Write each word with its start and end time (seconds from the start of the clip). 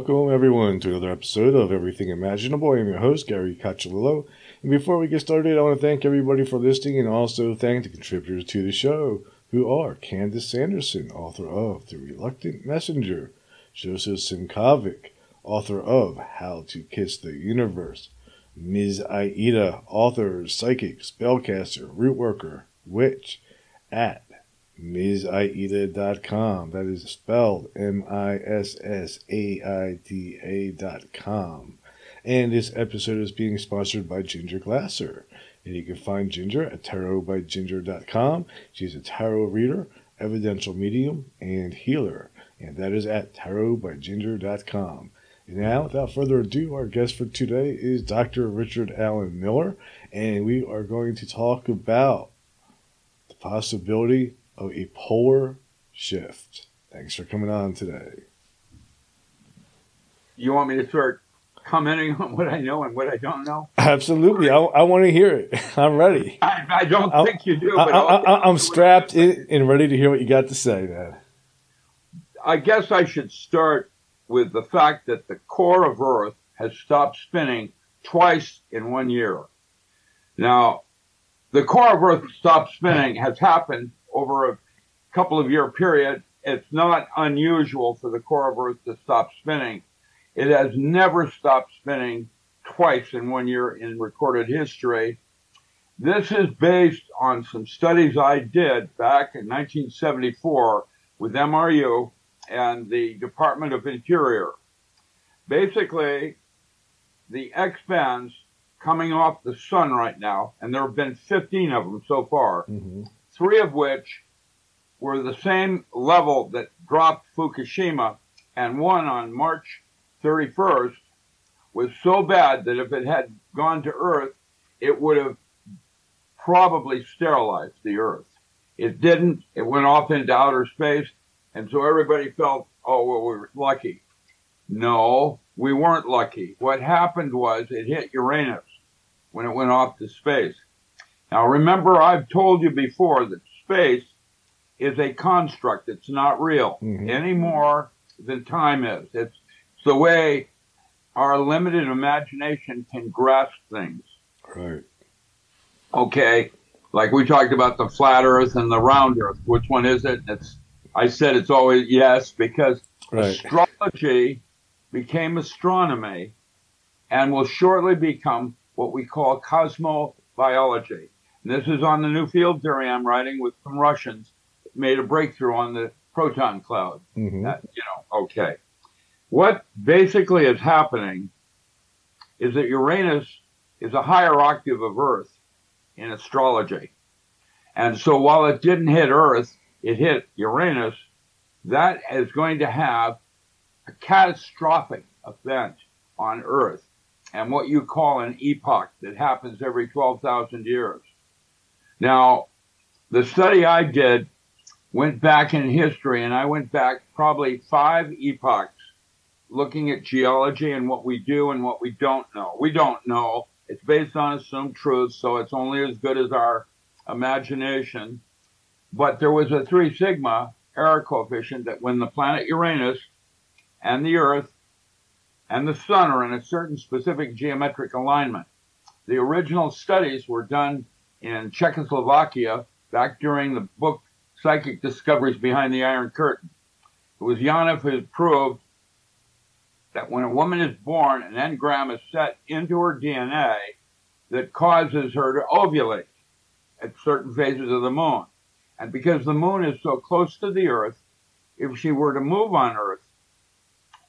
Welcome, 0.00 0.32
everyone, 0.32 0.80
to 0.80 0.88
another 0.88 1.10
episode 1.10 1.54
of 1.54 1.70
Everything 1.70 2.08
Imaginable. 2.08 2.72
I'm 2.72 2.88
your 2.88 3.00
host, 3.00 3.26
Gary 3.26 3.54
Cacciolillo. 3.54 4.26
And 4.62 4.70
before 4.70 4.96
we 4.96 5.08
get 5.08 5.20
started, 5.20 5.58
I 5.58 5.60
want 5.60 5.78
to 5.78 5.86
thank 5.86 6.06
everybody 6.06 6.42
for 6.46 6.58
listening 6.58 6.98
and 6.98 7.06
also 7.06 7.54
thank 7.54 7.82
the 7.82 7.90
contributors 7.90 8.46
to 8.46 8.62
the 8.62 8.72
show, 8.72 9.20
who 9.50 9.70
are 9.70 9.96
Candace 9.96 10.48
Sanderson, 10.48 11.10
author 11.10 11.46
of 11.46 11.90
The 11.90 11.98
Reluctant 11.98 12.64
Messenger, 12.64 13.32
Joseph 13.74 14.20
Simkovic, 14.20 15.10
author 15.44 15.82
of 15.82 16.16
How 16.16 16.64
to 16.68 16.82
Kiss 16.84 17.18
the 17.18 17.36
Universe, 17.36 18.08
Ms. 18.56 19.02
Aida, 19.02 19.82
author, 19.86 20.48
psychic, 20.48 21.00
spellcaster, 21.00 21.90
root 21.92 22.16
worker, 22.16 22.64
witch, 22.86 23.42
at 23.92 24.24
MissAida.com. 24.82 26.70
That 26.70 26.86
is 26.86 27.02
spelled 27.02 27.70
M 27.76 28.04
I 28.08 28.36
S 28.36 28.76
S 28.82 29.20
A 29.28 29.62
I 29.62 29.98
D 30.04 30.38
A.com. 30.42 31.78
And 32.24 32.52
this 32.52 32.72
episode 32.76 33.18
is 33.18 33.32
being 33.32 33.58
sponsored 33.58 34.08
by 34.08 34.22
Ginger 34.22 34.58
Glasser. 34.58 35.26
And 35.64 35.74
you 35.74 35.82
can 35.82 35.96
find 35.96 36.30
Ginger 36.30 36.64
at 36.64 36.82
tarotbyginger.com. 36.82 38.46
She's 38.72 38.94
a 38.94 39.00
tarot 39.00 39.44
reader, 39.44 39.86
evidential 40.18 40.74
medium, 40.74 41.30
and 41.40 41.74
healer. 41.74 42.30
And 42.58 42.76
that 42.76 42.92
is 42.92 43.06
at 43.06 43.34
tarotbyginger.com. 43.34 45.10
And 45.46 45.56
now, 45.56 45.82
without 45.84 46.12
further 46.12 46.40
ado, 46.40 46.74
our 46.74 46.86
guest 46.86 47.16
for 47.16 47.24
today 47.26 47.70
is 47.70 48.02
Dr. 48.02 48.48
Richard 48.48 48.92
Alan 48.92 49.40
Miller. 49.40 49.76
And 50.12 50.44
we 50.44 50.64
are 50.64 50.82
going 50.82 51.14
to 51.16 51.26
talk 51.26 51.68
about 51.68 52.30
the 53.28 53.34
possibility 53.34 54.34
of 54.60 54.72
a 54.72 54.88
polar 54.94 55.58
shift. 55.90 56.66
Thanks 56.92 57.14
for 57.14 57.24
coming 57.24 57.50
on 57.50 57.72
today. 57.72 58.22
You 60.36 60.52
want 60.52 60.68
me 60.68 60.76
to 60.76 60.88
start 60.88 61.22
commenting 61.64 62.14
on 62.16 62.36
what 62.36 62.48
I 62.48 62.60
know 62.60 62.84
and 62.84 62.94
what 62.94 63.08
I 63.08 63.16
don't 63.16 63.44
know? 63.44 63.68
Absolutely. 63.78 64.50
I, 64.50 64.56
I 64.58 64.82
want 64.82 65.04
to 65.04 65.10
hear 65.12 65.28
it. 65.34 65.54
I'm 65.78 65.96
ready. 65.96 66.38
I, 66.42 66.66
I 66.68 66.84
don't 66.84 67.12
I'll- 67.12 67.24
think 67.24 67.46
you 67.46 67.56
do. 67.56 67.78
I, 67.78 67.84
But 67.86 67.94
I'll- 67.94 68.26
I, 68.44 68.48
am 68.48 68.58
strapped 68.58 69.14
in 69.14 69.46
and 69.50 69.68
ready 69.68 69.88
to 69.88 69.96
hear 69.96 70.10
what 70.10 70.20
you 70.20 70.28
got 70.28 70.48
to 70.48 70.54
say, 70.54 70.82
man. 70.86 71.16
I 72.44 72.56
guess 72.56 72.90
I 72.90 73.04
should 73.04 73.32
start 73.32 73.90
with 74.28 74.52
the 74.52 74.62
fact 74.62 75.06
that 75.06 75.26
the 75.28 75.36
core 75.36 75.90
of 75.90 76.00
Earth 76.00 76.34
has 76.54 76.76
stopped 76.76 77.18
spinning 77.18 77.72
twice 78.02 78.60
in 78.70 78.90
one 78.90 79.10
year. 79.10 79.42
Now, 80.38 80.82
the 81.52 81.64
core 81.64 81.94
of 81.96 82.02
Earth 82.02 82.30
stopped 82.38 82.72
spinning 82.74 83.16
has 83.16 83.38
happened 83.38 83.90
over 84.12 84.50
a 84.50 84.58
couple 85.12 85.38
of 85.38 85.50
year 85.50 85.70
period. 85.70 86.22
It's 86.42 86.66
not 86.72 87.08
unusual 87.16 87.96
for 87.96 88.10
the 88.10 88.20
core 88.20 88.50
of 88.50 88.58
Earth 88.58 88.82
to 88.86 88.96
stop 89.02 89.30
spinning. 89.40 89.82
It 90.34 90.48
has 90.48 90.72
never 90.74 91.30
stopped 91.30 91.72
spinning 91.80 92.30
twice 92.64 93.12
in 93.12 93.30
one 93.30 93.48
year 93.48 93.70
in 93.70 93.98
recorded 93.98 94.48
history. 94.48 95.18
This 95.98 96.32
is 96.32 96.46
based 96.58 97.02
on 97.20 97.44
some 97.44 97.66
studies 97.66 98.16
I 98.16 98.38
did 98.38 98.96
back 98.96 99.34
in 99.34 99.46
1974 99.46 100.86
with 101.18 101.32
MRU 101.32 102.10
and 102.48 102.88
the 102.88 103.14
Department 103.14 103.74
of 103.74 103.86
Interior. 103.86 104.52
Basically, 105.46 106.36
the 107.28 107.52
X 107.54 107.78
bands 107.86 108.32
coming 108.82 109.12
off 109.12 109.42
the 109.42 109.56
sun 109.56 109.92
right 109.92 110.18
now, 110.18 110.54
and 110.60 110.74
there 110.74 110.82
have 110.82 110.96
been 110.96 111.14
15 111.14 111.72
of 111.72 111.84
them 111.84 112.02
so 112.08 112.24
far, 112.24 112.62
hmm 112.62 113.02
three 113.40 113.58
of 113.58 113.72
which 113.72 114.22
were 115.00 115.22
the 115.22 115.34
same 115.36 115.86
level 115.94 116.50
that 116.50 116.68
dropped 116.86 117.26
Fukushima, 117.34 118.18
and 118.54 118.78
one 118.78 119.06
on 119.06 119.32
March 119.32 119.82
31st 120.22 120.92
was 121.72 121.88
so 122.02 122.22
bad 122.22 122.66
that 122.66 122.78
if 122.78 122.92
it 122.92 123.06
had 123.06 123.34
gone 123.56 123.82
to 123.82 123.92
Earth, 123.98 124.34
it 124.78 125.00
would 125.00 125.16
have 125.16 125.38
probably 126.36 127.02
sterilized 127.02 127.78
the 127.82 127.96
Earth. 127.96 128.26
It 128.76 129.00
didn't. 129.00 129.42
It 129.54 129.62
went 129.62 129.86
off 129.86 130.10
into 130.10 130.34
outer 130.34 130.66
space, 130.66 131.08
and 131.54 131.70
so 131.70 131.86
everybody 131.86 132.32
felt, 132.32 132.68
oh, 132.84 133.06
well, 133.06 133.20
we 133.20 133.38
were 133.38 133.50
lucky. 133.54 134.02
No, 134.68 135.40
we 135.56 135.72
weren't 135.72 136.08
lucky. 136.08 136.56
What 136.58 136.82
happened 136.82 137.32
was 137.32 137.68
it 137.70 137.86
hit 137.86 138.12
Uranus 138.12 138.64
when 139.32 139.46
it 139.46 139.54
went 139.54 139.70
off 139.70 139.96
to 139.96 140.08
space. 140.08 140.56
Now, 141.32 141.46
remember, 141.46 142.00
I've 142.00 142.28
told 142.28 142.62
you 142.62 142.70
before 142.70 143.24
that 143.26 143.40
space 143.64 144.04
is 144.78 144.98
a 144.98 145.12
construct. 145.12 145.88
It's 145.88 146.08
not 146.08 146.40
real 146.40 146.78
Mhm. 146.82 147.08
any 147.08 147.34
more 147.34 147.92
than 148.18 148.44
time 148.44 148.84
is. 148.84 149.08
It's, 149.12 149.36
it's 149.74 149.84
the 149.84 149.94
way 149.96 150.48
our 151.14 151.38
limited 151.38 151.86
imagination 151.86 152.86
can 152.92 153.10
grasp 153.10 153.54
things. 153.70 154.02
Right. 154.56 154.82
Okay, 155.94 156.50
like 156.92 157.12
we 157.12 157.24
talked 157.24 157.52
about 157.52 157.76
the 157.76 157.88
flat 157.88 158.24
Earth 158.24 158.56
and 158.56 158.70
the 158.70 158.80
round 158.80 159.20
Earth. 159.20 159.38
Which 159.44 159.64
one 159.68 159.86
is 159.86 160.04
it? 160.04 160.20
It's 160.28 160.56
I 160.94 161.06
said 161.06 161.36
it's 161.36 161.50
always 161.50 161.88
yes 161.88 162.32
because 162.32 162.82
Right. 163.12 163.24
astrology 163.26 164.42
became 164.92 165.38
astronomy 165.38 166.32
and 167.10 167.32
will 167.32 167.44
shortly 167.44 167.94
become 167.94 168.56
what 168.74 168.92
we 168.92 169.04
call 169.04 169.40
cosmobiology. 169.40 171.08
This 171.44 171.66
is 171.66 171.82
on 171.82 172.02
the 172.02 172.08
new 172.08 172.26
field 172.26 172.62
theory 172.62 172.88
I'm 172.88 173.06
writing 173.06 173.40
with 173.40 173.54
some 173.64 173.78
Russians 173.78 174.32
made 174.74 174.98
a 174.98 175.02
breakthrough 175.02 175.54
on 175.54 175.74
the 175.74 175.90
proton 176.14 176.60
cloud. 176.60 177.00
hmm 177.14 177.42
That, 177.42 177.62
you 177.74 177.82
know, 177.82 178.22
okay. 178.24 178.56
What 179.30 179.64
basically 179.82 180.44
is 180.46 180.60
happening 180.60 181.30
is 182.38 182.54
that 182.54 182.68
Uranus 182.68 183.26
is 183.80 183.94
a 183.94 184.02
higher 184.02 184.38
octave 184.40 184.82
of 184.82 184.98
Earth 184.98 185.30
in 185.96 186.12
astrology. 186.12 186.92
And 187.76 187.96
so 187.98 188.20
while 188.20 188.46
it 188.46 188.60
didn't 188.62 188.88
hit 188.88 189.10
Earth, 189.10 189.56
it 189.82 189.96
hit 189.96 190.28
Uranus. 190.36 190.94
That 191.64 192.00
is 192.10 192.32
going 192.32 192.58
to 192.58 192.70
have 192.70 193.18
a 193.86 193.92
catastrophic 193.92 195.04
event 195.26 195.76
on 196.18 196.42
Earth 196.44 196.82
and 197.32 197.50
what 197.50 197.68
you 197.68 197.82
call 197.82 198.20
an 198.20 198.36
epoch 198.40 198.90
that 199.02 199.16
happens 199.16 199.62
every 199.62 199.88
12,000 199.88 200.66
years. 200.66 201.00
Now, 202.00 202.46
the 203.10 203.24
study 203.24 203.66
I 203.66 203.84
did 203.84 204.26
went 204.92 205.20
back 205.20 205.52
in 205.52 205.68
history, 205.68 206.24
and 206.24 206.32
I 206.32 206.46
went 206.46 206.72
back 206.72 207.02
probably 207.14 207.58
five 207.70 208.10
epochs 208.12 208.72
looking 209.50 209.90
at 209.90 210.04
geology 210.04 210.72
and 210.72 210.88
what 210.88 211.04
we 211.04 211.18
do 211.18 211.50
and 211.50 211.62
what 211.62 211.82
we 211.82 211.90
don't 211.90 212.26
know. 212.34 212.56
We 212.58 212.70
don't 212.70 213.06
know. 213.06 213.48
It's 213.68 213.84
based 213.84 214.16
on 214.16 214.38
assumed 214.38 214.76
truth, 214.76 215.12
so 215.12 215.36
it's 215.36 215.52
only 215.52 215.84
as 215.84 215.98
good 215.98 216.16
as 216.16 216.32
our 216.32 216.66
imagination. 217.08 218.20
But 218.92 219.20
there 219.20 219.30
was 219.30 219.52
a 219.52 219.64
three 219.64 219.94
sigma 219.94 220.54
error 220.76 221.02
coefficient 221.02 221.66
that 221.66 221.82
when 221.82 221.98
the 221.98 222.06
planet 222.06 222.46
Uranus 222.46 222.98
and 223.82 224.06
the 224.06 224.16
Earth 224.16 224.50
and 225.50 225.68
the 225.68 225.74
Sun 225.74 226.10
are 226.10 226.24
in 226.24 226.32
a 226.32 226.42
certain 226.42 226.78
specific 226.78 227.34
geometric 227.34 227.94
alignment, 227.94 228.46
the 229.06 229.18
original 229.18 229.70
studies 229.70 230.28
were 230.28 230.44
done 230.44 230.86
in 231.22 231.50
Czechoslovakia 231.50 232.64
back 232.90 233.20
during 233.20 233.54
the 233.54 233.68
book 233.78 234.02
Psychic 234.42 234.82
Discoveries 234.82 235.36
Behind 235.36 235.72
the 235.72 235.84
Iron 235.84 236.10
Curtain. 236.10 236.48
It 237.20 237.24
was 237.24 237.38
Yanov 237.38 237.80
who 237.82 238.02
proved 238.02 238.60
that 239.92 240.10
when 240.10 240.24
a 240.24 240.30
woman 240.30 240.60
is 240.60 240.76
born, 240.84 241.22
an 241.22 241.34
engram 241.34 241.92
is 241.94 242.00
set 242.10 242.38
into 242.48 242.78
her 242.80 242.98
DNA 242.98 243.56
that 244.30 244.52
causes 244.52 245.12
her 245.14 245.34
to 245.34 245.46
ovulate 245.50 246.06
at 246.80 246.94
certain 247.04 247.34
phases 247.34 247.70
of 247.70 247.82
the 247.82 247.90
moon. 247.90 248.24
And 248.78 248.92
because 248.92 249.24
the 249.24 249.34
moon 249.34 249.64
is 249.64 249.82
so 249.82 249.98
close 249.98 250.38
to 250.38 250.50
the 250.52 250.68
Earth, 250.68 251.02
if 251.58 251.78
she 251.78 251.92
were 251.92 252.14
to 252.14 252.20
move 252.20 252.54
on 252.54 252.76
Earth, 252.76 253.00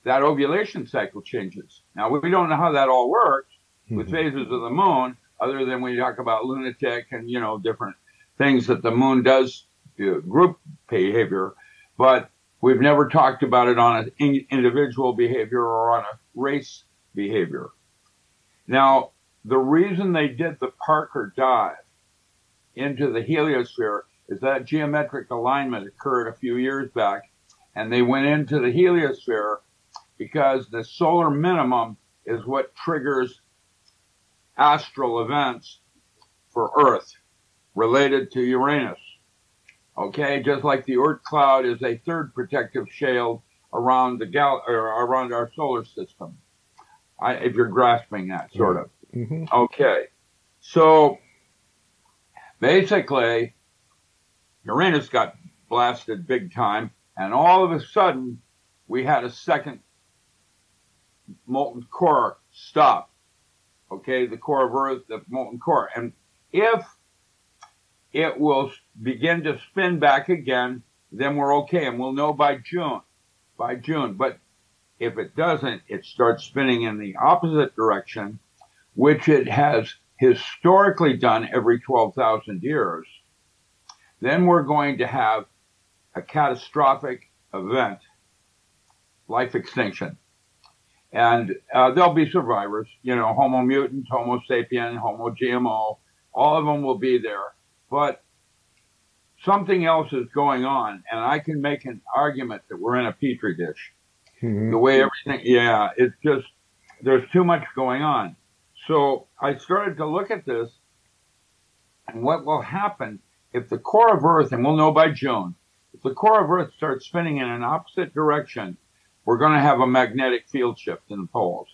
that 0.04 0.24
ovulation 0.24 0.88
cycle 0.88 1.22
changes. 1.22 1.82
Now, 1.96 2.10
we 2.10 2.30
don't 2.30 2.50
know 2.50 2.56
how 2.56 2.72
that 2.72 2.88
all 2.88 3.10
works 3.10 3.54
with 3.90 4.08
Mhm. 4.08 4.12
phases 4.12 4.52
of 4.52 4.62
the 4.62 4.70
moon, 4.70 5.18
other 5.42 5.66
than 5.66 5.82
we 5.82 5.98
talk 5.98 6.20
about 6.20 6.46
lunatic 6.46 7.08
and, 7.12 7.30
you 7.30 7.40
know, 7.40 7.58
different 7.58 7.96
things 8.38 8.68
that 8.68 8.84
the 8.84 8.92
moon 8.92 9.24
does 9.24 9.66
to 9.98 10.22
group 10.22 10.60
behavior. 10.90 11.54
But 11.98 12.30
we've 12.62 12.80
never 12.80 13.10
talked 13.10 13.44
about 13.44 13.68
it 13.68 13.80
on 13.80 13.98
an 13.98 14.12
in- 14.20 14.46
individual 14.52 15.14
behavior 15.14 15.62
or 15.62 15.98
on 15.98 16.04
a 16.04 16.20
race 16.36 16.84
behavior. 17.16 17.70
Now, 18.68 19.12
the 19.44 19.58
reason 19.58 20.14
they 20.14 20.28
did 20.28 20.60
the 20.60 20.72
Parker 20.86 21.34
dive 21.36 21.76
into 22.76 23.12
the 23.12 23.22
heliosphere 23.24 24.02
is 24.30 24.40
that 24.42 24.66
geometric 24.66 25.30
alignment 25.32 25.88
occurred 25.88 26.28
a 26.28 26.34
few 26.34 26.58
years 26.58 26.90
back, 26.92 27.24
and 27.76 27.92
they 27.92 28.02
went 28.02 28.28
into 28.28 28.60
the 28.60 28.72
heliosphere 28.72 29.58
because 30.18 30.70
the 30.70 30.84
solar 30.84 31.30
minimum 31.30 31.98
is 32.26 32.46
what 32.46 32.76
triggers 32.76 33.42
astral 34.62 35.22
events 35.22 35.80
for 36.52 36.72
Earth 36.78 37.12
related 37.76 38.32
to 38.32 38.42
Uranus. 38.42 39.00
Okay, 39.98 40.42
just 40.42 40.64
like 40.64 40.86
the 40.86 40.94
Oort 40.94 41.24
cloud 41.24 41.66
is 41.66 41.82
a 41.84 41.98
third 42.06 42.34
protective 42.34 42.86
shield 42.90 43.42
around 43.74 44.20
the 44.20 44.26
gal 44.26 44.64
or 44.68 44.76
around 45.06 45.34
our 45.34 45.52
solar 45.56 45.84
system. 45.84 46.38
I, 47.20 47.34
if 47.36 47.56
you're 47.56 47.68
grasping 47.68 48.30
that, 48.30 48.54
sort 48.54 48.78
of. 48.78 48.90
hmm 49.14 49.46
Okay, 49.52 50.06
so 50.60 51.18
basically, 52.60 53.56
Uranus 54.66 55.10
got 55.10 55.36
blasted 55.70 56.28
big 56.28 56.54
time, 56.54 56.92
and 57.18 57.34
all 57.34 57.64
of 57.64 57.72
a 57.72 57.80
sudden, 57.84 58.42
we 58.88 59.04
had 59.04 59.24
a 59.24 59.32
second 59.32 59.80
molten 61.46 61.86
core 61.92 62.38
stop. 62.52 63.11
Okay, 63.92 64.26
the 64.26 64.38
core 64.38 64.66
of 64.66 64.74
Earth, 64.74 65.04
the 65.08 65.22
molten 65.28 65.60
core, 65.60 65.90
and 65.96 66.14
if 66.52 66.86
it 68.14 68.40
will 68.40 68.72
begin 69.02 69.44
to 69.44 69.60
spin 69.70 70.00
back 70.00 70.30
again, 70.30 70.84
then 71.12 71.36
we're 71.36 71.58
okay, 71.60 71.86
and 71.86 72.00
we'll 72.00 72.14
know 72.14 72.34
by 72.34 72.58
June. 72.58 73.02
By 73.58 73.76
June, 73.76 74.14
but 74.14 74.40
if 75.00 75.18
it 75.18 75.36
doesn't, 75.36 75.82
it 75.88 76.06
starts 76.06 76.44
spinning 76.44 76.84
in 76.84 76.98
the 77.00 77.16
opposite 77.16 77.76
direction, 77.76 78.40
which 78.96 79.28
it 79.28 79.48
has 79.48 79.94
historically 80.18 81.18
done 81.18 81.50
every 81.54 81.80
12,000 81.80 82.62
years, 82.64 83.08
then 84.22 84.46
we're 84.46 84.64
going 84.64 85.00
to 85.00 85.08
have 85.08 85.46
a 86.16 86.22
catastrophic 86.22 87.32
event, 87.54 88.00
life 89.28 89.56
extinction. 89.56 90.18
And 91.14 91.56
uh, 91.74 91.92
there'll 91.92 92.14
be 92.14 92.30
survivors, 92.32 92.88
you 93.02 93.16
know, 93.16 93.34
Homo 93.34 93.62
mutant, 93.62 94.08
Homo 94.10 94.42
sapien, 94.50 94.98
Homo 94.98 95.30
GMO, 95.32 95.98
all 96.34 96.58
of 96.58 96.66
them 96.66 96.84
will 96.84 96.98
be 96.98 97.18
there. 97.18 97.54
But 97.90 98.24
something 99.44 99.86
else 99.86 100.14
is 100.14 100.28
going 100.34 100.66
on, 100.66 101.04
and 101.12 101.20
I 101.20 101.40
can 101.40 101.62
make 101.62 101.86
an 101.86 102.02
argument 102.16 102.62
that 102.70 102.80
we're 102.80 102.98
in 102.98 103.06
a 103.06 103.12
petri 103.12 103.56
dish. 103.56 103.92
Hmm 104.40 104.72
the 104.72 104.78
way 104.78 105.04
everything 105.04 105.46
yeah 105.46 105.90
it's 105.98 106.16
just 106.24 106.48
there's 107.02 107.24
too 107.32 107.44
much 107.44 107.64
going 107.76 108.02
on. 108.02 108.36
So 108.88 109.28
i 109.40 109.56
started 109.58 109.98
to 109.98 110.06
look 110.06 110.32
at 110.32 110.46
this 110.46 110.70
and 112.08 112.24
what 112.24 112.46
will 112.46 112.62
happen 112.62 113.20
if 113.54 113.70
the 113.70 113.78
core 113.78 114.16
of 114.16 114.26
earth 114.26 114.52
and 114.52 114.64
we'll 114.66 114.76
know 114.76 114.92
by 114.92 115.12
june 115.12 115.56
if 115.94 116.02
the 116.02 116.14
core 116.14 116.44
of 116.44 116.50
earth 116.50 116.72
starts 116.76 117.06
spinning 117.06 117.38
in 117.38 117.48
an 117.48 117.64
opposite 117.64 118.14
direction 118.14 118.78
we're 119.32 119.38
going 119.38 119.54
to 119.54 119.60
have 119.60 119.80
a 119.80 119.88
magnetic 119.88 120.50
field 120.50 120.78
shift 120.78 121.04
in 121.10 121.22
the 121.22 121.28
poles 121.28 121.70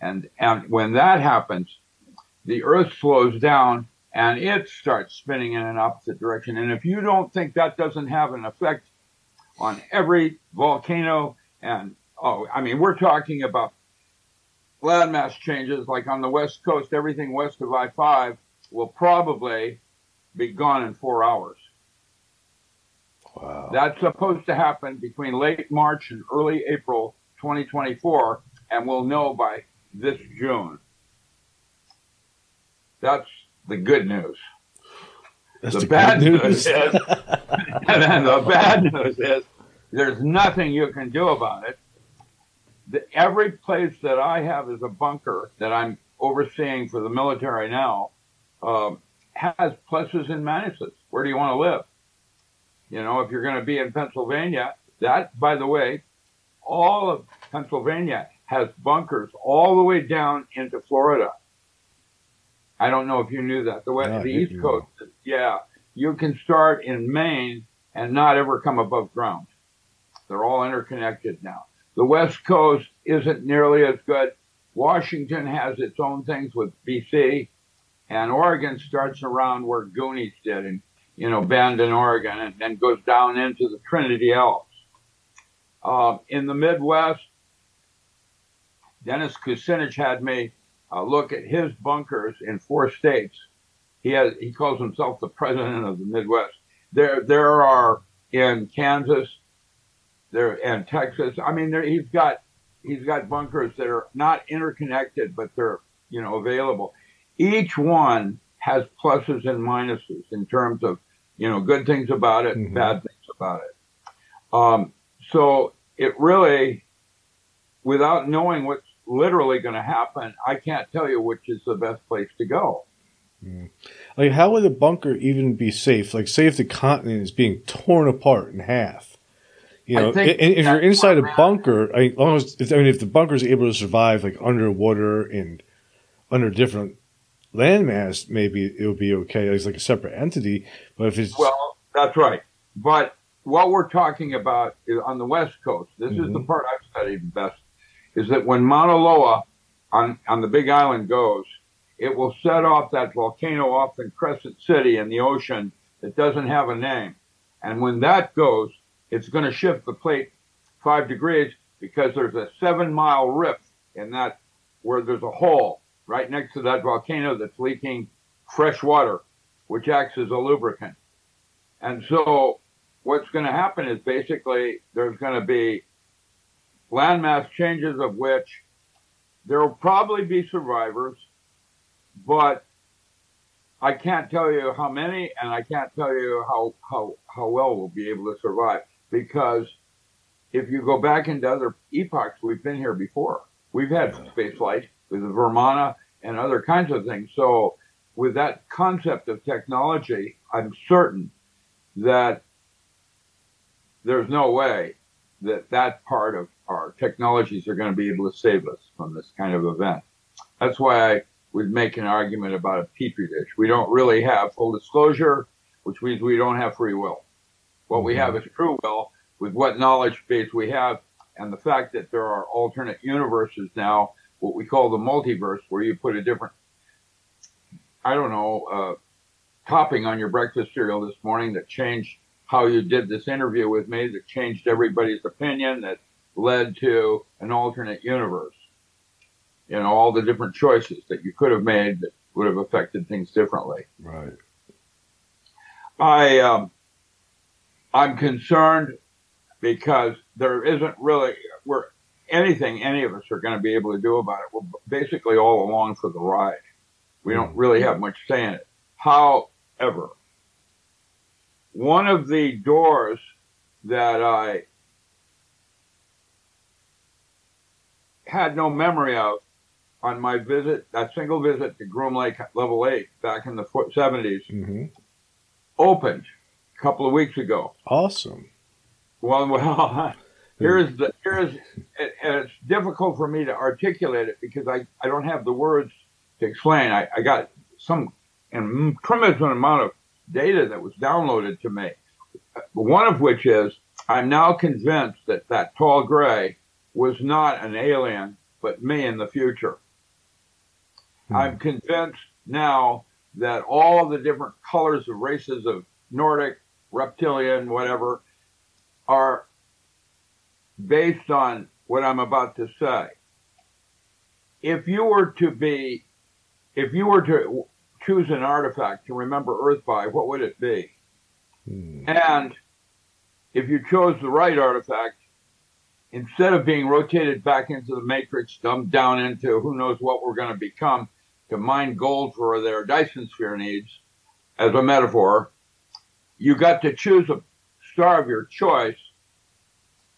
and 0.00 0.28
and 0.38 0.70
when 0.70 0.92
that 0.92 1.20
happens 1.20 1.78
the 2.44 2.62
earth 2.62 2.92
slows 3.00 3.40
down 3.40 3.88
and 4.14 4.38
it 4.38 4.68
starts 4.68 5.14
spinning 5.16 5.54
in 5.54 5.62
an 5.62 5.76
opposite 5.76 6.20
direction 6.20 6.56
and 6.56 6.70
if 6.70 6.84
you 6.84 7.00
don't 7.00 7.32
think 7.32 7.54
that 7.54 7.76
doesn't 7.76 8.06
have 8.06 8.32
an 8.32 8.44
effect 8.44 8.86
on 9.58 9.82
every 9.90 10.38
volcano 10.54 11.36
and 11.62 11.96
oh, 12.22 12.46
I 12.52 12.60
mean, 12.60 12.78
we're 12.78 12.96
talking 12.96 13.42
about 13.42 13.72
landmass 14.82 15.32
changes 15.32 15.86
like 15.88 16.06
on 16.06 16.20
the 16.20 16.28
west 16.28 16.64
coast, 16.64 16.92
everything 16.92 17.32
west 17.32 17.60
of 17.60 17.72
I 17.72 17.88
5 17.88 18.38
will 18.70 18.86
probably 18.86 19.80
be 20.34 20.52
gone 20.52 20.84
in 20.84 20.94
four 20.94 21.24
hours. 21.24 21.58
Wow. 23.34 23.70
That's 23.72 23.98
supposed 24.00 24.46
to 24.46 24.54
happen 24.54 24.96
between 24.98 25.34
late 25.34 25.70
March 25.70 26.10
and 26.10 26.22
early 26.32 26.64
April 26.68 27.16
2024, 27.40 28.42
and 28.70 28.86
we'll 28.86 29.04
know 29.04 29.34
by 29.34 29.64
this 29.94 30.18
June. 30.38 30.78
That's 33.00 33.28
the 33.68 33.76
good 33.76 34.06
news. 34.06 34.38
That's 35.62 35.74
the 35.74 35.80
the, 35.80 35.86
bad 35.86 36.22
news 36.22 36.42
news. 36.42 36.66
is- 36.66 36.94
And 37.88 38.02
then 38.02 38.24
the 38.24 38.40
bad 38.48 38.84
news 38.92 39.18
is 39.18 39.44
there's 39.90 40.22
nothing 40.22 40.72
you 40.72 40.88
can 40.92 41.10
do 41.10 41.28
about 41.28 41.68
it. 41.68 41.78
The, 42.88 43.04
every 43.14 43.52
place 43.52 43.94
that 44.02 44.18
I 44.18 44.42
have 44.42 44.70
as 44.70 44.82
a 44.82 44.88
bunker 44.88 45.52
that 45.58 45.72
I'm 45.72 45.98
overseeing 46.20 46.88
for 46.88 47.00
the 47.00 47.08
military 47.08 47.68
now 47.70 48.10
um, 48.62 49.00
has 49.34 49.72
pluses 49.90 50.30
and 50.30 50.44
minuses. 50.44 50.92
Where 51.10 51.24
do 51.24 51.30
you 51.30 51.36
want 51.36 51.52
to 51.52 51.56
live? 51.58 51.82
You 52.92 53.02
know, 53.02 53.20
if 53.20 53.30
you're 53.30 53.42
going 53.42 53.56
to 53.56 53.64
be 53.64 53.78
in 53.78 53.90
Pennsylvania, 53.90 54.74
that, 55.00 55.38
by 55.40 55.56
the 55.56 55.66
way, 55.66 56.02
all 56.60 57.10
of 57.10 57.24
Pennsylvania 57.50 58.28
has 58.44 58.68
bunkers 58.84 59.30
all 59.42 59.76
the 59.76 59.82
way 59.82 60.02
down 60.02 60.46
into 60.56 60.78
Florida. 60.82 61.30
I 62.78 62.90
don't 62.90 63.06
know 63.06 63.20
if 63.20 63.30
you 63.30 63.40
knew 63.40 63.64
that. 63.64 63.86
The, 63.86 63.94
West, 63.94 64.22
the 64.22 64.28
East 64.28 64.52
know. 64.52 64.60
Coast, 64.60 65.10
yeah, 65.24 65.60
you 65.94 66.12
can 66.12 66.38
start 66.44 66.84
in 66.84 67.10
Maine 67.10 67.64
and 67.94 68.12
not 68.12 68.36
ever 68.36 68.60
come 68.60 68.78
above 68.78 69.10
ground. 69.14 69.46
They're 70.28 70.44
all 70.44 70.62
interconnected 70.66 71.42
now. 71.42 71.64
The 71.96 72.04
West 72.04 72.44
Coast 72.44 72.88
isn't 73.06 73.42
nearly 73.42 73.86
as 73.86 73.96
good. 74.06 74.32
Washington 74.74 75.46
has 75.46 75.78
its 75.78 75.98
own 75.98 76.24
things 76.24 76.54
with 76.54 76.74
BC, 76.86 77.48
and 78.10 78.30
Oregon 78.30 78.78
starts 78.78 79.22
around 79.22 79.66
where 79.66 79.86
Goonies 79.86 80.34
did, 80.44 80.66
in 80.66 80.82
you 81.16 81.30
know 81.30 81.42
Bend 81.42 81.80
in 81.80 81.92
Oregon, 81.92 82.38
and 82.38 82.54
then 82.58 82.76
goes 82.76 82.98
down 83.06 83.38
into 83.38 83.68
the 83.68 83.80
Trinity 83.88 84.32
Alps. 84.32 84.68
Um, 85.82 86.20
in 86.28 86.46
the 86.46 86.54
Midwest, 86.54 87.22
Dennis 89.04 89.34
Kucinich 89.44 89.94
had 89.94 90.22
me 90.22 90.52
uh, 90.90 91.02
look 91.02 91.32
at 91.32 91.44
his 91.44 91.72
bunkers 91.80 92.36
in 92.46 92.58
four 92.58 92.90
states. 92.90 93.36
He 94.02 94.10
has 94.10 94.34
he 94.40 94.52
calls 94.52 94.80
himself 94.80 95.20
the 95.20 95.28
president 95.28 95.84
of 95.84 95.98
the 95.98 96.04
Midwest. 96.04 96.54
There 96.92 97.22
there 97.22 97.62
are 97.62 98.02
in 98.32 98.66
Kansas, 98.66 99.28
there 100.30 100.64
and 100.64 100.86
Texas. 100.86 101.36
I 101.44 101.52
mean, 101.52 101.70
there, 101.70 101.82
he's 101.82 102.08
got 102.12 102.42
he's 102.82 103.04
got 103.04 103.28
bunkers 103.28 103.72
that 103.76 103.86
are 103.86 104.08
not 104.14 104.42
interconnected, 104.48 105.36
but 105.36 105.50
they're 105.56 105.80
you 106.10 106.22
know 106.22 106.36
available. 106.36 106.94
Each 107.38 107.76
one 107.76 108.38
has 108.58 108.84
pluses 109.02 109.46
and 109.48 109.58
minuses 109.58 110.24
in 110.30 110.46
terms 110.46 110.84
of 110.84 110.98
you 111.36 111.48
know 111.48 111.60
good 111.60 111.86
things 111.86 112.10
about 112.10 112.46
it, 112.46 112.56
Mhm. 112.56 112.74
bad 112.74 113.02
things 113.02 113.26
about 113.34 113.60
it. 113.62 113.76
Um, 114.52 114.92
so 115.30 115.72
it 115.96 116.18
really, 116.18 116.84
without 117.84 118.28
knowing 118.28 118.64
what's 118.64 118.86
literally 119.06 119.58
going 119.58 119.74
to 119.74 119.82
happen, 119.82 120.34
I 120.46 120.56
can't 120.56 120.90
tell 120.92 121.08
you 121.08 121.20
which 121.20 121.48
is 121.48 121.60
the 121.66 121.74
best 121.74 122.06
place 122.08 122.28
to 122.38 122.44
go. 122.46 122.84
Like, 124.16 124.32
how 124.32 124.50
would 124.52 124.64
a 124.64 124.70
bunker 124.70 125.14
even 125.16 125.54
be 125.54 125.70
safe? 125.70 126.14
Like, 126.14 126.28
say 126.28 126.46
if 126.46 126.56
the 126.56 126.64
continent 126.64 127.22
is 127.22 127.30
being 127.30 127.60
torn 127.60 128.08
apart 128.08 128.52
in 128.52 128.60
half. 128.60 129.16
You 129.84 129.96
know, 129.96 130.12
if 130.14 130.64
you're 130.64 130.78
inside 130.78 131.18
a 131.18 131.22
bunker, 131.36 131.94
I 131.94 132.10
almost. 132.16 132.60
If, 132.60 132.72
I 132.72 132.76
mean, 132.76 132.86
if 132.86 133.00
the 133.00 133.06
bunker 133.06 133.34
is 133.34 133.42
able 133.42 133.66
to 133.66 133.74
survive 133.74 134.22
like 134.22 134.36
underwater 134.40 135.22
and 135.22 135.60
under 136.30 136.50
different 136.50 136.96
landmass, 137.54 138.28
maybe 138.30 138.64
it 138.66 138.86
would 138.86 138.98
be 138.98 139.14
okay. 139.14 139.48
It's 139.48 139.66
like 139.66 139.76
a 139.76 139.80
separate 139.80 140.14
entity. 140.14 140.66
But 140.96 141.08
if 141.08 141.18
it's 141.18 141.38
Well, 141.38 141.76
that's 141.94 142.16
right. 142.16 142.42
But 142.76 143.14
what 143.44 143.70
we're 143.70 143.88
talking 143.88 144.34
about 144.34 144.76
is 144.86 144.98
on 145.04 145.18
the 145.18 145.26
West 145.26 145.54
Coast. 145.64 145.90
This 145.98 146.12
is 146.12 146.16
the 146.32 146.40
Mhm. 146.40 146.46
part 146.46 146.64
I've 146.72 146.86
studied 146.90 147.34
best. 147.34 147.60
Is 148.14 148.28
that 148.28 148.46
when 148.46 148.64
Mauna 148.64 148.96
Loa 148.96 149.42
on 149.92 150.18
on 150.28 150.40
the 150.40 150.48
Big 150.48 150.68
Island 150.68 151.08
goes, 151.08 151.44
it 151.98 152.16
will 152.16 152.34
set 152.42 152.64
off 152.64 152.90
that 152.92 153.12
volcano 153.14 153.72
off 153.72 153.98
in 153.98 154.10
Crescent 154.12 154.60
City 154.60 154.96
in 154.96 155.08
the 155.08 155.20
ocean 155.20 155.72
that 156.00 156.16
doesn't 156.16 156.46
have 156.48 156.68
a 156.68 156.74
name. 156.74 157.16
And 157.62 157.80
when 157.80 158.00
that 158.00 158.34
goes, 158.34 158.72
it's 159.10 159.28
going 159.28 159.44
to 159.44 159.52
shift 159.52 159.84
the 159.84 159.92
plate 159.92 160.32
five 160.82 161.06
degrees 161.08 161.52
because 161.78 162.14
there's 162.14 162.34
a 162.34 162.48
seven 162.58 162.92
mile 162.92 163.28
rift 163.30 163.64
in 163.94 164.10
that 164.12 164.40
where 164.80 165.02
there's 165.02 165.22
a 165.22 165.30
hole 165.30 165.81
right 166.12 166.30
next 166.30 166.52
to 166.52 166.60
that 166.60 166.82
volcano 166.82 167.38
that's 167.38 167.58
leaking 167.58 168.06
fresh 168.54 168.82
water, 168.82 169.20
which 169.68 169.88
acts 169.88 170.18
as 170.18 170.28
a 170.28 170.36
lubricant. 170.36 170.94
And 171.80 172.04
so 172.06 172.60
what's 173.02 173.28
going 173.30 173.46
to 173.46 173.50
happen 173.50 173.88
is 173.88 173.98
basically 174.00 174.80
there's 174.92 175.16
going 175.16 175.40
to 175.40 175.46
be 175.46 175.84
landmass 176.90 177.50
changes 177.52 177.98
of 177.98 178.16
which 178.16 178.46
there 179.46 179.60
will 179.60 179.70
probably 179.70 180.26
be 180.26 180.46
survivors, 180.50 181.16
but 182.26 182.66
I 183.80 183.94
can't 183.94 184.30
tell 184.30 184.52
you 184.52 184.74
how 184.76 184.90
many, 184.90 185.30
and 185.40 185.50
I 185.50 185.62
can't 185.62 185.90
tell 185.96 186.12
you 186.12 186.44
how 186.46 186.74
how 186.88 187.14
how 187.34 187.48
well 187.48 187.74
we'll 187.74 187.88
be 187.88 188.10
able 188.10 188.26
to 188.26 188.38
survive 188.42 188.82
because 189.10 189.66
if 190.52 190.70
you 190.70 190.82
go 190.82 191.00
back 191.00 191.26
into 191.26 191.50
other 191.50 191.74
epochs, 191.90 192.38
we've 192.42 192.62
been 192.62 192.76
here 192.76 192.92
before. 192.92 193.44
We've 193.72 193.88
had 193.88 194.14
space 194.32 194.54
flight 194.58 194.90
with 195.08 195.22
the 195.22 195.28
Vimana 195.28 195.94
and 196.22 196.38
other 196.38 196.62
kinds 196.62 196.92
of 196.92 197.04
things. 197.04 197.30
So 197.34 197.76
with 198.16 198.34
that 198.34 198.68
concept 198.68 199.28
of 199.28 199.44
technology, 199.44 200.38
I'm 200.52 200.72
certain 200.88 201.30
that 201.96 202.42
there's 204.04 204.28
no 204.28 204.50
way 204.50 204.94
that 205.42 205.68
that 205.70 206.04
part 206.04 206.34
of 206.34 206.48
our 206.68 206.94
technologies 206.98 207.66
are 207.68 207.74
going 207.74 207.90
to 207.90 207.96
be 207.96 208.08
able 208.08 208.30
to 208.30 208.36
save 208.36 208.66
us 208.68 208.78
from 208.96 209.14
this 209.14 209.32
kind 209.36 209.54
of 209.54 209.64
event. 209.64 210.02
That's 210.60 210.78
why 210.78 211.14
I 211.14 211.22
would 211.52 211.70
make 211.70 211.96
an 211.96 212.06
argument 212.06 212.54
about 212.54 212.80
a 212.80 212.88
petri 212.98 213.28
dish. 213.28 213.48
We 213.58 213.68
don't 213.68 213.90
really 213.90 214.22
have 214.22 214.54
full 214.54 214.72
disclosure, 214.72 215.48
which 215.82 216.00
means 216.02 216.22
we 216.22 216.36
don't 216.36 216.56
have 216.56 216.76
free 216.76 216.94
will. 216.94 217.24
What 217.88 218.04
we 218.04 218.16
have 218.16 218.34
mm-hmm. 218.34 218.48
is 218.48 218.54
true 218.54 218.78
will 218.82 219.10
with 219.38 219.52
what 219.52 219.78
knowledge 219.78 220.24
base 220.28 220.54
we 220.54 220.70
have 220.70 221.00
and 221.36 221.52
the 221.52 221.56
fact 221.56 221.92
that 221.92 222.10
there 222.10 222.24
are 222.24 222.44
alternate 222.44 222.98
universes 223.02 223.68
now, 223.74 224.12
what 224.42 224.56
we 224.56 224.64
call 224.64 224.90
the 224.90 224.98
multiverse, 224.98 225.60
where 225.68 225.82
you 225.82 225.94
put 225.94 226.16
a 226.16 226.22
different, 226.22 226.52
I 228.04 228.14
don't 228.14 228.30
know, 228.30 228.64
uh, 228.64 228.94
topping 229.70 230.04
on 230.04 230.18
your 230.18 230.30
breakfast 230.30 230.74
cereal 230.74 231.06
this 231.06 231.14
morning 231.22 231.52
that 231.52 231.68
changed 231.68 232.18
how 232.46 232.66
you 232.66 232.82
did 232.82 233.08
this 233.08 233.28
interview 233.28 233.68
with 233.68 233.86
me, 233.86 234.08
that 234.08 234.26
changed 234.26 234.66
everybody's 234.66 235.24
opinion, 235.24 235.82
that 235.82 235.98
led 236.34 236.76
to 236.78 237.24
an 237.38 237.52
alternate 237.52 238.02
universe. 238.02 238.56
You 239.68 239.78
know, 239.78 239.92
all 239.92 240.10
the 240.10 240.22
different 240.22 240.56
choices 240.56 241.04
that 241.08 241.22
you 241.22 241.32
could 241.32 241.52
have 241.52 241.62
made 241.62 242.00
that 242.00 242.12
would 242.34 242.48
have 242.48 242.56
affected 242.56 243.06
things 243.06 243.30
differently. 243.30 243.84
Right. 244.00 244.32
I 246.00 246.40
um, 246.40 246.72
I'm 247.94 248.16
concerned 248.16 248.98
because 249.60 250.16
there 250.36 250.64
isn't 250.64 250.96
really 250.98 251.34
we're 251.64 251.84
anything 252.32 252.82
any 252.82 253.04
of 253.04 253.14
us 253.14 253.22
are 253.30 253.40
going 253.40 253.56
to 253.56 253.60
be 253.60 253.74
able 253.74 253.92
to 253.92 254.00
do 254.00 254.16
about 254.16 254.40
it. 254.40 254.46
We're 254.52 254.62
basically 254.88 255.36
all 255.36 255.68
along 255.68 255.96
for 255.96 256.10
the 256.10 256.18
ride. 256.18 256.56
We 257.24 257.34
don't 257.34 257.54
really 257.54 257.82
have 257.82 258.00
much 258.00 258.16
say 258.28 258.44
in 258.44 258.54
it. 258.54 258.66
However, 258.96 260.10
one 261.72 262.06
of 262.06 262.28
the 262.28 262.56
doors 262.56 263.20
that 263.84 264.22
I 264.22 264.64
had 268.26 268.56
no 268.56 268.70
memory 268.70 269.16
of 269.16 269.38
on 270.02 270.20
my 270.20 270.38
visit, 270.38 270.90
that 270.92 271.10
single 271.14 271.40
visit 271.40 271.78
to 271.78 271.84
Groom 271.84 272.16
Lake 272.16 272.36
Level 272.54 272.86
8 272.86 273.06
back 273.22 273.46
in 273.46 273.54
the 273.56 273.64
70s, 273.64 274.40
hmm 274.48 274.86
opened 275.78 276.24
a 276.76 276.82
couple 276.82 277.06
of 277.06 277.12
weeks 277.12 277.36
ago. 277.38 277.74
Awesome. 277.86 278.50
Well, 279.20 279.48
well, 279.48 280.14
here's 280.62 280.96
the 280.96 281.12
here's 281.22 281.54
and 281.98 282.36
it's 282.36 282.52
difficult 282.66 283.16
for 283.16 283.28
me 283.28 283.44
to 283.44 283.54
articulate 283.54 284.28
it 284.28 284.38
because 284.40 284.66
I, 284.68 284.86
I 285.02 285.08
don't 285.08 285.24
have 285.24 285.44
the 285.44 285.52
words 285.52 285.92
to 286.40 286.46
explain. 286.46 286.90
I, 286.90 287.08
I 287.16 287.22
got 287.22 287.50
some 287.78 288.12
and 288.52 288.96
tremendous 289.02 289.40
amount 289.40 289.82
of 289.82 289.90
data 290.30 290.66
that 290.68 290.80
was 290.80 290.92
downloaded 291.00 291.60
to 291.60 291.70
me. 291.70 291.90
One 292.72 293.06
of 293.06 293.20
which 293.20 293.46
is 293.46 293.72
I'm 294.08 294.28
now 294.28 294.52
convinced 294.52 295.20
that 295.26 295.48
that 295.48 295.76
tall 295.76 296.04
gray 296.04 296.58
was 296.94 297.16
not 297.20 297.64
an 297.64 297.74
alien, 297.74 298.36
but 298.60 298.82
me 298.82 299.06
in 299.06 299.16
the 299.16 299.28
future. 299.28 299.78
Hmm. 301.28 301.36
I'm 301.36 301.58
convinced 301.58 302.20
now 302.46 303.06
that 303.36 303.62
all 303.62 304.08
the 304.08 304.18
different 304.18 304.54
colors 304.68 305.08
of 305.08 305.16
races 305.16 305.64
of 305.66 305.84
Nordic, 306.10 306.58
reptilian, 306.90 307.70
whatever, 307.70 308.22
are 309.08 309.46
based 310.86 311.30
on 311.30 311.68
what 311.86 312.04
I'm 312.04 312.18
about 312.18 312.56
to 312.56 312.68
say. 312.78 313.08
If 314.62 314.86
you 314.86 315.04
were 315.04 315.32
to 315.38 315.50
be, 315.50 316.04
if 316.74 316.92
you 316.92 317.06
were 317.06 317.22
to 317.22 317.66
choose 318.06 318.30
an 318.30 318.42
artifact 318.42 319.06
to 319.06 319.14
remember 319.14 319.56
Earth 319.62 319.84
by, 319.84 320.06
what 320.06 320.28
would 320.28 320.40
it 320.40 320.58
be? 320.60 320.90
Hmm. 321.68 322.04
And 322.08 322.54
if 323.54 323.68
you 323.68 323.80
chose 323.90 324.16
the 324.20 324.30
right 324.30 324.58
artifact, 324.58 325.16
instead 326.12 326.52
of 326.52 326.64
being 326.64 326.88
rotated 326.88 327.42
back 327.42 327.70
into 327.70 327.94
the 327.94 328.02
matrix, 328.02 328.58
dumbed 328.58 328.90
down 328.90 329.20
into 329.20 329.60
who 329.60 329.76
knows 329.76 329.98
what 330.00 330.22
we're 330.22 330.34
going 330.34 330.52
to 330.52 330.58
become 330.58 331.08
to 331.50 331.56
mine 331.56 331.96
gold 331.96 332.34
for 332.34 332.60
their 332.60 332.84
Dyson 332.84 333.28
sphere 333.34 333.56
needs, 333.56 333.88
as 334.58 334.74
a 334.74 334.82
metaphor, 334.82 335.52
you 336.38 336.54
got 336.54 336.82
to 336.82 336.94
choose 336.94 337.28
a 337.28 337.40
star 337.92 338.20
of 338.20 338.28
your 338.28 338.44
choice 338.44 338.96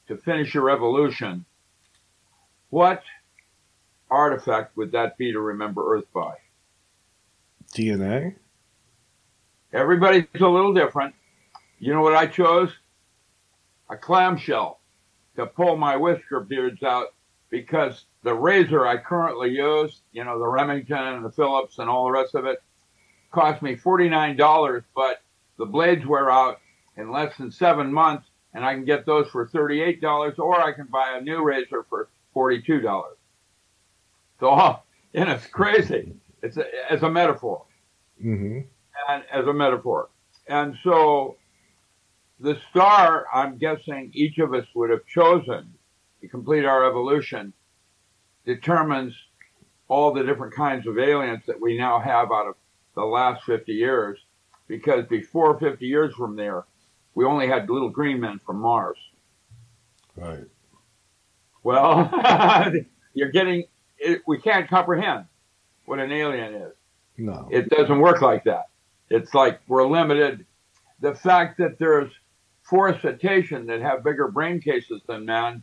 to 0.09 0.17
finish 0.17 0.55
your 0.55 0.71
evolution. 0.71 1.45
What 2.71 3.03
artifact 4.11 4.77
would 4.77 4.93
that 4.93 5.17
be 5.17 5.33
to 5.33 5.41
remember 5.41 5.97
Earth 5.97 6.07
by? 6.13 6.35
DNA. 7.75 8.37
Everybody's 9.73 10.27
a 10.35 10.47
little 10.47 10.73
different. 10.73 11.15
You 11.79 11.93
know 11.93 12.03
what 12.03 12.15
I 12.15 12.27
chose? 12.27 12.71
A 13.91 13.97
clamshell 13.97 14.81
to 15.37 15.47
pull 15.47 15.77
my 15.77 15.97
whisker 15.97 16.41
beards 16.41 16.83
out 16.83 17.09
because 17.51 18.07
the 18.23 18.35
razor 18.35 18.87
I 18.87 18.97
currently 18.97 19.51
use, 19.51 20.03
you 20.13 20.25
know, 20.25 20.39
the 20.39 20.47
Remington 20.47 20.97
and 20.97 21.25
the 21.25 21.31
Phillips 21.31 21.79
and 21.79 21.89
all 21.89 22.05
the 22.05 22.13
rest 22.13 22.35
of 22.35 22.47
it, 22.47 22.63
cost 23.33 23.63
me 23.63 23.77
$49, 23.77 24.85
but 24.95 25.21
the 25.59 25.67
blades 25.67 26.07
wear 26.07 26.31
out 26.31 26.61
in 26.97 27.11
less 27.11 27.37
than 27.37 27.51
seven 27.51 27.93
months 27.93 28.27
and 28.55 28.65
I 28.65 28.75
can 28.75 28.85
get 28.85 29.07
those 29.07 29.29
for 29.29 29.47
$38 29.49 30.39
or 30.39 30.61
I 30.61 30.73
can 30.73 30.87
buy 30.87 31.17
a 31.19 31.21
new 31.21 31.43
razor 31.43 31.85
for 31.89 32.09
$42. 32.35 33.05
So, 34.41 34.79
and 35.15 35.29
it's 35.29 35.47
crazy. 35.47 36.15
It's 36.43 36.57
a, 36.57 36.67
as 36.93 37.03
a 37.03 37.11
metaphor 37.11 37.65
hmm 38.21 38.61
and 39.09 39.25
as 39.33 39.47
a 39.47 39.53
metaphor. 39.53 40.09
And 40.49 40.77
so 40.85 41.37
the 42.41 42.59
star, 42.71 43.27
I'm 43.33 43.59
guessing 43.59 44.11
each 44.15 44.39
of 44.39 44.55
us 44.55 44.67
would 44.75 44.91
have 44.91 45.07
chosen 45.07 45.75
to 46.21 46.29
complete 46.29 46.65
our 46.65 46.85
evolution 46.89 47.53
determines 48.47 49.15
all 49.89 50.13
the 50.13 50.23
different 50.23 50.55
kinds 50.55 50.87
of 50.87 50.99
aliens 50.99 51.43
that 51.47 51.61
we 51.61 51.77
now 51.77 51.99
have 51.99 52.31
out 52.33 52.47
of 52.49 52.55
the 52.95 53.05
last 53.05 53.45
50 53.45 53.73
years. 53.73 54.19
Because 54.69 55.07
before 55.09 55.59
50 55.59 55.87
years 55.87 56.15
from 56.15 56.37
there, 56.37 56.65
we 57.15 57.25
only 57.25 57.47
had 57.47 57.69
little 57.71 57.91
green 57.91 58.21
men 58.21 58.41
from 58.45 58.61
Mars. 58.61 58.99
Right. 60.17 60.45
Well, 61.63 62.11
you're 63.15 63.31
getting, 63.31 63.65
it, 63.99 64.23
we 64.27 64.39
can't 64.39 64.69
comprehend 64.69 65.27
what 65.87 65.99
an 65.99 66.13
alien 66.13 66.55
is. 66.55 66.73
No. 67.17 67.49
It 67.51 67.69
doesn't 67.71 68.01
work 68.01 68.21
like 68.21 68.45
that. 68.45 68.71
It's 69.09 69.35
like 69.35 69.61
we're 69.69 69.87
limited. 69.87 70.47
The 71.01 71.15
fact 71.15 71.59
that 71.59 71.79
there's 71.79 72.11
four 72.63 72.99
cetacean 72.99 73.67
that 73.67 73.81
have 73.81 74.03
bigger 74.03 74.29
brain 74.29 74.61
cases 74.61 75.03
than 75.07 75.25
man 75.25 75.63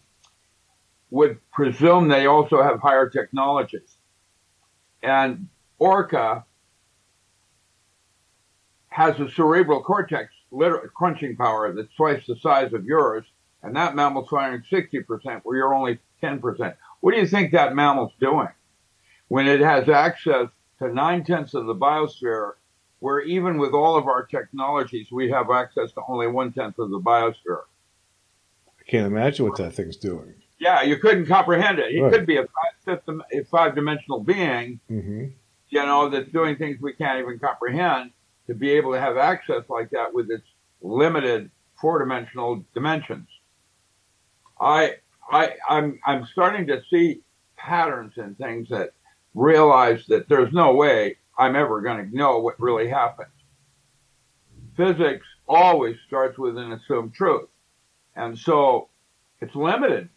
would 1.09 1.37
presume 1.51 2.07
they 2.07 2.25
also 2.25 2.63
have 2.63 2.79
higher 2.79 3.09
technologies. 3.09 3.97
And 5.03 5.49
orca 5.77 6.45
has 8.89 9.19
a 9.19 9.29
cerebral 9.31 9.81
cortex 9.83 10.31
liter- 10.51 10.91
crunching 10.95 11.35
power 11.35 11.71
that's 11.73 11.93
twice 11.95 12.25
the 12.27 12.35
size 12.37 12.73
of 12.73 12.85
yours, 12.85 13.25
and 13.63 13.75
that 13.75 13.95
mammal's 13.95 14.29
firing 14.29 14.63
60%, 14.71 15.41
where 15.43 15.57
you're 15.57 15.73
only 15.73 15.99
10%. 16.21 16.75
What 16.99 17.13
do 17.13 17.19
you 17.19 17.27
think 17.27 17.51
that 17.51 17.75
mammal's 17.75 18.13
doing 18.19 18.49
when 19.29 19.47
it 19.47 19.59
has 19.61 19.89
access 19.89 20.47
to 20.79 20.93
nine 20.93 21.23
tenths 21.23 21.53
of 21.53 21.65
the 21.65 21.75
biosphere, 21.75 22.53
where 22.99 23.21
even 23.21 23.57
with 23.57 23.73
all 23.73 23.95
of 23.95 24.07
our 24.07 24.23
technologies, 24.25 25.11
we 25.11 25.29
have 25.31 25.49
access 25.49 25.91
to 25.93 26.01
only 26.07 26.27
one 26.27 26.51
tenth 26.51 26.77
of 26.79 26.89
the 26.91 26.99
biosphere? 26.99 27.63
I 28.79 28.83
can't 28.87 29.07
imagine 29.07 29.45
what 29.45 29.57
that 29.57 29.73
thing's 29.73 29.97
doing. 29.97 30.33
Yeah, 30.59 30.83
you 30.83 30.97
couldn't 30.97 31.25
comprehend 31.25 31.79
it. 31.79 31.91
He 31.91 32.01
Right. 32.01 32.11
could 32.13 32.25
be 32.27 32.37
a 32.37 32.45
five, 32.85 33.47
five-dimensional 33.49 34.19
being, 34.21 34.79
hmm 34.87 35.25
you 35.73 35.79
know, 35.85 36.09
that's 36.09 36.29
doing 36.31 36.57
things 36.57 36.81
we 36.81 36.91
can't 36.91 37.21
even 37.21 37.39
comprehend. 37.39 38.11
To 38.51 38.55
be 38.55 38.71
able 38.71 38.91
to 38.91 38.99
have 38.99 39.15
access 39.15 39.63
like 39.69 39.91
that 39.91 40.13
with 40.13 40.29
its 40.29 40.43
limited 40.81 41.49
four-dimensional 41.79 42.65
dimensions, 42.73 43.29
I, 44.59 44.95
I, 45.31 45.53
I'm, 45.69 45.97
I'm 46.05 46.27
starting 46.33 46.67
to 46.67 46.81
see 46.89 47.21
patterns 47.55 48.11
in 48.17 48.35
things 48.35 48.67
that 48.67 48.91
realize 49.33 50.05
that 50.07 50.27
there's 50.27 50.51
no 50.51 50.75
way 50.75 51.15
I'm 51.37 51.55
ever 51.55 51.79
going 51.79 52.09
to 52.09 52.13
know 52.13 52.39
what 52.39 52.59
really 52.59 52.89
happened. 52.89 53.31
Physics 54.75 55.25
always 55.47 55.95
starts 56.05 56.37
with 56.37 56.57
an 56.57 56.73
assumed 56.73 57.13
truth, 57.13 57.47
and 58.17 58.37
so 58.37 58.89
it's 59.39 59.55
limited 59.55 60.09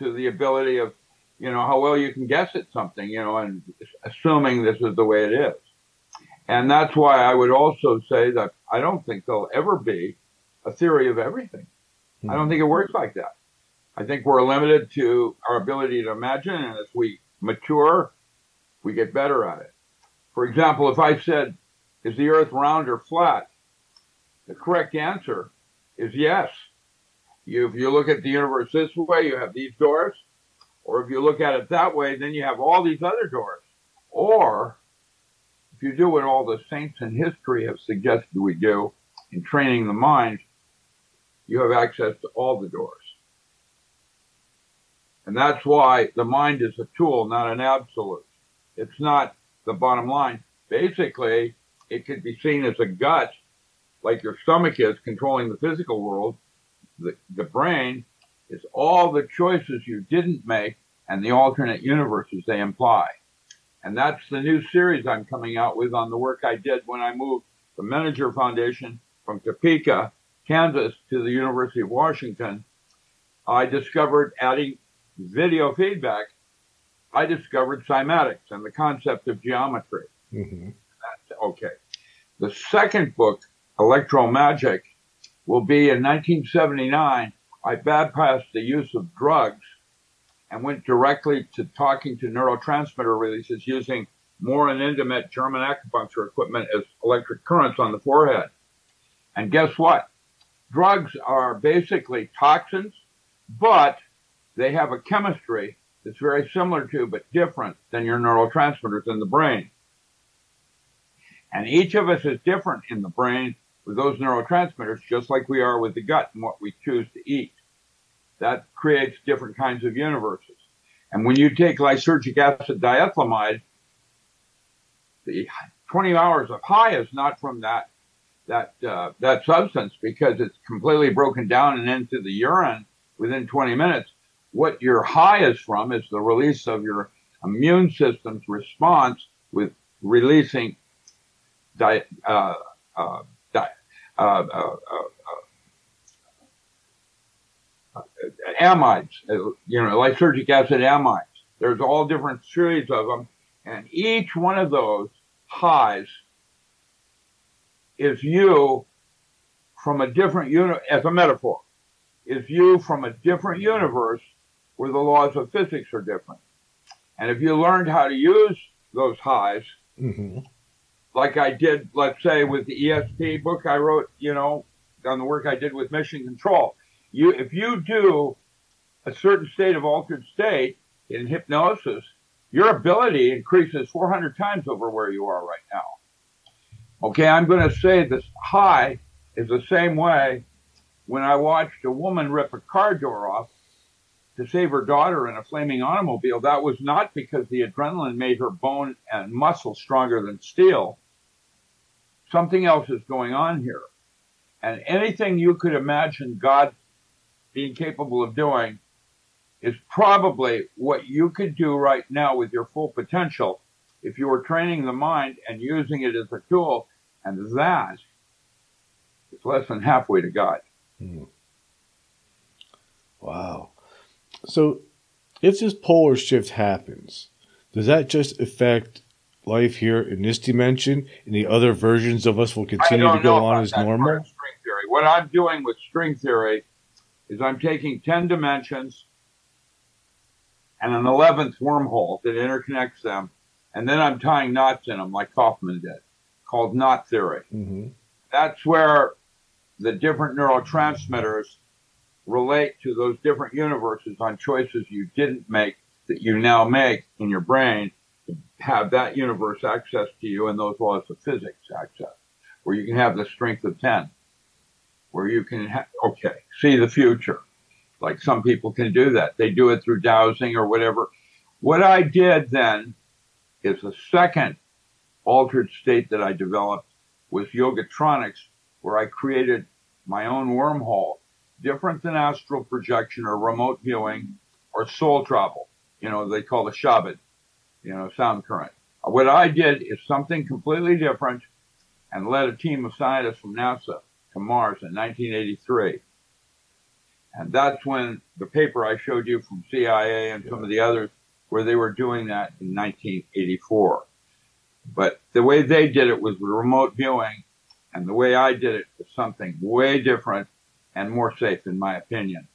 to 0.00 0.12
the 0.12 0.26
ability 0.26 0.78
of 0.78 0.94
you 1.38 1.52
know 1.52 1.64
how 1.64 1.78
well 1.78 1.96
you 1.96 2.12
can 2.12 2.26
guess 2.26 2.50
at 2.56 2.66
something 2.72 3.08
you 3.08 3.22
know 3.22 3.38
and 3.38 3.62
assuming 4.04 4.62
this 4.62 4.76
is 4.80 4.96
the 4.96 5.04
way 5.04 5.24
it 5.24 5.32
is 5.32 5.54
and 6.48 6.70
that's 6.70 6.96
why 6.96 7.22
i 7.22 7.34
would 7.34 7.50
also 7.50 8.00
say 8.10 8.30
that 8.30 8.52
i 8.70 8.80
don't 8.80 9.04
think 9.06 9.24
there'll 9.24 9.50
ever 9.54 9.76
be 9.76 10.16
a 10.64 10.72
theory 10.72 11.08
of 11.08 11.18
everything. 11.18 11.66
I 12.28 12.34
don't 12.34 12.44
hmm. 12.44 12.50
think 12.50 12.60
it 12.60 12.64
works 12.64 12.92
like 12.94 13.14
that. 13.14 13.36
I 13.96 14.04
think 14.04 14.24
we're 14.24 14.42
limited 14.42 14.90
to 14.92 15.36
our 15.48 15.56
ability 15.56 16.02
to 16.02 16.10
imagine 16.10 16.54
and 16.54 16.78
as 16.78 16.86
we 16.94 17.20
mature 17.40 18.12
we 18.82 18.94
get 18.94 19.12
better 19.12 19.44
at 19.44 19.60
it. 19.60 19.72
For 20.34 20.44
example 20.44 20.90
if 20.90 20.98
i 20.98 21.18
said 21.18 21.56
is 22.04 22.16
the 22.16 22.30
earth 22.30 22.50
round 22.52 22.88
or 22.88 22.98
flat? 22.98 23.48
The 24.48 24.54
correct 24.54 24.94
answer 24.94 25.52
is 25.96 26.14
yes. 26.14 26.50
You, 27.44 27.68
if 27.68 27.74
you 27.74 27.90
look 27.90 28.08
at 28.08 28.22
the 28.22 28.28
universe 28.28 28.70
this 28.72 28.90
way, 28.96 29.26
you 29.26 29.36
have 29.36 29.52
these 29.52 29.72
doors. 29.78 30.16
Or 30.84 31.02
if 31.02 31.10
you 31.10 31.22
look 31.22 31.40
at 31.40 31.54
it 31.54 31.68
that 31.68 31.94
way, 31.94 32.16
then 32.18 32.34
you 32.34 32.42
have 32.42 32.58
all 32.58 32.82
these 32.82 33.02
other 33.02 33.28
doors. 33.30 33.62
Or 34.10 34.78
you 35.82 35.96
do 35.96 36.08
what 36.08 36.24
all 36.24 36.44
the 36.44 36.60
saints 36.70 36.98
in 37.00 37.16
history 37.16 37.66
have 37.66 37.78
suggested 37.78 38.28
we 38.34 38.54
do 38.54 38.92
in 39.32 39.42
training 39.42 39.86
the 39.86 39.92
mind, 39.92 40.38
you 41.46 41.60
have 41.60 41.72
access 41.72 42.14
to 42.20 42.28
all 42.34 42.60
the 42.60 42.68
doors. 42.68 43.02
And 45.26 45.36
that's 45.36 45.64
why 45.64 46.08
the 46.16 46.24
mind 46.24 46.62
is 46.62 46.78
a 46.78 46.88
tool, 46.96 47.28
not 47.28 47.52
an 47.52 47.60
absolute. 47.60 48.26
It's 48.76 49.00
not 49.00 49.36
the 49.66 49.72
bottom 49.72 50.08
line. 50.08 50.42
Basically, 50.68 51.54
it 51.90 52.06
could 52.06 52.22
be 52.22 52.38
seen 52.42 52.64
as 52.64 52.78
a 52.80 52.86
gut, 52.86 53.32
like 54.02 54.22
your 54.22 54.36
stomach 54.42 54.80
is 54.80 54.96
controlling 55.04 55.48
the 55.48 55.58
physical 55.58 56.02
world. 56.02 56.36
The, 56.98 57.16
the 57.34 57.44
brain 57.44 58.04
is 58.50 58.60
all 58.72 59.12
the 59.12 59.28
choices 59.36 59.86
you 59.86 60.00
didn't 60.10 60.46
make 60.46 60.76
and 61.08 61.24
the 61.24 61.30
alternate 61.30 61.82
universes 61.82 62.42
they 62.46 62.60
imply. 62.60 63.06
And 63.84 63.96
that's 63.96 64.22
the 64.30 64.40
new 64.40 64.62
series 64.68 65.06
I'm 65.06 65.24
coming 65.24 65.56
out 65.56 65.76
with 65.76 65.92
on 65.92 66.10
the 66.10 66.18
work 66.18 66.40
I 66.44 66.56
did 66.56 66.82
when 66.86 67.00
I 67.00 67.14
moved 67.14 67.44
the 67.76 67.82
Menninger 67.82 68.34
Foundation 68.34 69.00
from 69.24 69.40
Topeka, 69.40 70.12
Kansas 70.46 70.94
to 71.10 71.22
the 71.22 71.30
University 71.30 71.80
of 71.80 71.88
Washington. 71.88 72.64
I 73.46 73.66
discovered 73.66 74.34
adding 74.40 74.78
video 75.18 75.74
feedback, 75.74 76.26
I 77.12 77.26
discovered 77.26 77.84
cymatics 77.86 78.50
and 78.50 78.64
the 78.64 78.70
concept 78.70 79.28
of 79.28 79.42
geometry. 79.42 80.06
Mm-hmm. 80.32 80.66
That's 80.68 81.40
okay. 81.42 81.74
The 82.40 82.50
second 82.70 83.14
book, 83.16 83.42
Electromagic, 83.78 84.80
will 85.46 85.64
be 85.64 85.90
in 85.90 86.02
1979. 86.02 87.32
I 87.64 87.76
bypassed 87.76 88.46
the 88.54 88.60
use 88.60 88.94
of 88.94 89.14
drugs 89.14 89.64
and 90.52 90.62
went 90.62 90.84
directly 90.84 91.48
to 91.54 91.64
talking 91.76 92.18
to 92.18 92.26
neurotransmitter 92.26 93.18
releases 93.18 93.66
using 93.66 94.06
more 94.38 94.68
and 94.68 94.82
intimate 94.82 95.30
German 95.30 95.62
acupuncture 95.62 96.26
equipment 96.26 96.68
as 96.76 96.84
electric 97.02 97.42
currents 97.44 97.80
on 97.80 97.90
the 97.90 97.98
forehead. 97.98 98.50
And 99.34 99.50
guess 99.50 99.78
what? 99.78 100.10
Drugs 100.70 101.12
are 101.24 101.54
basically 101.54 102.30
toxins, 102.38 102.92
but 103.48 103.98
they 104.54 104.72
have 104.72 104.92
a 104.92 104.98
chemistry 104.98 105.78
that's 106.04 106.18
very 106.18 106.50
similar 106.52 106.86
to, 106.88 107.06
but 107.06 107.24
different 107.32 107.76
than 107.90 108.04
your 108.04 108.18
neurotransmitters 108.18 109.06
in 109.06 109.20
the 109.20 109.26
brain. 109.26 109.70
And 111.50 111.66
each 111.66 111.94
of 111.94 112.10
us 112.10 112.24
is 112.26 112.40
different 112.44 112.82
in 112.90 113.00
the 113.00 113.08
brain 113.08 113.54
with 113.86 113.96
those 113.96 114.18
neurotransmitters, 114.18 115.00
just 115.08 115.30
like 115.30 115.48
we 115.48 115.62
are 115.62 115.78
with 115.78 115.94
the 115.94 116.02
gut 116.02 116.30
and 116.34 116.42
what 116.42 116.60
we 116.60 116.74
choose 116.84 117.06
to 117.14 117.30
eat. 117.30 117.54
That 118.38 118.66
creates 118.74 119.16
different 119.24 119.56
kinds 119.56 119.84
of 119.84 119.96
universes. 119.96 120.56
And 121.12 121.24
when 121.24 121.36
you 121.36 121.54
take 121.54 121.78
lysergic 121.78 122.38
acid 122.38 122.80
diethylamide, 122.80 123.62
the 125.24 125.48
20 125.90 126.16
hours 126.16 126.50
of 126.50 126.60
high 126.62 126.96
is 126.96 127.08
not 127.12 127.38
from 127.38 127.60
that 127.60 127.90
that 128.48 128.74
uh, 128.86 129.12
that 129.20 129.44
substance 129.44 129.92
because 130.02 130.40
it's 130.40 130.56
completely 130.66 131.10
broken 131.10 131.46
down 131.46 131.78
and 131.78 131.88
into 131.88 132.20
the 132.22 132.32
urine 132.32 132.84
within 133.18 133.46
20 133.46 133.74
minutes. 133.76 134.10
What 134.50 134.82
your 134.82 135.02
high 135.02 135.44
is 135.44 135.60
from 135.60 135.92
is 135.92 136.02
the 136.10 136.20
release 136.20 136.66
of 136.66 136.82
your 136.82 137.10
immune 137.44 137.90
system's 137.90 138.42
response 138.48 139.24
with 139.52 139.72
releasing 140.02 140.76
di- 141.76 142.04
uh, 142.26 142.54
uh, 142.96 143.22
di- 143.52 143.68
uh, 144.18 144.22
uh, 144.22 144.46
uh, 144.52 144.76
amides, 148.60 149.10
you 149.28 149.82
know, 149.82 149.96
lysergic 149.98 150.48
acid 150.48 150.80
amides. 150.80 151.22
There's 151.58 151.80
all 151.80 152.06
different 152.06 152.44
series 152.44 152.90
of 152.90 153.06
them, 153.06 153.28
and 153.64 153.86
each 153.90 154.34
one 154.34 154.58
of 154.58 154.70
those 154.70 155.08
highs 155.46 156.06
is 157.98 158.22
you 158.22 158.84
from 159.82 160.00
a 160.00 160.06
different 160.06 160.50
unit 160.50 160.80
as 160.90 161.04
a 161.04 161.10
metaphor 161.10 161.60
is 162.24 162.48
you 162.48 162.78
from 162.78 163.04
a 163.04 163.10
different 163.10 163.60
universe 163.60 164.20
where 164.76 164.92
the 164.92 164.98
laws 164.98 165.36
of 165.36 165.50
physics 165.52 165.88
are 165.92 166.00
different 166.00 166.40
and 167.18 167.30
if 167.30 167.40
you 167.40 167.54
learned 167.60 167.88
how 167.88 168.08
to 168.08 168.14
use 168.14 168.58
those 168.94 169.18
highs 169.18 169.62
Mm-hmm. 170.00 170.38
like 171.14 171.36
i 171.36 171.50
did 171.50 171.90
let's 171.92 172.22
say 172.22 172.44
with 172.44 172.64
the 172.66 172.84
esp 172.84 173.42
book 173.42 173.66
i 173.66 173.76
wrote 173.76 174.10
you 174.18 174.32
know 174.32 174.64
on 175.04 175.18
the 175.18 175.24
work 175.24 175.46
i 175.46 175.54
did 175.54 175.74
with 175.74 175.92
mission 175.92 176.24
control 176.24 176.76
you 177.12 177.30
if 177.30 177.52
you 177.52 177.80
do 177.82 178.36
a 179.06 179.14
certain 179.14 179.48
state 179.54 179.76
of 179.76 179.84
altered 179.84 180.24
state 180.32 180.78
in 181.10 181.26
hypnosis 181.26 182.04
your 182.50 182.68
ability 182.76 183.32
increases 183.32 183.88
400 183.90 184.36
times 184.36 184.66
over 184.68 184.90
where 184.90 185.10
you 185.10 185.26
are 185.26 185.46
right 185.46 185.64
now 185.72 185.82
Okay, 187.04 187.26
I'm 187.26 187.46
going 187.46 187.68
to 187.68 187.74
say 187.74 188.06
this 188.06 188.24
high 188.40 189.00
is 189.36 189.48
the 189.48 189.62
same 189.68 189.96
way 189.96 190.44
when 191.06 191.24
I 191.24 191.34
watched 191.34 191.84
a 191.84 191.90
woman 191.90 192.30
rip 192.30 192.52
a 192.52 192.60
car 192.60 192.94
door 192.94 193.28
off 193.28 193.48
to 194.36 194.46
save 194.46 194.70
her 194.70 194.84
daughter 194.84 195.28
in 195.28 195.36
a 195.36 195.42
flaming 195.42 195.82
automobile. 195.82 196.40
That 196.40 196.62
was 196.62 196.76
not 196.80 197.12
because 197.12 197.48
the 197.48 197.62
adrenaline 197.62 198.16
made 198.16 198.38
her 198.38 198.50
bone 198.50 198.94
and 199.12 199.32
muscle 199.32 199.74
stronger 199.74 200.22
than 200.22 200.40
steel. 200.40 200.98
Something 202.30 202.66
else 202.66 202.88
is 202.88 203.02
going 203.08 203.34
on 203.34 203.64
here. 203.64 203.82
And 204.62 204.80
anything 204.86 205.40
you 205.40 205.56
could 205.56 205.74
imagine 205.74 206.38
God 206.40 206.72
being 207.52 207.74
capable 207.74 208.22
of 208.22 208.34
doing 208.34 208.78
is 209.60 209.74
probably 209.88 210.64
what 210.76 211.06
you 211.06 211.30
could 211.30 211.56
do 211.56 211.74
right 211.74 212.04
now 212.10 212.36
with 212.36 212.52
your 212.52 212.68
full 212.74 212.88
potential 212.88 213.60
if 214.02 214.18
you 214.18 214.26
were 214.26 214.42
training 214.42 214.84
the 214.84 214.92
mind 214.92 215.36
and 215.48 215.60
using 215.60 216.02
it 216.02 216.16
as 216.16 216.30
a 216.32 216.42
tool 216.48 216.88
and 217.24 217.56
that 217.56 217.98
is 219.32 219.44
less 219.44 219.66
than 219.68 219.80
halfway 219.80 220.20
to 220.20 220.30
God. 220.30 220.58
Hmm. 220.98 221.24
Wow. 223.20 223.70
So, 224.46 224.80
if 225.40 225.60
this 225.60 225.74
polar 225.74 226.16
shift 226.16 226.50
happens, 226.50 227.28
does 227.72 227.86
that 227.86 228.08
just 228.08 228.40
affect 228.40 229.02
life 229.44 229.76
here 229.76 230.00
in 230.00 230.22
this 230.22 230.38
dimension, 230.38 231.06
and 231.24 231.34
the 231.34 231.46
other 231.46 231.72
versions 231.72 232.26
of 232.26 232.38
us 232.38 232.56
will 232.56 232.66
continue 232.66 233.10
to 233.12 233.20
go 233.20 233.44
on 233.44 233.62
as 233.62 233.72
normal? 233.72 234.24
String 234.24 234.52
theory. 234.64 234.82
What 234.88 235.04
I'm 235.04 235.28
doing 235.28 235.64
with 235.64 235.76
string 235.88 236.16
theory 236.16 236.64
is 237.32 237.40
I'm 237.40 237.58
taking 237.58 238.00
10 238.00 238.28
dimensions 238.28 239.06
and 240.80 240.94
an 240.94 241.04
11th 241.04 241.54
wormhole 241.60 242.22
that 242.22 242.34
interconnects 242.34 243.02
them, 243.02 243.30
and 243.74 243.88
then 243.88 244.00
I'm 244.00 244.18
tying 244.18 244.52
knots 244.52 244.88
in 244.88 244.98
them 244.98 245.12
like 245.12 245.34
Kauffman 245.34 245.80
did 245.80 246.00
called 246.52 246.76
knot 246.76 247.08
theory. 247.08 247.44
Mm-hmm. 247.52 247.88
That's 248.30 248.64
where 248.66 249.14
the 249.78 249.92
different 249.92 250.38
neurotransmitters 250.38 251.46
relate 252.26 252.74
to 252.82 252.94
those 252.94 253.16
different 253.24 253.54
universes 253.54 254.16
on 254.20 254.36
choices 254.36 254.84
you 254.88 255.08
didn't 255.16 255.48
make 255.48 255.76
that 256.08 256.20
you 256.20 256.38
now 256.38 256.64
make 256.64 257.04
in 257.18 257.30
your 257.30 257.40
brain 257.40 257.90
to 258.26 258.36
have 258.60 258.90
that 258.90 259.16
universe 259.16 259.64
access 259.64 260.08
to 260.20 260.26
you 260.26 260.48
and 260.48 260.58
those 260.58 260.76
laws 260.78 261.04
of 261.10 261.18
physics 261.20 261.70
access, 261.80 262.14
where 262.64 262.76
you 262.76 262.86
can 262.86 262.96
have 262.96 263.16
the 263.16 263.24
strength 263.24 263.64
of 263.64 263.80
10, 263.80 264.10
where 265.12 265.28
you 265.28 265.44
can, 265.44 265.68
ha- 265.68 265.86
okay, 266.04 266.34
see 266.60 266.76
the 266.76 266.88
future. 266.88 267.40
Like 268.00 268.20
some 268.20 268.42
people 268.42 268.72
can 268.72 268.92
do 268.92 269.10
that. 269.10 269.36
They 269.36 269.50
do 269.50 269.70
it 269.70 269.84
through 269.84 270.00
dowsing 270.00 270.56
or 270.56 270.66
whatever. 270.66 271.08
What 271.60 271.82
I 271.82 272.02
did 272.02 272.50
then 272.50 272.94
is 273.62 273.84
a 273.84 273.92
second 274.10 274.56
altered 275.24 275.70
state 275.80 276.10
that 276.10 276.22
I 276.22 276.32
developed 276.32 276.88
was 277.30 277.46
yogatronics, 277.48 278.38
where 278.80 278.98
I 278.98 279.06
created 279.06 279.66
my 280.06 280.26
own 280.26 280.48
wormhole, 280.48 281.18
different 281.62 282.02
than 282.02 282.16
astral 282.16 282.64
projection 282.64 283.24
or 283.24 283.38
remote 283.38 283.80
viewing 283.82 284.36
or 284.74 284.88
soul 284.88 285.24
travel. 285.24 285.68
You 286.00 286.10
know, 286.10 286.28
they 286.28 286.42
call 286.42 286.66
it 286.66 286.74
Shabd, 286.74 287.18
you 287.84 287.94
know, 287.94 288.10
sound 288.16 288.44
current. 288.44 288.72
What 289.04 289.28
I 289.28 289.48
did 289.48 289.82
is 289.82 289.98
something 290.06 290.46
completely 290.46 290.96
different 290.96 291.42
and 292.12 292.28
led 292.28 292.48
a 292.48 292.56
team 292.56 292.84
of 292.84 292.94
scientists 292.94 293.38
from 293.38 293.54
NASA 293.54 294.00
to 294.32 294.40
Mars 294.40 294.78
in 294.82 294.94
1983. 294.94 296.00
And 297.34 297.52
that's 297.52 297.84
when 297.86 298.20
the 298.38 298.46
paper 298.46 298.84
I 298.84 298.98
showed 298.98 299.26
you 299.26 299.40
from 299.42 299.64
CIA 299.70 300.32
and 300.32 300.44
some 300.48 300.62
of 300.62 300.68
the 300.68 300.80
others, 300.80 301.10
where 301.48 301.64
they 301.64 301.76
were 301.76 301.92
doing 301.92 302.28
that 302.28 302.52
in 302.60 302.74
1984. 302.74 304.04
But 304.94 305.20
the 305.32 305.42
way 305.42 305.62
they 305.62 305.88
did 305.88 306.08
it 306.08 306.20
was 306.20 306.36
remote 306.40 306.94
viewing, 306.96 307.44
and 307.94 308.08
the 308.08 308.14
way 308.14 308.34
I 308.34 308.52
did 308.52 308.74
it 308.74 308.86
was 308.98 309.08
something 309.14 309.58
way 309.60 310.00
different 310.00 310.48
and 310.94 311.10
more 311.10 311.36
safe, 311.36 311.66
in 311.66 311.78
my 311.78 311.96
opinion. 311.96 312.48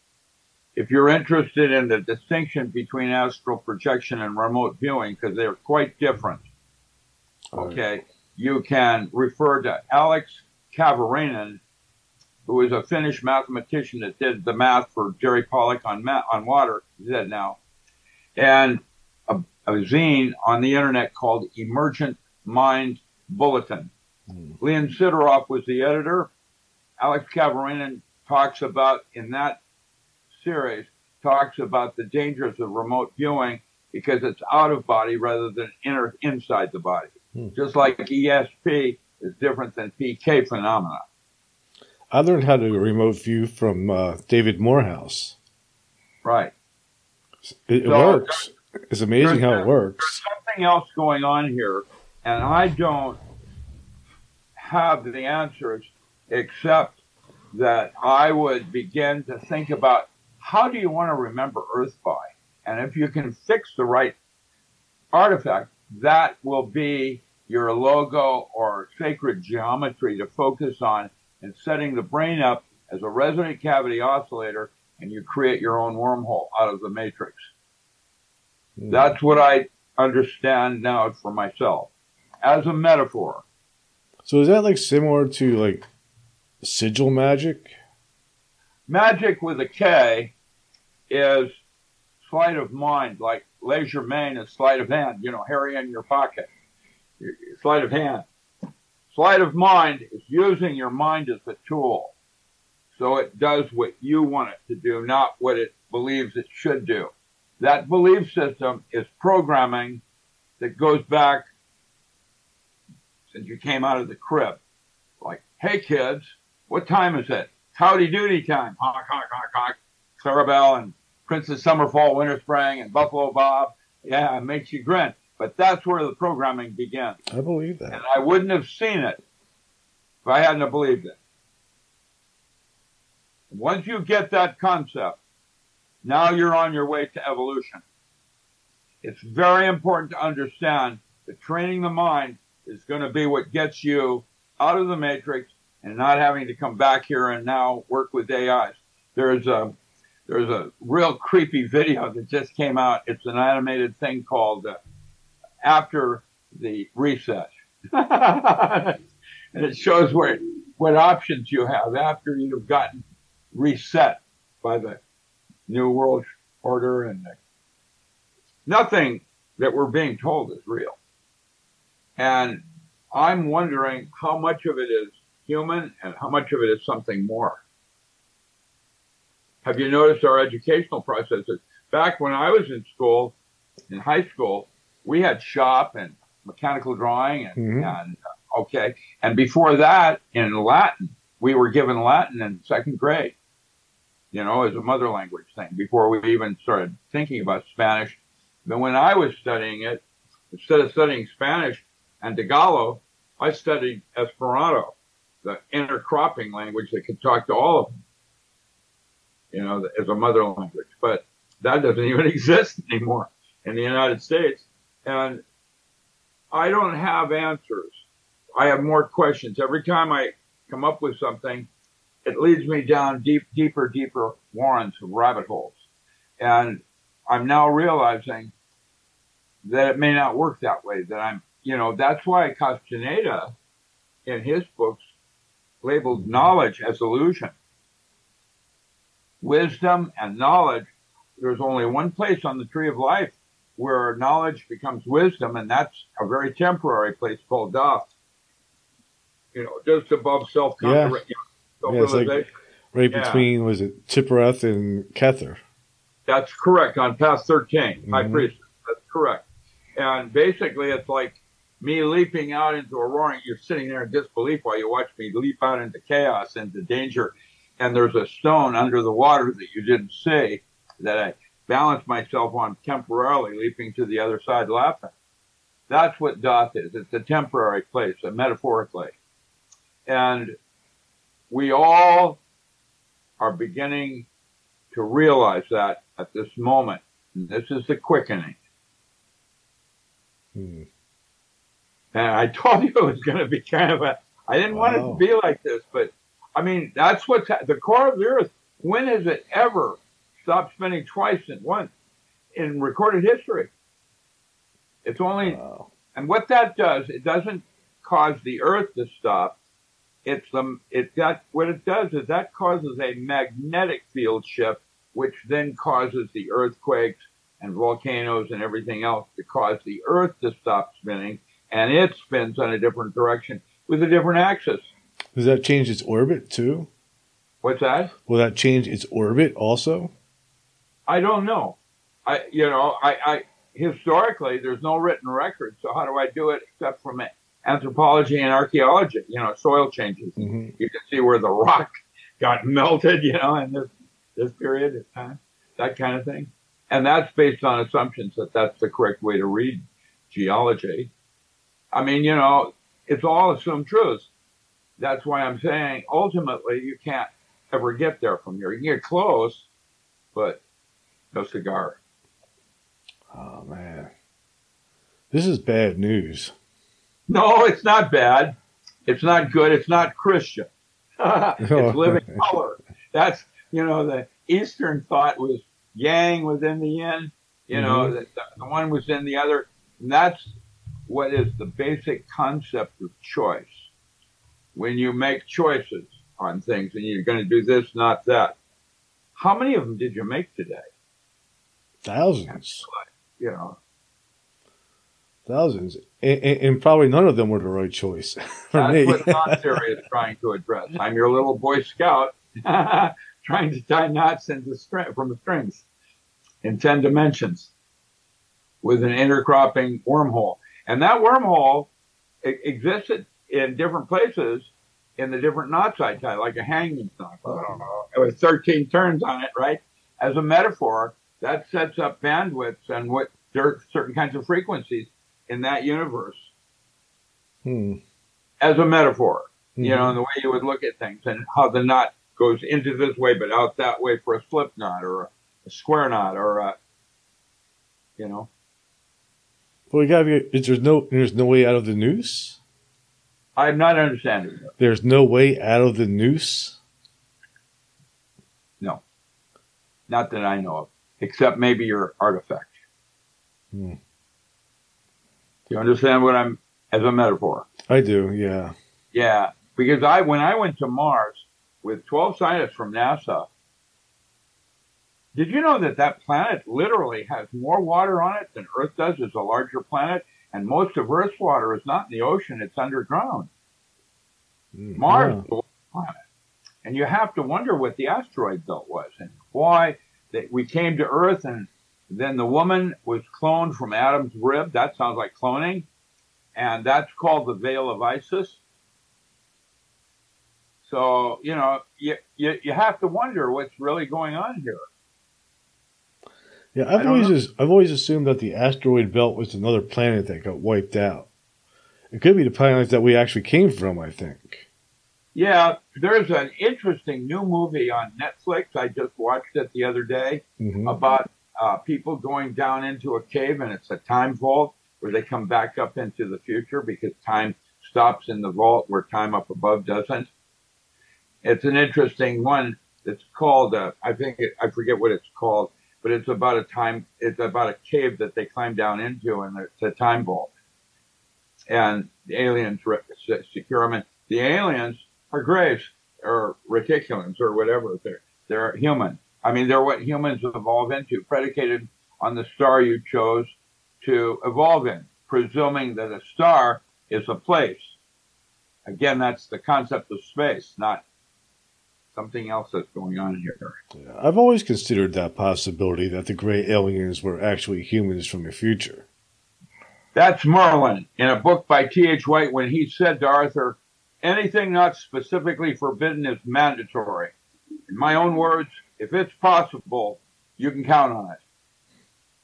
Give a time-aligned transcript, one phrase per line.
[0.76, 6.00] If you're interested in the distinction between astral projection and remote viewing, because they're quite
[6.00, 6.42] different,
[7.52, 8.04] okay,
[8.36, 10.32] you can refer to Alex
[10.78, 11.60] Kaivarainen,
[12.48, 16.46] who was a Finnish mathematician that did the math for Jerry Pollack on ma- on
[16.46, 16.82] water.
[16.98, 17.58] He's dead now,
[18.36, 18.80] and
[19.28, 19.36] a,
[19.68, 23.92] a zine on the internet called Emergent Mind Bulletin.
[24.32, 24.60] Mm.
[24.60, 26.32] Lian Sidorov was the editor.
[27.00, 29.62] Alex Kaivarainen talks about in that
[30.44, 30.86] series
[31.22, 33.60] talks about the dangers of remote viewing
[33.92, 37.10] because it's out of body rather than inner inside the body.
[37.34, 37.50] Hmm.
[37.56, 41.00] Just like ESP is different than PK phenomena.
[42.12, 45.36] I learned how to remote view from uh, David Morehouse.
[46.24, 46.54] Right.
[47.68, 48.50] It, it So, works.
[48.90, 50.22] It's amazing how it there's works.
[50.24, 51.84] something else going on here,
[52.24, 53.18] and I don't
[54.56, 55.84] have the answers
[56.30, 57.02] except
[57.56, 62.18] that I would begin to think about how do you want to remember Earth by?
[62.66, 64.16] And if you can fix the right
[65.12, 65.70] artifact,
[66.02, 71.10] that will be your logo or sacred geometry to focus on
[71.42, 75.96] and setting the brain up as a resonant cavity oscillator, and you create your own
[75.96, 77.36] wormhole out of the matrix.
[78.80, 78.92] Mm.
[78.92, 81.90] That's what I understand now for myself
[82.44, 83.44] as a metaphor.
[84.24, 85.84] So is that like similar to like
[86.64, 87.68] sigil magic?
[88.88, 90.34] Magic with a K
[91.10, 91.52] is
[92.30, 96.50] sleight of mind, like legerdemain is sleight of hand, you know, Harry in your pocket.
[97.62, 98.24] Sleight of hand.
[99.18, 102.14] Sleight of mind is using your mind as a tool.
[103.00, 106.86] So it does what you want it to do, not what it believes it should
[106.86, 107.10] do.
[107.60, 110.04] That belief system is programming
[110.60, 111.46] that goes back
[113.34, 114.60] since you came out of the crib.
[115.20, 116.24] Like, hey kids,
[116.68, 117.50] what time is it?
[117.74, 118.78] Howdy doody time.
[118.80, 119.76] Honk, honk, honk, honk.
[120.24, 120.94] Clarabelle and
[121.26, 123.70] Princess Summer, Fall, Winter, Spring, and Buffalo Bob.
[124.04, 125.16] Yeah, it makes you grin.
[125.38, 127.18] But that's where the programming begins.
[127.32, 127.94] I believe that.
[127.94, 129.24] And I wouldn't have seen it
[130.22, 131.18] if I hadn't believed it.
[133.50, 135.20] Once you get that concept,
[136.04, 137.82] now you're on your way to evolution.
[139.04, 143.84] It's very important to understand that training the mind is going to be what gets
[143.84, 144.24] you
[144.60, 145.52] out of the matrix
[145.84, 148.74] and not having to come back here and now work with AIs.
[149.16, 149.74] There's a
[150.28, 153.02] there's a real creepy video that just came out.
[153.08, 154.76] It's an animated thing called uh,
[155.64, 156.24] After
[156.60, 157.50] the Reset,
[157.92, 159.00] and
[159.54, 160.40] it shows where
[160.78, 163.04] what options you have after you've gotten
[163.54, 164.22] reset
[164.64, 165.00] by the
[165.68, 166.26] New World
[166.62, 167.36] Order and the,
[168.66, 169.22] nothing
[169.58, 170.98] that we're being told is real.
[172.18, 172.64] And
[173.14, 175.10] I'm wondering how much of it is
[175.46, 177.64] human and how much of it is something more.
[179.62, 181.60] Have you noticed our educational processes?
[181.92, 183.36] Back when I was in school,
[183.90, 184.70] in high school,
[185.08, 186.16] we had shop and
[186.46, 188.02] mechanical drawing and, Mhm.
[188.02, 188.94] and uh, okay.
[189.24, 193.36] And before that, in Latin, we were given Latin in second grade,
[194.32, 198.18] you know, as a mother language thing before we even started thinking about Spanish.
[198.66, 200.04] But when I was studying it,
[200.52, 201.86] instead of studying Spanish
[202.22, 203.00] and Tagalog,
[203.40, 204.96] I studied Esperanto,
[205.44, 208.04] the intercropping language that could talk to all of them,
[209.52, 210.88] you know, as a mother language.
[211.00, 211.26] But
[211.62, 213.30] that doesn't even exist anymore
[213.64, 214.67] in the United States.
[215.08, 215.42] And
[216.52, 217.94] I don't have answers.
[218.60, 219.58] I have more questions.
[219.58, 220.32] Every time I
[220.70, 221.70] come up with something,
[222.26, 225.76] it leads me down deep, deeper, deeper warrens of rabbit holes.
[226.42, 226.82] And
[227.28, 228.52] I'm now realizing
[229.70, 233.56] that it may not work that way, that I'm, you know, that's why Castaneda
[234.26, 235.04] in his books
[235.82, 237.52] labeled knowledge as illusion.
[239.42, 240.86] Wisdom and knowledge,
[241.38, 243.32] there's only one place on the tree of life
[243.78, 248.04] where knowledge becomes wisdom, and that's a very temporary place called Daf.
[249.54, 251.10] You know, just above self Yeah.
[251.82, 252.48] Yeah, like-.
[252.94, 253.24] Right Yeah.
[253.24, 255.58] between was it Tiphareth and Kether.
[256.26, 258.32] That's correct on path 13, High Mhm.
[258.32, 258.58] Priest.
[258.88, 259.48] That's correct.
[259.96, 261.36] And basically, it's like
[261.80, 263.40] me leaping out into a roaring.
[263.46, 267.34] You're sitting there in disbelief while you watch me leap out into chaos, into danger.
[267.80, 270.62] And there's a stone under the water that you didn't see
[271.00, 271.34] that I
[271.68, 275.10] balanced myself on temporarily, leaping to the other side laughing.
[275.90, 276.96] That's what Doth is.
[276.96, 279.10] It's a temporary place, a metaphorically.
[280.06, 280.56] And
[281.50, 282.40] we all
[283.40, 284.26] are beginning
[284.94, 287.02] to realize that at this moment.
[287.36, 288.56] And this is the quickening.
[290.54, 290.84] Hmm.
[292.14, 294.96] And I told you it was going to be kind of a, I didn't want
[294.96, 296.12] it to be like this, but
[296.56, 298.50] I mean, that's what's the core of the earth.
[298.80, 299.98] When has it ever
[300.48, 301.92] stopped spinning twice at once
[302.56, 303.68] in recorded history?
[305.04, 305.92] It's only Wow.
[306.16, 307.64] and what that does, it doesn't
[308.02, 309.60] cause the earth to stop.
[310.24, 314.82] it's the it that what it does is that causes a magnetic field shift,
[315.14, 317.24] which then causes the earthquakes
[317.62, 321.40] and volcanoes and everything else to cause the Earth to stop spinning,
[321.72, 324.82] and it spins on a different direction with a different axis.
[325.34, 326.88] Does that change its orbit too?
[327.62, 328.12] What's that?
[328.28, 330.12] Will that change its orbit also?
[331.08, 331.78] I don't know.
[332.26, 333.44] I you know I, I
[333.74, 337.22] historically there's no written record, so how do I do it except from
[337.66, 339.24] anthropology and archaeology?
[339.28, 340.34] You know, soil changes.
[340.36, 340.74] Mhm.
[340.78, 341.92] You can see where the rock
[342.40, 343.24] got melted.
[343.24, 343.90] You know, in this
[344.36, 345.40] this period of time,
[345.78, 346.52] that kind of thing,
[346.90, 349.82] and that's based on assumptions that that's the correct way to read
[350.30, 351.12] geology.
[351.92, 352.74] I mean, you know,
[353.08, 354.28] it's all assumed truths.
[355.00, 357.30] That's why I'm saying ultimately you can't
[357.72, 358.74] ever get there from here.
[358.74, 359.68] You can get close,
[360.36, 360.62] but
[361.34, 362.00] no cigar.
[363.36, 364.10] Oh man,
[365.32, 366.52] this is bad news.
[367.28, 368.56] No, it's not bad.
[369.06, 369.72] It's not good.
[369.72, 370.66] It's not Christian.
[371.20, 372.78] it's living color.
[373.14, 375.60] That's you know the Eastern thought was
[375.96, 377.32] Yang was in the Yin.
[377.68, 378.14] You know Mhm.
[378.14, 379.68] the, the one was in the other.
[380.00, 380.48] And that's
[381.08, 383.66] what is the basic concept of choice.
[384.76, 386.06] When you make choices
[386.38, 388.58] on things and you're going to do this, not that.
[389.34, 390.76] How many of them did you make today?
[392.08, 392.86] Thousands,
[393.38, 393.78] You know,
[395.46, 398.34] thousands, and, and, and probably none of them were the right choice
[398.72, 399.06] for That's me.
[399.06, 400.88] what theory is trying to address.
[401.00, 402.34] I'm your little Boy Scout
[402.66, 405.84] trying to tie knots into string, from the strings
[406.64, 407.72] in 10 dimensions
[408.82, 410.60] with an intercropping wormhole.
[410.88, 411.88] And that wormhole
[412.44, 414.64] existed in different places
[415.18, 417.40] in the different knots I tie, like a hanging knot.
[417.46, 418.06] I don't know.
[418.16, 419.82] With 13 turns on it, right?
[420.22, 423.30] As a metaphor, that sets up bandwidths and what
[423.92, 425.08] certain kinds of frequencies
[425.50, 426.36] in that universe
[427.64, 427.96] Hmm.
[428.62, 429.46] as a metaphor
[429.76, 429.98] you Mhm.
[429.98, 432.98] know, and the way you would look at things and how the knot goes into
[432.98, 435.30] this way but out that way for a slip knot or
[435.66, 436.78] a, square knot or a,
[438.18, 438.48] you know,
[439.92, 440.36] Well, we gotta be.
[440.58, 441.08] is There's no.
[441.12, 442.60] There's no way out of the noose.
[443.56, 444.70] I'm not understanding it.
[444.78, 446.80] There's no way out of the noose.
[448.82, 449.02] No,
[450.10, 452.74] not that I know of, except maybe your artifact.
[453.72, 453.94] Hmm.
[455.70, 456.60] You understand what I'm,
[456.92, 457.68] as a metaphor?
[457.90, 458.32] I do.
[458.34, 458.74] Yeah.
[459.12, 461.36] Yeah, because I, when I went to Mars
[461.84, 463.48] with 12 scientists from NASA,
[465.36, 469.16] did you know that that planet literally has more water on it than Earth does?
[469.20, 472.78] It's a larger planet, and most of Earth's water is not in the ocean; it's
[472.78, 473.50] underground.
[474.76, 475.42] Mm, Mars yeah.
[475.42, 476.16] is a planet,
[476.86, 479.98] and you have to wonder what the asteroid belt was and why
[480.32, 481.68] that we came to Earth, and
[482.10, 484.74] then the woman was cloned from Adam's rib.
[484.74, 485.84] That sounds like cloning,
[486.56, 488.60] and that's called the Veil of Isis.
[490.90, 494.80] So you know, you you, you have to wonder what's really going on here.
[496.74, 500.60] Yeah, I've always I've always assumed that the asteroid belt was another planet that got
[500.60, 501.30] wiped out.
[502.12, 504.00] It could be the planet that we actually came from.
[504.00, 504.67] I think.
[505.38, 508.76] Yeah, there's an interesting new movie on Netflix.
[508.76, 510.44] I just watched it the other day.
[510.58, 511.30] hmm about
[511.62, 515.46] uh, people going down into a cave and it's a time vault where they come
[515.48, 517.54] back up into the future because time
[517.90, 520.28] stops in the vault where time up above doesn't.
[521.44, 522.76] It's an interesting one.
[523.06, 525.72] It's called, uh, I think, it, I forget what it's called,
[526.02, 529.56] but it's about a time, it's about a cave that they climb down into and
[529.60, 530.52] it's a time vault.
[531.70, 532.98] And the aliens re-
[533.54, 533.94] secure them.
[533.94, 534.98] And the aliens
[535.38, 535.84] are graves
[536.24, 538.00] or reticulans or whatever.
[538.04, 539.20] They're, they're human.
[539.44, 541.88] I mean, they're what humans evolve into, predicated
[542.20, 543.46] on the star you chose
[544.06, 547.80] to evolve in, presuming that a star is a place.
[548.86, 551.04] Again, that's the concept of space, not
[552.16, 553.76] something else that's going on here.
[553.96, 558.52] Yeah, I've always considered that possibility that the gray aliens were actually humans from the
[558.52, 559.06] future.
[560.14, 562.28] That's Merlin in a book by T.H.
[562.28, 563.78] White when he said to Arthur,
[564.28, 567.30] anything not specifically forbidden is mandatory.
[567.90, 570.20] In my own words, if it's possible,
[570.58, 571.38] you can count on it.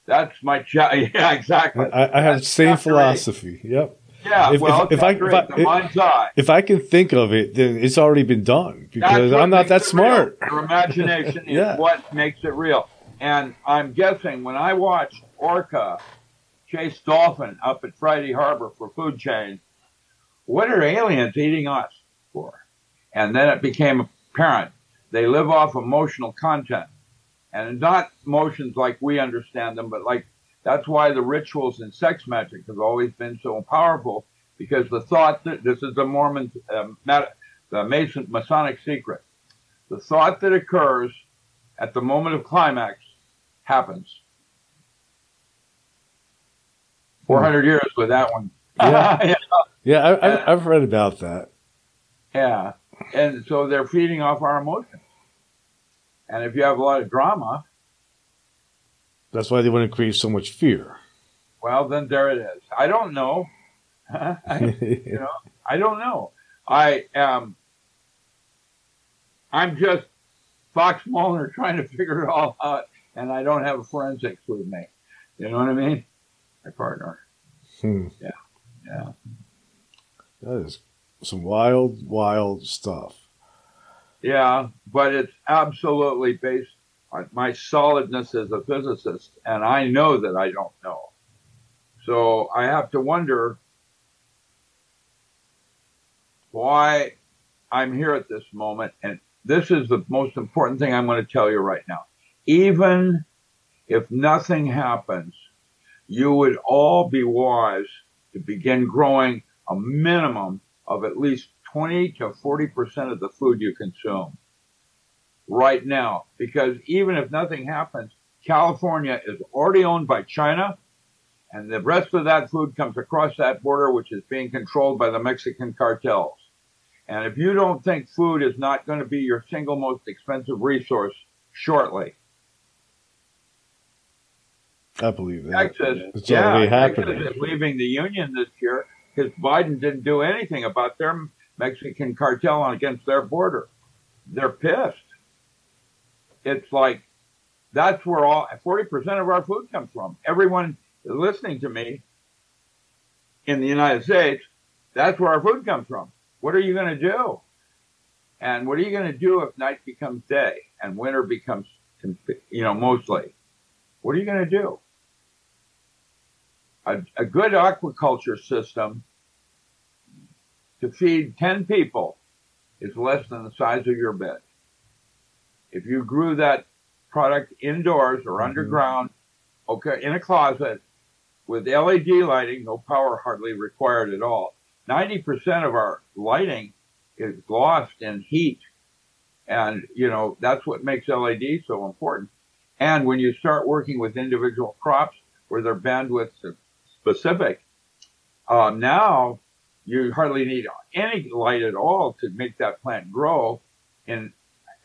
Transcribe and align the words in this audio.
That's 0.06 0.36
my 0.44 0.60
job. 0.64 0.92
Yeah, 1.14 1.32
exactly. 1.34 1.86
I, 1.86 2.20
I 2.20 2.22
have 2.22 2.40
the 2.40 2.46
same 2.46 2.70
great. 2.76 2.80
philosophy. 2.80 3.62
Yep. 3.64 4.00
Yeah, 4.26 4.54
If- 4.54 4.62
well, 4.62 4.84
if- 4.84 4.92
if 4.94 5.04
I- 5.04 5.12
if 5.12 5.22
I- 5.34 5.46
the 5.58 5.64
mind's 5.64 5.98
eye. 5.98 6.30
If 6.36 6.50
I 6.50 6.62
can 6.62 6.80
think 6.80 7.12
of 7.14 7.34
it, 7.34 7.56
then 7.56 7.78
it's 7.78 7.98
already 7.98 8.24
been 8.24 8.44
done 8.44 8.88
because 8.92 9.34
I'm 9.34 9.50
not 9.50 9.68
that 9.68 9.82
it 9.82 9.94
real. 9.94 10.06
smart. 10.06 10.38
Your 10.50 10.60
imagination 10.64 11.44
Yeah. 11.48 11.74
is 11.74 11.80
what 11.80 12.14
makes 12.14 12.40
it 12.44 12.54
real. 12.54 12.90
And 13.20 13.56
I'm 13.66 13.94
guessing 13.94 14.44
when 14.44 14.56
I 14.56 14.74
watched 14.74 15.22
Orca 15.38 15.98
chase 16.68 17.00
dolphin 17.06 17.58
up 17.64 17.84
at 17.86 17.96
Friday 17.96 18.34
Harbor 18.34 18.72
for 18.78 18.90
food 18.90 19.20
chain, 19.20 19.60
what 20.46 20.70
are 20.70 20.82
aliens 20.84 21.38
eating 21.38 21.68
us 21.68 21.92
for? 22.34 22.54
And 23.14 23.36
then 23.36 23.50
it 23.50 23.62
became 23.62 24.10
apparent 24.34 24.72
they 25.14 25.28
live 25.28 25.50
off 25.50 25.76
emotional 25.76 26.34
content. 26.34 26.88
And 27.54 27.80
not 27.80 28.10
emotions 28.26 28.76
like 28.76 28.98
we 29.00 29.20
understand 29.20 29.78
them, 29.78 29.90
but 29.90 30.04
like 30.04 30.26
that's 30.64 30.88
why 30.88 31.12
the 31.12 31.22
rituals 31.22 31.82
and 31.82 31.94
sex 31.94 32.28
magic 32.28 32.66
have 32.68 32.80
always 32.80 33.12
been 33.14 33.40
so 33.44 33.62
powerful 33.70 34.26
because 34.58 34.90
the 34.90 35.02
thought 35.02 35.44
that 35.44 35.64
this 35.64 35.84
is 35.84 35.94
the 35.94 36.04
Mormon 36.04 36.52
um, 36.74 36.98
the 37.06 37.84
Mason, 37.84 38.26
Masonic 38.28 38.80
secret. 38.84 39.22
The 39.90 40.00
thought 40.00 40.42
that 40.42 40.52
occurs 40.52 41.12
at 41.80 41.94
the 41.94 42.02
moment 42.02 42.36
of 42.36 42.44
climax 42.44 42.98
happens. 43.64 44.08
400 47.28 47.66
years 47.66 47.82
with 47.98 48.10
that 48.10 48.32
one. 48.32 48.50
Yeah. 48.80 49.20
Yeah, 49.28 49.36
I, 49.86 50.14
I, 50.14 50.52
I've 50.52 50.66
read 50.66 50.84
about 50.84 51.20
that. 51.20 51.50
Yeah. 52.34 52.74
And 53.14 53.46
so 53.48 53.68
they're 53.68 53.88
feeding 53.88 54.22
off 54.22 54.42
our 54.42 54.62
emotions. 54.62 55.02
And 56.30 56.44
if 56.44 56.56
you 56.56 56.64
have 56.64 56.78
a 56.80 56.84
lot 56.84 57.02
of 57.02 57.10
drama, 57.10 57.66
That's 59.32 59.52
why 59.52 59.62
they 59.62 59.70
want 59.70 59.90
to 59.90 59.96
create 59.96 60.16
so 60.16 60.30
much 60.30 60.52
fear. 60.52 60.98
well, 61.62 61.88
then 61.88 62.08
there 62.08 62.30
it 62.32 62.38
is. 62.40 62.64
I 62.78 62.88
don't 62.88 63.14
know. 63.14 63.46
I, 64.14 64.76
you 64.82 65.18
know, 65.20 65.28
I 65.68 65.78
don't 65.78 66.00
know. 66.00 66.32
I 66.68 67.06
am. 67.16 67.56
I'm 69.52 69.78
just 69.78 70.06
Fox 70.74 71.04
Mulder 71.06 71.52
trying 71.54 71.78
to 71.78 71.84
figure 71.88 72.24
it 72.24 72.30
all 72.30 72.56
out, 72.64 72.86
and 73.16 73.32
I 73.32 73.44
don't 73.44 73.64
have 73.64 73.88
forensics 73.88 74.42
with 74.48 74.66
me. 74.66 74.88
You 75.38 75.50
know 75.50 75.58
what 75.58 75.70
I 75.70 75.74
mean? 75.74 76.06
My 76.66 76.72
partner. 76.72 77.20
Hmm. 77.82 78.08
Yeah. 78.22 79.12
That 80.44 80.66
is 80.66 80.80
some 81.22 81.42
wild, 81.42 82.06
wild 82.06 82.66
stuff. 82.66 83.16
Yeah, 84.22 84.68
but 84.92 85.16
it's 85.16 85.32
absolutely 85.48 86.34
based 86.34 86.72
on 87.14 87.30
my 87.32 87.54
solidness 87.54 88.36
as 88.36 88.52
a 88.52 88.62
physicist, 88.62 89.32
and 89.46 89.64
I 89.64 89.88
know 89.88 90.18
that 90.20 90.36
I 90.36 90.52
don't 90.52 90.74
know. 90.84 91.12
So 92.06 92.50
I 92.54 92.66
have 92.66 92.92
to 92.92 93.00
wonder 93.00 93.58
why 96.52 97.14
I'm 97.72 97.96
here 97.96 98.14
at 98.14 98.28
this 98.28 98.44
moment. 98.52 98.92
And 99.02 99.20
this 99.46 99.72
is 99.72 99.88
the 99.88 100.04
most 100.10 100.36
important 100.36 100.80
thing 100.80 100.94
I'm 100.94 101.06
going 101.06 101.26
to 101.26 101.32
tell 101.32 101.50
you 101.50 101.60
right 101.60 101.84
now. 101.88 102.06
Even 102.46 103.24
if 103.88 104.12
nothing 104.12 104.66
happens, 104.66 105.34
you 106.08 106.34
would 106.34 106.58
all 106.66 107.10
be 107.10 107.24
wise 107.24 107.88
to 108.34 108.40
begin 108.40 108.88
growing 108.88 109.42
a 109.70 109.76
minimum 109.76 110.62
of 110.88 111.04
at 111.04 111.18
least 111.18 111.50
20 111.72 112.12
to 112.14 112.30
40% 112.44 113.12
of 113.12 113.20
the 113.20 113.30
food 113.30 113.62
you 113.62 113.74
consume 113.76 114.38
right 115.48 115.86
now. 115.86 116.26
Because 116.38 116.78
even 116.86 117.16
if 117.16 117.32
nothing 117.32 117.66
happens, 117.66 118.12
California 118.46 119.22
is 119.26 119.42
already 119.54 119.84
owned 119.84 120.08
by 120.08 120.24
China, 120.24 120.78
and 121.52 121.72
the 121.72 121.82
rest 121.82 122.14
of 122.14 122.26
that 122.26 122.50
food 122.50 122.76
comes 122.76 122.98
across 122.98 123.36
that 123.38 123.64
border, 123.64 123.92
which 123.92 124.12
is 124.12 124.22
being 124.30 124.52
controlled 124.52 125.00
by 125.00 125.10
the 125.10 125.20
Mexican 125.20 125.74
cartels. 125.74 126.38
And 127.08 127.26
if 127.26 127.38
you 127.38 127.54
don't 127.54 127.84
think 127.84 128.10
food 128.10 128.42
is 128.42 128.58
not 128.58 128.86
going 128.86 129.00
to 129.00 129.06
be 129.06 129.20
your 129.20 129.44
single 129.50 129.76
most 129.78 130.08
expensive 130.08 130.60
resource 130.62 131.14
shortly, 131.52 132.16
I 135.00 135.12
believe 135.12 135.46
that. 135.46 135.76
Texas, 135.76 136.00
It's 136.16 136.30
yeah, 136.30 136.54
already 136.54 136.70
Texas 136.70 137.06
happening. 137.06 137.28
is 137.28 137.38
leaving 137.38 137.78
the 137.78 137.84
union 137.84 138.34
this 138.34 138.50
year 138.62 138.86
because 139.14 139.32
Biden 139.34 139.80
didn't 139.80 140.04
do 140.04 140.22
anything 140.22 140.64
about 140.64 140.98
their 140.98 141.28
Mexican 141.58 142.16
cartel 142.16 142.66
against 142.66 143.06
their 143.06 143.22
border. 143.22 143.68
They're 144.28 144.50
pissed. 144.50 144.98
It's 146.46 146.72
like 146.72 147.04
that's 147.72 148.06
where 148.06 148.26
all 148.26 148.48
40% 148.66 148.92
of 149.20 149.30
our 149.30 149.44
food 149.44 149.72
comes 149.72 149.90
from. 149.94 150.18
Everyone 150.26 150.78
listening 151.04 151.60
to 151.62 151.70
me 151.70 152.02
in 153.46 153.60
the 153.60 153.68
United 153.68 154.04
States, 154.04 154.44
that's 154.94 155.20
where 155.20 155.34
our 155.34 155.42
food 155.42 155.66
comes 155.66 155.88
from. 155.88 156.12
What 156.40 156.56
are 156.56 156.60
you 156.60 156.74
going 156.74 156.98
to 156.98 157.12
do? 157.12 157.42
And 158.40 158.68
what 158.68 158.78
are 158.78 158.82
you 158.82 158.92
going 158.92 159.12
to 159.12 159.18
do 159.18 159.42
if 159.42 159.58
night 159.58 159.80
becomes 159.86 160.24
day 160.28 160.58
and 160.82 160.98
winter 160.98 161.24
becomes, 161.24 161.66
you 162.50 162.64
know, 162.64 162.74
mostly? 162.74 163.34
What 164.02 164.16
are 164.16 164.20
you 164.20 164.26
going 164.26 164.44
to 164.44 164.50
do? 164.50 164.80
A, 166.86 167.02
a 167.18 167.26
good 167.26 167.54
aquaculture 167.54 168.38
system 168.38 169.04
to 170.82 170.92
feed 170.92 171.38
10 171.38 171.66
people 171.66 172.18
is 172.82 172.96
less 172.98 173.28
than 173.30 173.44
the 173.44 173.52
size 173.52 173.88
of 173.88 173.98
your 173.98 174.14
bed. 174.14 174.40
If 175.72 175.86
you 175.86 176.04
grew 176.04 176.36
that 176.36 176.68
product 177.10 177.54
indoors 177.62 178.26
or 178.26 178.40
Mhm. 178.40 178.46
underground, 178.46 179.10
okay, 179.70 180.02
in 180.04 180.14
a 180.14 180.20
closet 180.20 180.82
with 181.48 181.68
LED 181.68 182.22
lighting, 182.22 182.64
no 182.66 182.78
power 182.78 183.18
hardly 183.24 183.54
required 183.54 184.14
at 184.14 184.22
all. 184.22 184.56
90% 184.88 185.66
of 185.66 185.74
our 185.76 186.02
lighting 186.16 186.74
is 187.18 187.42
lost 187.48 188.02
in 188.02 188.20
heat. 188.22 188.60
And, 189.48 189.88
you 189.96 190.10
know, 190.10 190.38
that's 190.42 190.66
what 190.66 190.84
makes 190.84 191.08
LED 191.08 191.64
so 191.66 191.86
important. 191.86 192.30
And 192.80 193.06
when 193.06 193.20
you 193.20 193.34
start 193.34 193.68
working 193.68 194.00
with 194.00 194.18
individual 194.18 194.76
crops 194.80 195.18
where 195.48 195.62
they're 195.62 195.76
bandwidth 195.76 196.32
specific, 197.04 197.64
uh, 198.48 198.72
now 198.72 199.40
you 199.86 200.14
hardly 200.14 200.46
need 200.46 200.66
any 200.94 201.30
light 201.34 201.62
at 201.62 201.76
all 201.76 202.16
to 202.22 202.30
make 202.30 202.58
that 202.58 202.82
plant 202.82 203.12
grow 203.12 203.62
and 204.08 204.32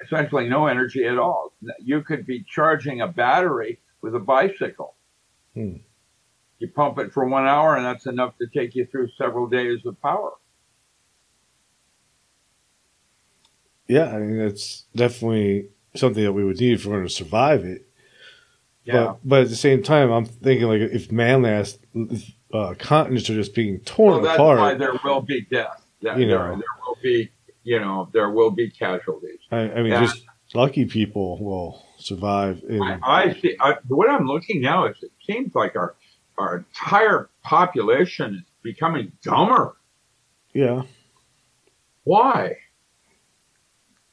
essentially 0.04 0.48
no 0.48 0.66
energy 0.66 1.04
at 1.04 1.18
all. 1.18 1.52
You 1.80 2.02
could 2.02 2.26
be 2.26 2.44
charging 2.48 3.00
a 3.00 3.08
battery 3.08 3.80
with 4.02 4.14
a 4.14 4.20
bicycle. 4.20 4.94
Hmm. 5.54 5.76
You 6.58 6.68
pump 6.68 6.98
it 6.98 7.12
for 7.12 7.24
one 7.28 7.46
hour 7.46 7.76
and 7.76 7.84
that's 7.84 8.06
enough 8.06 8.36
to 8.38 8.46
take 8.48 8.74
you 8.74 8.86
through 8.86 9.08
several 9.16 9.46
days 9.46 9.80
of 9.86 10.00
power. 10.02 10.32
Yeah, 13.86 14.10
I 14.10 14.18
mean 14.18 14.38
that's 14.38 14.84
definitely 14.94 15.68
something 15.94 16.22
that 16.22 16.32
we 16.32 16.44
would 16.44 16.60
need 16.60 16.74
if 16.74 16.86
we're 16.86 16.96
going 16.96 17.08
to 17.08 17.12
survive 17.12 17.64
it. 17.64 17.87
Yeah. 18.88 18.94
But 19.04 19.18
but 19.24 19.40
at 19.42 19.48
the 19.50 19.56
same 19.56 19.82
time, 19.82 20.10
I'm 20.10 20.24
thinking 20.24 20.66
like 20.66 20.80
if 20.80 21.08
manlands 21.10 21.76
uh, 22.54 22.74
continents 22.78 23.28
are 23.28 23.34
just 23.34 23.54
being 23.54 23.80
torn 23.80 24.12
well, 24.14 24.20
that's 24.22 24.34
apart. 24.36 24.58
why 24.58 24.74
there 24.74 24.94
will 25.04 25.20
be 25.20 25.42
death. 25.42 25.84
There, 26.00 26.18
You 26.18 26.26
know. 26.28 26.38
there 26.56 26.62
will 26.86 26.96
be, 27.02 27.30
you 27.64 27.78
know, 27.78 28.08
there 28.12 28.30
will 28.30 28.50
be 28.50 28.70
casualties. 28.70 29.40
I, 29.50 29.58
I 29.58 29.76
mean, 29.82 29.92
Yeah. 29.92 30.00
just 30.06 30.24
lucky 30.54 30.86
people 30.86 31.38
will 31.44 31.84
survive. 31.98 32.62
In, 32.68 32.80
I, 32.82 32.98
I 33.02 33.32
see. 33.34 33.56
I, 33.60 33.74
what 33.88 34.08
I'm 34.08 34.26
looking 34.26 34.62
now 34.62 34.86
is 34.86 34.96
it 35.02 35.12
seems 35.26 35.54
like 35.54 35.76
our 35.76 35.94
our 36.38 36.58
entire 36.58 37.28
population 37.42 38.36
is 38.36 38.42
becoming 38.62 39.12
dumber. 39.22 39.76
yeah, 40.54 40.82
Why? 42.04 42.56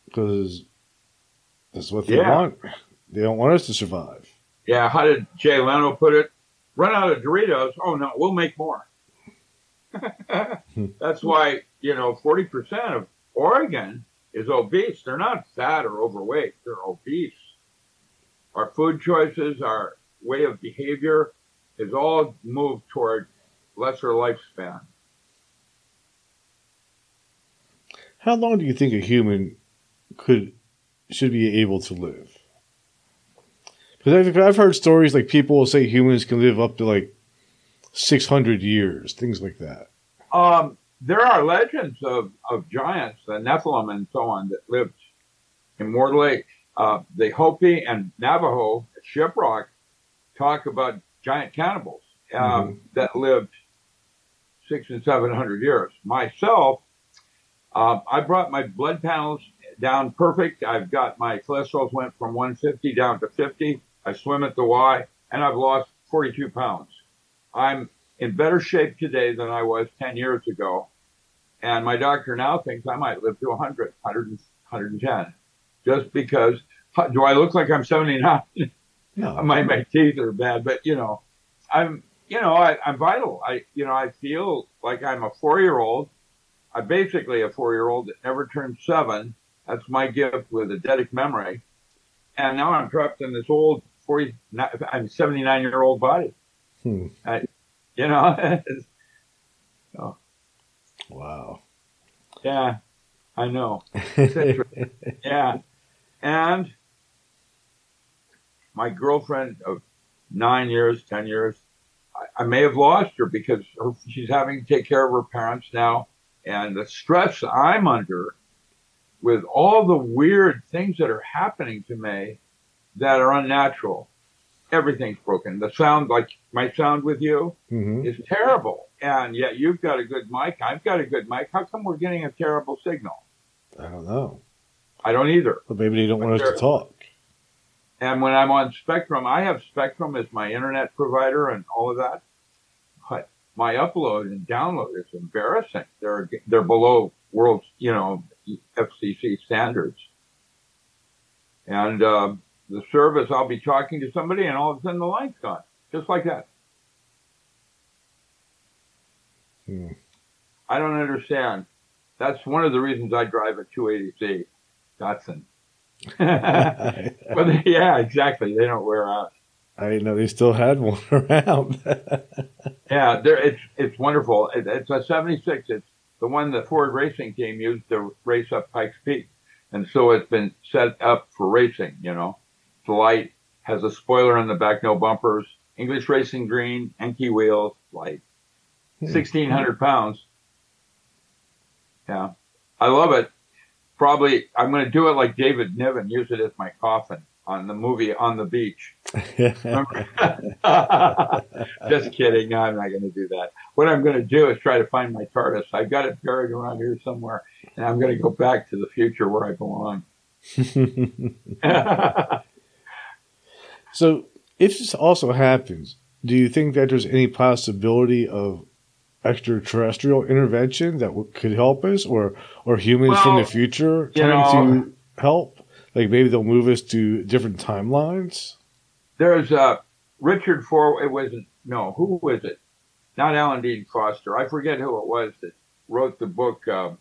because 0.06 0.64
that's 1.74 1.92
what 1.92 2.08
they 2.08 2.16
Yeah. 2.18 2.30
want. 2.36 2.58
They 3.10 3.22
don't 3.22 3.38
want 3.38 3.54
us 3.54 3.66
to 3.68 3.74
survive. 3.74 4.30
Yeah. 4.68 4.90
How 4.90 5.06
did 5.06 5.28
Jay 5.38 5.60
Leno 5.60 5.94
put 5.94 6.14
it? 6.14 6.32
Run 6.76 6.94
out 6.94 7.12
of 7.12 7.24
Doritos. 7.24 7.74
Oh 7.84 7.96
no, 7.96 8.12
we'll 8.16 8.34
make 8.34 8.58
more. 8.58 8.88
That's 11.00 11.24
why 11.24 11.62
you 11.82 11.96
know 11.96 12.20
40% 12.24 12.96
of 12.96 13.08
Oregon 13.34 14.04
is 14.34 14.50
obese. 14.50 15.02
They're 15.04 15.18
not 15.18 15.46
fat 15.56 15.86
or 15.86 16.02
overweight. 16.02 16.56
They're 16.66 16.84
obese. 16.86 17.34
Our 18.54 18.72
food 18.76 19.02
choices, 19.02 19.62
our 19.62 19.98
way 20.22 20.44
of 20.46 20.62
behavior, 20.62 21.34
is 21.78 21.94
all 21.94 22.36
moved 22.44 22.84
toward 22.90 23.28
lesser 23.76 24.10
lifespan. 24.10 24.82
How 28.18 28.36
long 28.36 28.58
do 28.58 28.66
you 28.66 28.74
think 28.74 28.94
a 28.94 29.06
human 29.06 29.58
could 30.18 30.54
should 31.12 31.32
be 31.32 31.62
able 31.62 31.80
to 31.82 31.94
live? 31.94 32.35
Because 34.06 34.28
I've, 34.28 34.38
I've 34.38 34.58
heard 34.58 34.76
stories 34.76 35.16
like 35.16 35.28
people 35.28 35.58
will 35.58 35.66
say 35.66 35.88
humans 35.88 36.26
can 36.26 36.40
live 36.40 36.60
up 36.60 36.78
to 36.78 36.86
like 36.86 37.16
six 37.92 38.28
hundred 38.28 38.62
years, 38.62 39.14
things 39.14 39.42
like 39.42 39.58
that. 39.58 39.88
Um, 40.32 40.78
there 41.02 41.26
are 41.26 41.44
legends 41.44 41.98
of, 42.04 42.32
of 42.52 42.70
giants, 42.70 43.22
the 43.26 43.34
Nephilim 43.34 43.92
and 43.92 44.08
so 44.14 44.30
on, 44.30 44.50
that 44.50 44.60
lived 44.70 44.94
immortally. 45.80 46.44
Uh, 46.78 47.00
the 47.16 47.32
Hopi 47.32 47.84
and 47.84 48.12
Navajo 48.20 48.86
at 48.96 49.04
Shiprock 49.04 49.66
talk 50.38 50.68
about 50.68 51.02
giant 51.24 51.54
cannibals 51.54 52.04
um, 52.34 52.82
that 52.94 53.16
lived 53.16 53.50
six 54.70 54.88
and 54.92 55.04
seven 55.04 55.34
hundred 55.34 55.64
years. 55.64 55.92
Myself, 56.04 56.82
um, 57.74 58.04
I 58.12 58.22
brought 58.22 58.52
my 58.52 58.68
blood 58.68 59.02
panels 59.02 59.42
down 59.80 60.12
perfect. 60.12 60.64
I've 60.64 60.92
got 60.92 61.18
my 61.18 61.40
cholesterol 61.40 61.92
went 61.92 62.14
from 62.20 62.36
150 62.36 62.94
down 62.94 63.20
to 63.22 63.30
50. 63.30 63.82
I 64.06 64.14
swim 64.14 64.44
at 64.44 64.56
the 64.56 64.64
Y, 64.64 65.06
and 65.32 65.44
I've 65.44 65.56
lost 65.56 65.90
42 66.12 66.50
pounds. 66.50 66.90
I'm 67.54 67.90
in 68.20 68.36
better 68.36 68.60
shape 68.60 68.98
today 68.98 69.36
than 69.36 69.50
I 69.50 69.64
was 69.64 69.88
10 70.00 70.18
years 70.18 70.48
ago. 70.48 70.88
And 71.62 71.84
my 71.84 71.98
doctor 71.98 72.36
now 72.36 72.60
thinks 72.60 72.88
I 72.88 72.96
might 72.96 73.24
live 73.24 73.40
to 73.40 73.50
100, 73.50 73.94
100 74.02 74.40
110. 74.70 75.34
Just 75.86 76.12
because, 76.14 76.60
do 77.14 77.24
I 77.24 77.34
look 77.34 77.54
like 77.54 77.70
I'm 77.70 77.86
79? 77.86 78.42
No, 79.16 79.44
my, 79.44 79.64
my 79.64 79.86
teeth 79.92 80.18
are 80.20 80.32
bad, 80.32 80.64
but 80.64 80.86
you 80.86 80.96
know, 80.96 81.22
I'm, 81.72 82.04
you 82.28 82.42
know, 82.42 82.56
I, 82.56 82.78
I'm 82.86 82.98
vital. 82.98 83.42
I, 83.48 83.64
you 83.74 83.86
know, 83.86 83.94
I 83.94 84.12
feel 84.22 84.68
like 84.84 85.04
I'm 85.04 85.24
a 85.24 85.30
four 85.42 85.62
year 85.62 85.78
old. 85.78 86.10
I'm 86.74 86.88
basically 86.88 87.42
a 87.42 87.50
four 87.50 87.74
year 87.74 87.88
old 87.88 88.08
that 88.08 88.16
never 88.24 88.48
turned 88.48 88.78
seven. 88.84 89.36
That's 89.68 89.88
my 89.88 90.08
gift 90.08 90.52
with 90.52 90.72
a 90.72 90.76
eidetic 90.76 91.14
memory. 91.14 91.62
And 92.38 92.58
now 92.58 92.74
I'm 92.74 92.90
trapped 92.90 93.22
in 93.22 93.34
this 93.34 93.46
old 93.50 93.82
40, 94.06 94.36
I'm 94.92 95.08
79 95.08 95.62
year 95.62 95.82
old 95.82 96.00
body. 96.00 96.34
Hmm. 96.84 97.08
I, 97.26 97.42
you 97.96 98.08
know, 98.08 98.62
oh, 100.00 100.18
Wow. 101.10 101.62
yeah, 102.44 102.78
I 103.38 103.48
know. 103.48 103.82
Yeah. 105.24 105.58
And 106.22 106.72
my 108.74 108.90
girlfriend 108.90 109.58
of 109.66 109.82
nine 110.32 110.70
years, 110.70 111.04
10 111.06 111.28
years, 111.28 111.56
I, 112.16 112.44
I 112.44 112.46
may 112.46 112.62
have 112.62 112.76
lost 112.76 113.14
her 113.18 113.26
because 113.26 113.64
her, 113.80 113.92
she's 114.08 114.30
having 114.30 114.64
to 114.66 114.74
take 114.74 114.88
care 114.88 115.06
of 115.06 115.12
her 115.12 115.24
parents 115.24 115.68
now. 115.74 116.08
And 116.46 116.76
the 116.76 116.86
stress 116.86 117.44
I'm 117.44 117.88
under 117.88 118.36
with 119.22 119.44
all 119.46 119.88
the 119.88 119.98
weird 119.98 120.62
things 120.72 120.98
that 120.98 121.10
are 121.10 121.22
happening 121.34 121.84
to 121.88 121.96
me 121.96 122.40
that 122.98 123.20
are 123.20 123.34
unnatural. 123.34 124.10
Everything's 124.72 125.18
broken. 125.24 125.60
The 125.60 125.72
sound, 125.72 126.10
like 126.10 126.30
my 126.52 126.72
sound 126.74 127.04
with 127.04 127.22
you, 127.22 127.56
hmm 127.70 128.06
is 128.06 128.16
terrible. 128.28 128.88
And 129.02 129.36
yet 129.36 129.58
you've 129.58 129.82
got 129.82 130.00
a 130.00 130.06
good 130.06 130.32
mic. 130.32 130.58
I've 130.62 130.84
got 130.84 131.00
a 131.00 131.06
good 131.06 131.30
mic. 131.30 131.50
How 131.52 131.66
come 131.66 131.84
we're 131.84 131.98
getting 131.98 132.26
a 132.26 132.32
terrible 132.32 132.80
signal? 132.84 133.24
I 133.78 133.84
don't 133.84 134.06
know. 134.06 134.42
I 135.04 135.12
don't 135.12 135.30
either. 135.30 135.62
But 135.68 135.78
maybe 135.78 135.98
they 135.98 136.08
don't 136.08 136.20
want 136.20 136.42
us 136.42 136.50
to 136.50 136.60
talk. 136.60 136.92
And 138.02 138.22
when 138.22 138.34
I'm 138.34 138.52
on 138.52 138.74
Spectrum, 138.82 139.26
I 139.28 139.44
have 139.44 139.62
Spectrum 139.72 140.16
as 140.16 140.26
my 140.32 140.52
internet 140.52 140.96
provider 140.96 141.50
and 141.50 141.64
all 141.76 141.92
of 141.92 141.98
that. 141.98 142.24
But 143.10 143.30
my 143.56 143.76
upload 143.76 144.24
and 144.24 144.48
download 144.48 144.98
is 144.98 145.06
embarrassing. 145.14 145.86
They're 146.02 146.30
they're 146.48 146.64
below 146.64 147.14
world, 147.32 147.64
you 147.78 147.92
know, 147.92 148.24
FCC 148.78 149.38
standards. 149.46 149.98
And 151.68 152.04
um, 152.04 152.42
the 152.70 152.82
service, 152.92 153.30
I'll 153.30 153.48
be 153.48 153.60
talking 153.60 154.00
to 154.02 154.12
somebody, 154.12 154.46
and 154.46 154.58
all 154.58 154.72
of 154.72 154.80
a 154.80 154.82
sudden 154.82 155.00
the 155.00 155.06
line's 155.06 155.36
gone, 155.42 155.62
just 155.92 156.10
like 156.10 156.24
that. 156.26 156.48
Hmm. 159.66 159.90
I 160.68 160.80
don't 160.80 161.00
understand. 161.00 161.66
That's 162.18 162.44
one 162.46 162.66
of 162.66 162.72
the 162.72 162.80
reasons 162.80 163.14
I 163.14 163.26
drive 163.26 163.58
a 163.58 163.66
280Z 163.78 164.46
Datsun. 165.00 165.44
I 166.20 167.14
they, 167.44 167.64
yeah, 167.66 167.98
exactly. 167.98 168.56
They 168.56 168.66
don't 168.66 168.86
wear 168.86 169.08
out. 169.08 169.34
didn't 169.80 170.04
know 170.04 170.16
they 170.16 170.28
still 170.28 170.54
had 170.54 170.80
one 170.80 171.00
around. 171.12 171.82
Yeah, 172.90 173.22
there, 173.22 173.38
it's 173.38 173.60
it's 173.78 173.98
wonderful. 173.98 174.50
It, 174.56 174.68
it's 174.68 174.90
a 174.90 175.04
'76. 175.04 175.66
It's 175.70 175.86
the 176.20 176.28
one 176.28 176.52
the 176.52 176.64
Ford 176.64 176.94
racing 176.94 177.34
team 177.34 177.60
used 177.60 177.88
to 177.90 178.16
race 178.26 178.52
up 178.52 178.72
Pikes 178.72 178.96
Peak, 179.04 179.30
and 179.72 179.88
so 179.92 180.12
it's 180.12 180.30
been 180.30 180.54
set 180.72 181.02
up 181.02 181.30
for 181.36 181.50
racing. 181.50 181.98
You 182.02 182.14
know, 182.14 182.38
it's 182.86 182.90
light, 182.90 183.32
has 183.64 183.84
a 183.84 183.90
spoiler 183.92 184.38
in 184.38 184.48
the 184.48 184.54
back, 184.56 184.84
no 184.84 184.96
bumpers, 184.96 185.46
English 185.78 186.08
racing 186.08 186.48
green, 186.48 186.94
Enkei 187.02 187.34
wheels, 187.34 187.74
light, 187.92 188.22
Hmm. 189.00 189.08
1,600 189.08 189.78
pounds. 189.80 190.24
Yeah, 192.08 192.32
I 192.80 192.88
love 192.88 193.12
it. 193.14 193.30
Probably 193.98 194.46
I'm 194.56 194.72
going 194.72 194.86
to 194.86 194.92
do 194.92 195.08
it 195.10 195.14
like 195.14 195.36
David 195.36 195.76
Niven, 195.76 196.10
use 196.10 196.28
it 196.32 196.40
as 196.40 196.52
my 196.58 196.72
coffin 196.80 197.24
on 197.48 197.68
the 197.68 197.74
movie 197.74 198.14
On 198.14 198.38
the 198.38 198.46
Beach. 198.46 198.96
Just 201.90 202.12
kidding. 202.14 202.50
No, 202.50 202.60
I'm 202.60 202.76
not 202.76 202.90
going 202.90 203.02
to 203.02 203.12
do 203.12 203.28
that. 203.30 203.52
What 203.76 203.88
I'm 203.88 204.04
going 204.04 204.16
to 204.16 204.24
do 204.24 204.50
is 204.50 204.58
try 204.60 204.78
to 204.78 204.88
find 204.88 205.14
my 205.14 205.26
TARDIS. 205.26 205.66
I've 205.74 205.90
got 205.90 206.06
it 206.06 206.22
buried 206.24 206.52
around 206.52 206.78
here 206.78 206.98
somewhere, 207.04 207.44
and 207.76 207.86
I'm 207.86 208.00
going 208.00 208.16
to 208.16 208.22
go 208.22 208.30
back 208.30 208.70
to 208.70 208.78
the 208.78 208.88
future 208.94 209.28
where 209.28 209.46
I 209.46 209.54
belong. 209.54 210.04
so, 213.96 214.26
if 214.60 214.78
this 214.78 214.94
also 214.94 215.32
happens, 215.32 215.98
do 216.24 216.36
you 216.36 216.50
think 216.50 216.76
that 216.76 216.90
there's 216.90 217.06
any 217.06 217.28
possibility 217.28 218.28
of 218.28 218.66
extraterrestrial 219.24 220.24
intervention 220.26 220.98
that 221.00 221.08
w- 221.08 221.30
could 221.34 221.54
help 221.54 221.84
us, 221.86 222.06
or 222.06 222.36
or 222.66 222.78
humans 222.78 223.20
from 223.20 223.38
the 223.38 223.46
future 223.46 224.12
trying 224.16 224.30
know- 224.30 224.84
to 224.84 224.94
help? 225.18 225.60
Like 225.96 226.10
maybe 226.10 226.28
they'll 226.28 226.44
move 226.44 226.68
us 226.68 226.82
to 226.82 227.24
different 227.24 227.58
timelines. 227.58 228.56
There's 229.18 229.52
uh, 229.52 229.78
Richard 230.20 230.66
For. 230.66 231.02
It 231.04 231.12
wasn't. 231.12 231.48
No, 231.64 231.94
who 231.94 232.20
was 232.22 232.44
it? 232.44 232.60
Not 233.18 233.34
Alan 233.36 233.62
Dean 233.62 233.86
Foster. 233.92 234.38
I 234.38 234.50
forget 234.50 234.78
who 234.80 235.00
it 235.00 235.08
was 235.08 235.34
that 235.42 235.54
wrote 235.88 236.20
the 236.20 236.28
book 236.28 236.68
um 236.68 236.98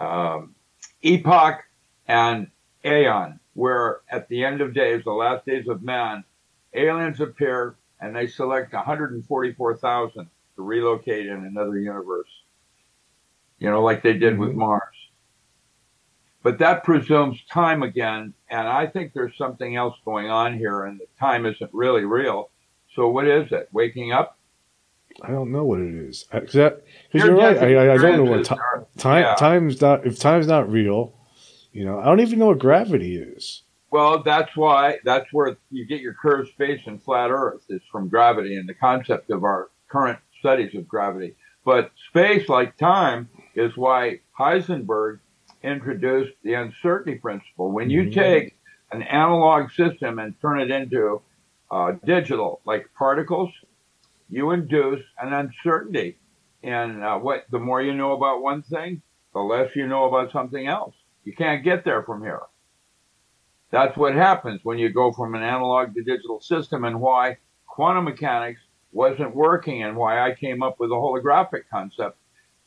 um, 0.00 0.54
Epoch 1.02 1.64
and 2.06 2.50
Aeon, 2.84 3.40
where 3.58 4.02
at 4.08 4.28
the 4.28 4.44
end 4.44 4.60
of 4.60 4.72
days, 4.72 5.02
the 5.02 5.10
last 5.10 5.44
days 5.44 5.66
of 5.66 5.82
man, 5.82 6.22
aliens 6.74 7.20
appear 7.20 7.74
and 8.00 8.14
they 8.14 8.28
select 8.28 8.72
144,000 8.72 10.30
to 10.54 10.62
relocate 10.62 11.26
in 11.26 11.44
another 11.44 11.76
universe. 11.76 12.28
You 13.58 13.68
know, 13.68 13.82
like 13.82 14.00
they 14.02 14.12
did 14.12 14.38
with 14.38 14.50
Mhm. 14.50 14.58
Mars. 14.58 14.94
But 16.44 16.58
that 16.58 16.84
presumes 16.84 17.44
time 17.46 17.82
again, 17.82 18.32
and 18.48 18.68
I 18.68 18.86
think 18.86 19.12
there's 19.12 19.36
something 19.36 19.74
else 19.74 19.98
going 20.04 20.30
on 20.30 20.56
here, 20.56 20.84
and 20.84 21.00
the 21.00 21.08
time 21.18 21.44
isn't 21.44 21.74
really 21.74 22.04
real. 22.04 22.50
So 22.94 23.08
what 23.10 23.26
is 23.26 23.50
it? 23.50 23.68
Waking 23.72 24.12
up? 24.12 24.38
I 25.20 25.32
don't 25.32 25.50
know 25.50 25.64
what 25.64 25.80
it 25.80 25.94
is 25.94 26.28
because 26.30 26.80
you're 27.12 27.34
right. 27.34 27.58
I, 27.58 27.74
I, 27.74 27.94
I 27.94 27.98
don't 27.98 28.24
know 28.24 28.30
what 28.30 28.44
time 28.44 29.22
yeah. 29.22 29.34
time's 29.34 29.80
not. 29.80 30.06
If 30.06 30.20
time's 30.20 30.46
not 30.46 30.70
real, 30.70 31.17
you 31.78 31.84
know, 31.84 32.00
I 32.00 32.06
don't 32.06 32.18
even 32.18 32.40
know 32.40 32.46
what 32.46 32.58
gravity 32.58 33.16
is. 33.16 33.62
Well, 33.92 34.24
that's 34.24 34.56
why 34.56 34.98
that's 35.04 35.32
where 35.32 35.56
you 35.70 35.86
get 35.86 36.00
your 36.00 36.12
curved 36.12 36.48
space 36.48 36.80
and 36.86 37.00
flat 37.00 37.30
Earth 37.30 37.62
is 37.68 37.80
from 37.92 38.08
gravity 38.08 38.56
and 38.56 38.68
the 38.68 38.74
concept 38.74 39.30
of 39.30 39.44
our 39.44 39.70
current 39.86 40.18
studies 40.40 40.74
of 40.74 40.88
gravity. 40.88 41.36
But 41.64 41.92
space, 42.08 42.48
like 42.48 42.76
time, 42.78 43.28
is 43.54 43.76
why 43.76 44.20
Heisenberg 44.36 45.20
introduced 45.62 46.32
the 46.42 46.54
uncertainty 46.54 47.16
principle. 47.16 47.70
When 47.70 47.90
you 47.90 48.06
Mhm. 48.06 48.12
take 48.12 48.56
an 48.90 49.02
analog 49.02 49.70
system 49.70 50.18
and 50.18 50.34
turn 50.40 50.60
it 50.60 50.72
into 50.72 51.22
uh, 51.70 51.92
digital, 52.04 52.60
like 52.64 52.92
particles, 52.94 53.52
you 54.28 54.50
induce 54.50 55.04
an 55.20 55.32
uncertainty. 55.32 56.18
And 56.64 57.04
uh, 57.04 57.18
what 57.20 57.44
the 57.50 57.60
more 57.60 57.80
you 57.82 57.94
know 57.94 58.14
about 58.14 58.42
one 58.42 58.62
thing, 58.62 59.00
the 59.32 59.38
less 59.40 59.76
you 59.76 59.86
know 59.86 60.06
about 60.06 60.32
something 60.32 60.66
else. 60.66 60.94
You 61.28 61.34
can't 61.34 61.62
get 61.62 61.84
there 61.84 62.02
from 62.04 62.22
here. 62.22 62.40
That's 63.70 63.94
what 63.98 64.14
happens 64.14 64.60
when 64.62 64.78
you 64.78 64.88
go 64.88 65.12
from 65.12 65.34
an 65.34 65.42
analog 65.42 65.94
to 65.94 66.02
digital 66.02 66.40
system 66.40 66.84
and 66.84 67.02
why 67.02 67.36
quantum 67.66 68.04
mechanics 68.04 68.62
wasn't 68.92 69.36
working 69.36 69.82
and 69.82 69.94
why 69.94 70.26
I 70.26 70.34
came 70.34 70.62
up 70.62 70.80
with 70.80 70.90
a 70.90 70.94
holographic 70.94 71.64
concept 71.70 72.16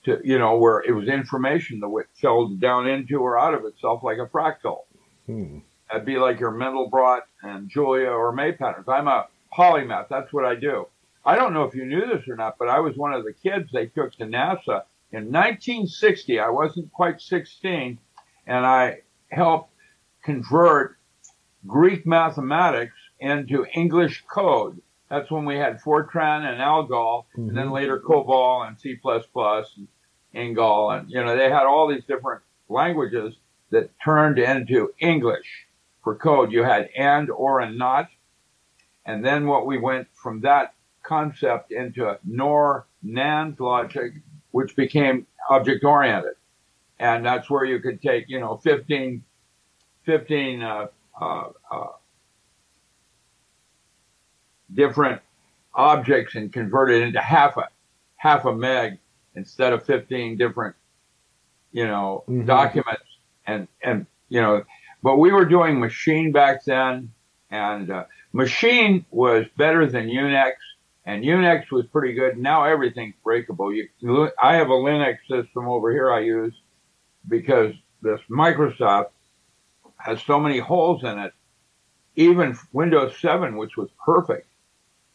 to, 0.04 0.22
you 0.24 0.38
know, 0.38 0.58
where 0.58 0.82
it 0.82 0.92
was 0.92 1.08
information 1.08 1.80
that 1.80 2.06
fell 2.14 2.50
down 2.50 2.88
into 2.88 3.18
or 3.18 3.40
out 3.40 3.56
of 3.56 3.66
itself 3.66 4.04
like 4.04 4.20
a 4.20 4.28
fractal. 4.28 4.82
Hmm. 5.26 5.58
That'd 5.90 6.06
be 6.06 6.20
like 6.20 6.40
your 6.40 6.52
Mandelbrot 6.52 7.22
and 7.42 7.68
Julia 7.68 8.12
or 8.12 8.32
May 8.32 8.52
patterns. 8.52 8.88
I'm 8.88 9.08
a 9.08 9.26
polymath. 9.52 10.08
That's 10.08 10.32
what 10.32 10.46
I 10.46 10.54
do. 10.54 10.88
I 11.26 11.36
don't 11.36 11.54
know 11.54 11.64
if 11.64 11.74
you 11.74 11.86
knew 11.86 12.06
this 12.06 12.28
or 12.28 12.36
not, 12.36 12.60
but 12.60 12.70
I 12.70 12.80
was 12.80 12.96
one 12.96 13.14
of 13.14 13.24
the 13.24 13.34
kids 13.34 13.72
they 13.74 13.88
took 13.88 14.12
to 14.18 14.26
NASA 14.26 14.84
in 15.12 15.32
1960. 15.32 16.40
I 16.40 16.50
wasn't 16.50 16.94
quite 16.94 17.20
16, 17.20 17.98
and 18.52 18.66
I 18.66 19.00
helped 19.30 19.72
convert 20.24 20.98
Greek 21.66 22.06
mathematics 22.06 22.98
into 23.22 23.66
English 23.74 24.26
code. 24.28 24.82
That's 25.10 25.32
when 25.32 25.46
we 25.46 25.56
had 25.56 25.82
Fortran 25.82 26.44
and 26.52 26.62
Algol, 26.62 27.28
and 27.36 27.56
then 27.58 27.68
Mhm. 27.68 27.72
later 27.80 27.98
COBOL 28.00 28.68
and 28.68 28.78
C++ 28.80 29.00
and 29.04 29.88
Ingol, 30.34 30.98
and 30.98 31.10
you 31.10 31.24
know 31.24 31.36
they 31.36 31.50
had 31.50 31.66
all 31.66 31.88
these 31.88 32.04
different 32.06 32.42
languages 32.68 33.38
that 33.70 33.90
turned 34.04 34.38
into 34.38 34.94
English 35.00 35.68
for 36.04 36.16
code. 36.16 36.52
You 36.52 36.64
had 36.64 36.90
and, 36.98 37.30
or, 37.30 37.62
and 37.62 37.78
not, 37.78 38.10
and 39.06 39.24
then 39.24 39.48
what 39.48 39.66
we 39.66 39.78
went 39.78 40.08
from 40.14 40.42
that 40.42 40.74
concept 41.04 41.72
into 41.72 42.18
nor 42.26 42.86
NAND 43.04 43.60
logic, 43.62 44.14
which 44.52 44.76
became 44.76 45.26
object 45.50 45.84
oriented, 45.86 46.36
and 47.02 47.26
that's 47.26 47.50
where 47.50 47.66
you 47.66 47.80
could 47.82 48.02
take 48.02 48.30
you 48.30 48.40
know 48.40 48.58
15, 48.58 49.24
15 50.06 50.62
uh, 50.64 50.88
uh, 51.22 51.50
uh, 51.72 51.88
different 54.74 55.22
objects 55.76 56.36
and 56.36 56.54
convert 56.54 56.92
it 56.92 57.02
into 57.04 57.20
half 57.22 57.58
a 57.58 57.68
half 58.18 58.46
a 58.46 58.54
meg 58.56 59.00
instead 59.36 59.74
of 59.74 59.86
15 59.86 60.38
different 60.38 60.76
you 61.72 61.88
know 61.88 62.24
Mhm. 62.30 62.46
documents 62.46 63.04
and 63.48 63.68
and 63.84 64.08
you 64.30 64.42
know 64.42 64.64
but 65.04 65.18
we 65.18 65.32
were 65.32 65.46
doing 65.46 65.80
machine 65.80 66.32
back 66.34 66.66
then 66.66 67.12
and 67.52 67.92
uh, 67.92 68.06
machine 68.34 69.06
was 69.12 69.46
better 69.58 69.88
than 69.88 70.08
unix 70.08 70.54
And 71.06 71.24
Unix 71.26 71.72
was 71.72 71.86
pretty 71.88 72.14
good. 72.14 72.38
Now 72.38 72.66
everything's 72.66 73.16
breakable. 73.24 73.74
You, 73.74 73.90
I 74.42 74.56
have 74.58 74.70
a 74.70 74.80
Linux 74.88 75.18
system 75.30 75.68
over 75.68 75.92
here 75.92 76.12
I 76.12 76.22
use 76.22 76.54
because 77.28 77.74
this 78.02 78.20
Microsoft 78.30 79.10
has 79.98 80.22
so 80.24 80.40
many 80.40 80.60
holes 80.60 81.04
in 81.04 81.20
it. 81.20 81.34
Even 82.16 82.58
Windows 82.74 83.16
7, 83.20 83.56
which 83.58 83.78
was 83.78 83.90
perfect, 84.04 84.48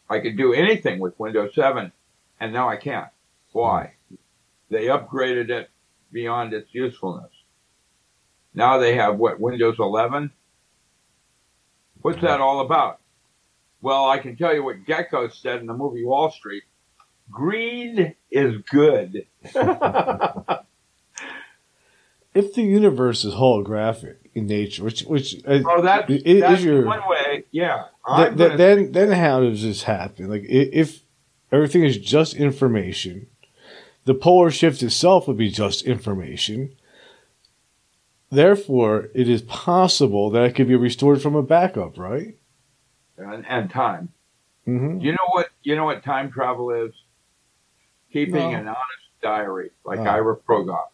I 0.09 0.19
could 0.19 0.37
do 0.37 0.53
anything 0.53 0.99
with 0.99 1.19
Windows 1.19 1.53
7, 1.53 1.91
and 2.39 2.53
now 2.53 2.69
I 2.69 2.77
can't. 2.77 3.09
Why? 3.51 3.93
They 4.69 4.85
upgraded 4.85 5.49
it 5.49 5.69
beyond 6.11 6.53
its 6.53 6.73
usefulness. 6.73 7.31
Now 8.53 8.79
they 8.79 8.95
have 8.95 9.17
what, 9.17 9.39
Windows 9.39 9.75
11? 9.79 10.31
What's 12.01 12.21
that 12.21 12.41
all 12.41 12.61
about? 12.61 12.99
Well, 13.81 14.09
I 14.09 14.17
can 14.17 14.35
tell 14.35 14.53
you 14.53 14.63
what 14.63 14.85
Gekko 14.85 15.31
said 15.31 15.59
in 15.59 15.67
the 15.67 15.73
movie 15.73 16.05
Wall 16.05 16.31
Street. 16.31 16.63
Greed 17.29 18.15
is 18.31 18.55
good. 18.71 19.27
if 22.37 22.53
the 22.53 22.61
universe 22.63 23.25
is 23.25 23.33
holographic 23.33 24.15
in 24.33 24.47
nature, 24.47 24.83
which 24.83 25.01
which 25.03 25.35
uh, 25.45 25.59
oh, 25.65 25.81
that's, 25.81 26.09
is, 26.09 26.41
that's 26.41 26.63
your 26.63 26.85
one 26.85 27.01
way, 27.07 27.43
yeah. 27.51 27.85
th- 28.15 28.37
th- 28.37 28.57
then 28.57 28.91
then 28.91 29.11
how 29.11 29.39
does 29.41 29.63
this 29.63 29.83
happen? 29.83 30.29
Like 30.29 30.43
if 30.47 31.01
everything 31.51 31.83
is 31.83 31.97
just 31.97 32.35
information, 32.35 33.27
the 34.05 34.13
polar 34.13 34.51
shift 34.51 34.83
itself 34.83 35.27
would 35.27 35.37
be 35.37 35.49
just 35.49 35.83
information. 35.85 36.73
Therefore, 38.29 39.07
it 39.15 39.29
is 39.29 39.41
possible 39.43 40.29
that 40.31 40.43
it 40.43 40.55
could 40.55 40.67
be 40.67 40.75
restored 40.75 41.21
from 41.21 41.35
a 41.35 41.43
backup, 41.43 41.97
right? 41.97 42.35
and, 43.17 43.45
and 43.47 43.69
time. 43.69 44.09
Mm-hmm. 44.67 44.99
You 44.99 45.13
know 45.13 45.27
what? 45.31 45.47
You 45.63 45.75
know 45.75 45.85
what 45.85 46.03
time 46.03 46.31
travel 46.31 46.71
is? 46.71 46.91
Keeping 48.11 48.35
No. 48.35 48.49
an 48.49 48.67
honest 48.67 49.07
diary, 49.21 49.71
like 49.85 49.99
Oh. 49.99 50.03
Ira 50.03 50.35
Progoff. 50.35 50.87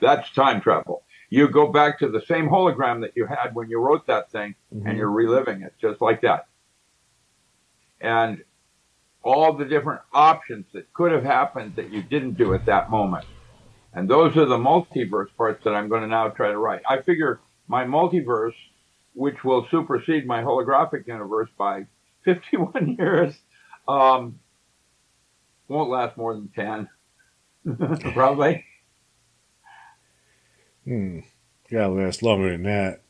That's 0.00 0.30
time 0.32 0.60
travel. 0.60 1.02
You 1.30 1.48
go 1.48 1.70
back 1.70 1.98
to 1.98 2.08
the 2.08 2.22
same 2.22 2.48
hologram 2.48 3.02
that 3.02 3.12
you 3.14 3.26
had 3.26 3.54
when 3.54 3.68
you 3.68 3.78
wrote 3.80 4.06
that 4.06 4.30
thing, 4.32 4.54
and 4.70 4.96
you're 4.96 5.10
reliving 5.10 5.62
it 5.62 5.74
just 5.80 6.00
like 6.00 6.22
that. 6.22 6.46
And 8.00 8.42
all 9.22 9.52
the 9.52 9.64
different 9.64 10.00
options 10.12 10.66
that 10.72 10.92
could 10.94 11.12
have 11.12 11.24
happened 11.24 11.76
that 11.76 11.90
you 11.90 12.02
didn't 12.02 12.38
do 12.38 12.54
at 12.54 12.64
that 12.66 12.90
moment. 12.90 13.26
And 13.92 14.08
those 14.08 14.36
are 14.36 14.46
the 14.46 14.56
multiverse 14.56 15.28
parts 15.36 15.64
that 15.64 15.74
I'm 15.74 15.88
going 15.88 16.02
to 16.02 16.08
now 16.08 16.28
try 16.28 16.50
to 16.50 16.58
write. 16.58 16.82
I 16.88 17.02
figure 17.02 17.40
my 17.66 17.84
multiverse, 17.84 18.54
which 19.14 19.44
will 19.44 19.66
supersede 19.70 20.26
my 20.26 20.42
holographic 20.42 21.06
universe 21.06 21.50
by 21.58 21.86
51 22.24 22.96
years, 22.98 23.34
um, 23.86 24.38
won't 25.68 25.90
last 25.90 26.16
more 26.16 26.34
than 26.34 26.48
10. 26.54 26.88
Probably. 28.12 28.64
Hmm. 30.88 31.20
Gotta 31.70 31.92
last 31.92 32.22
longer 32.22 32.50
than 32.50 32.62
that. 32.62 33.02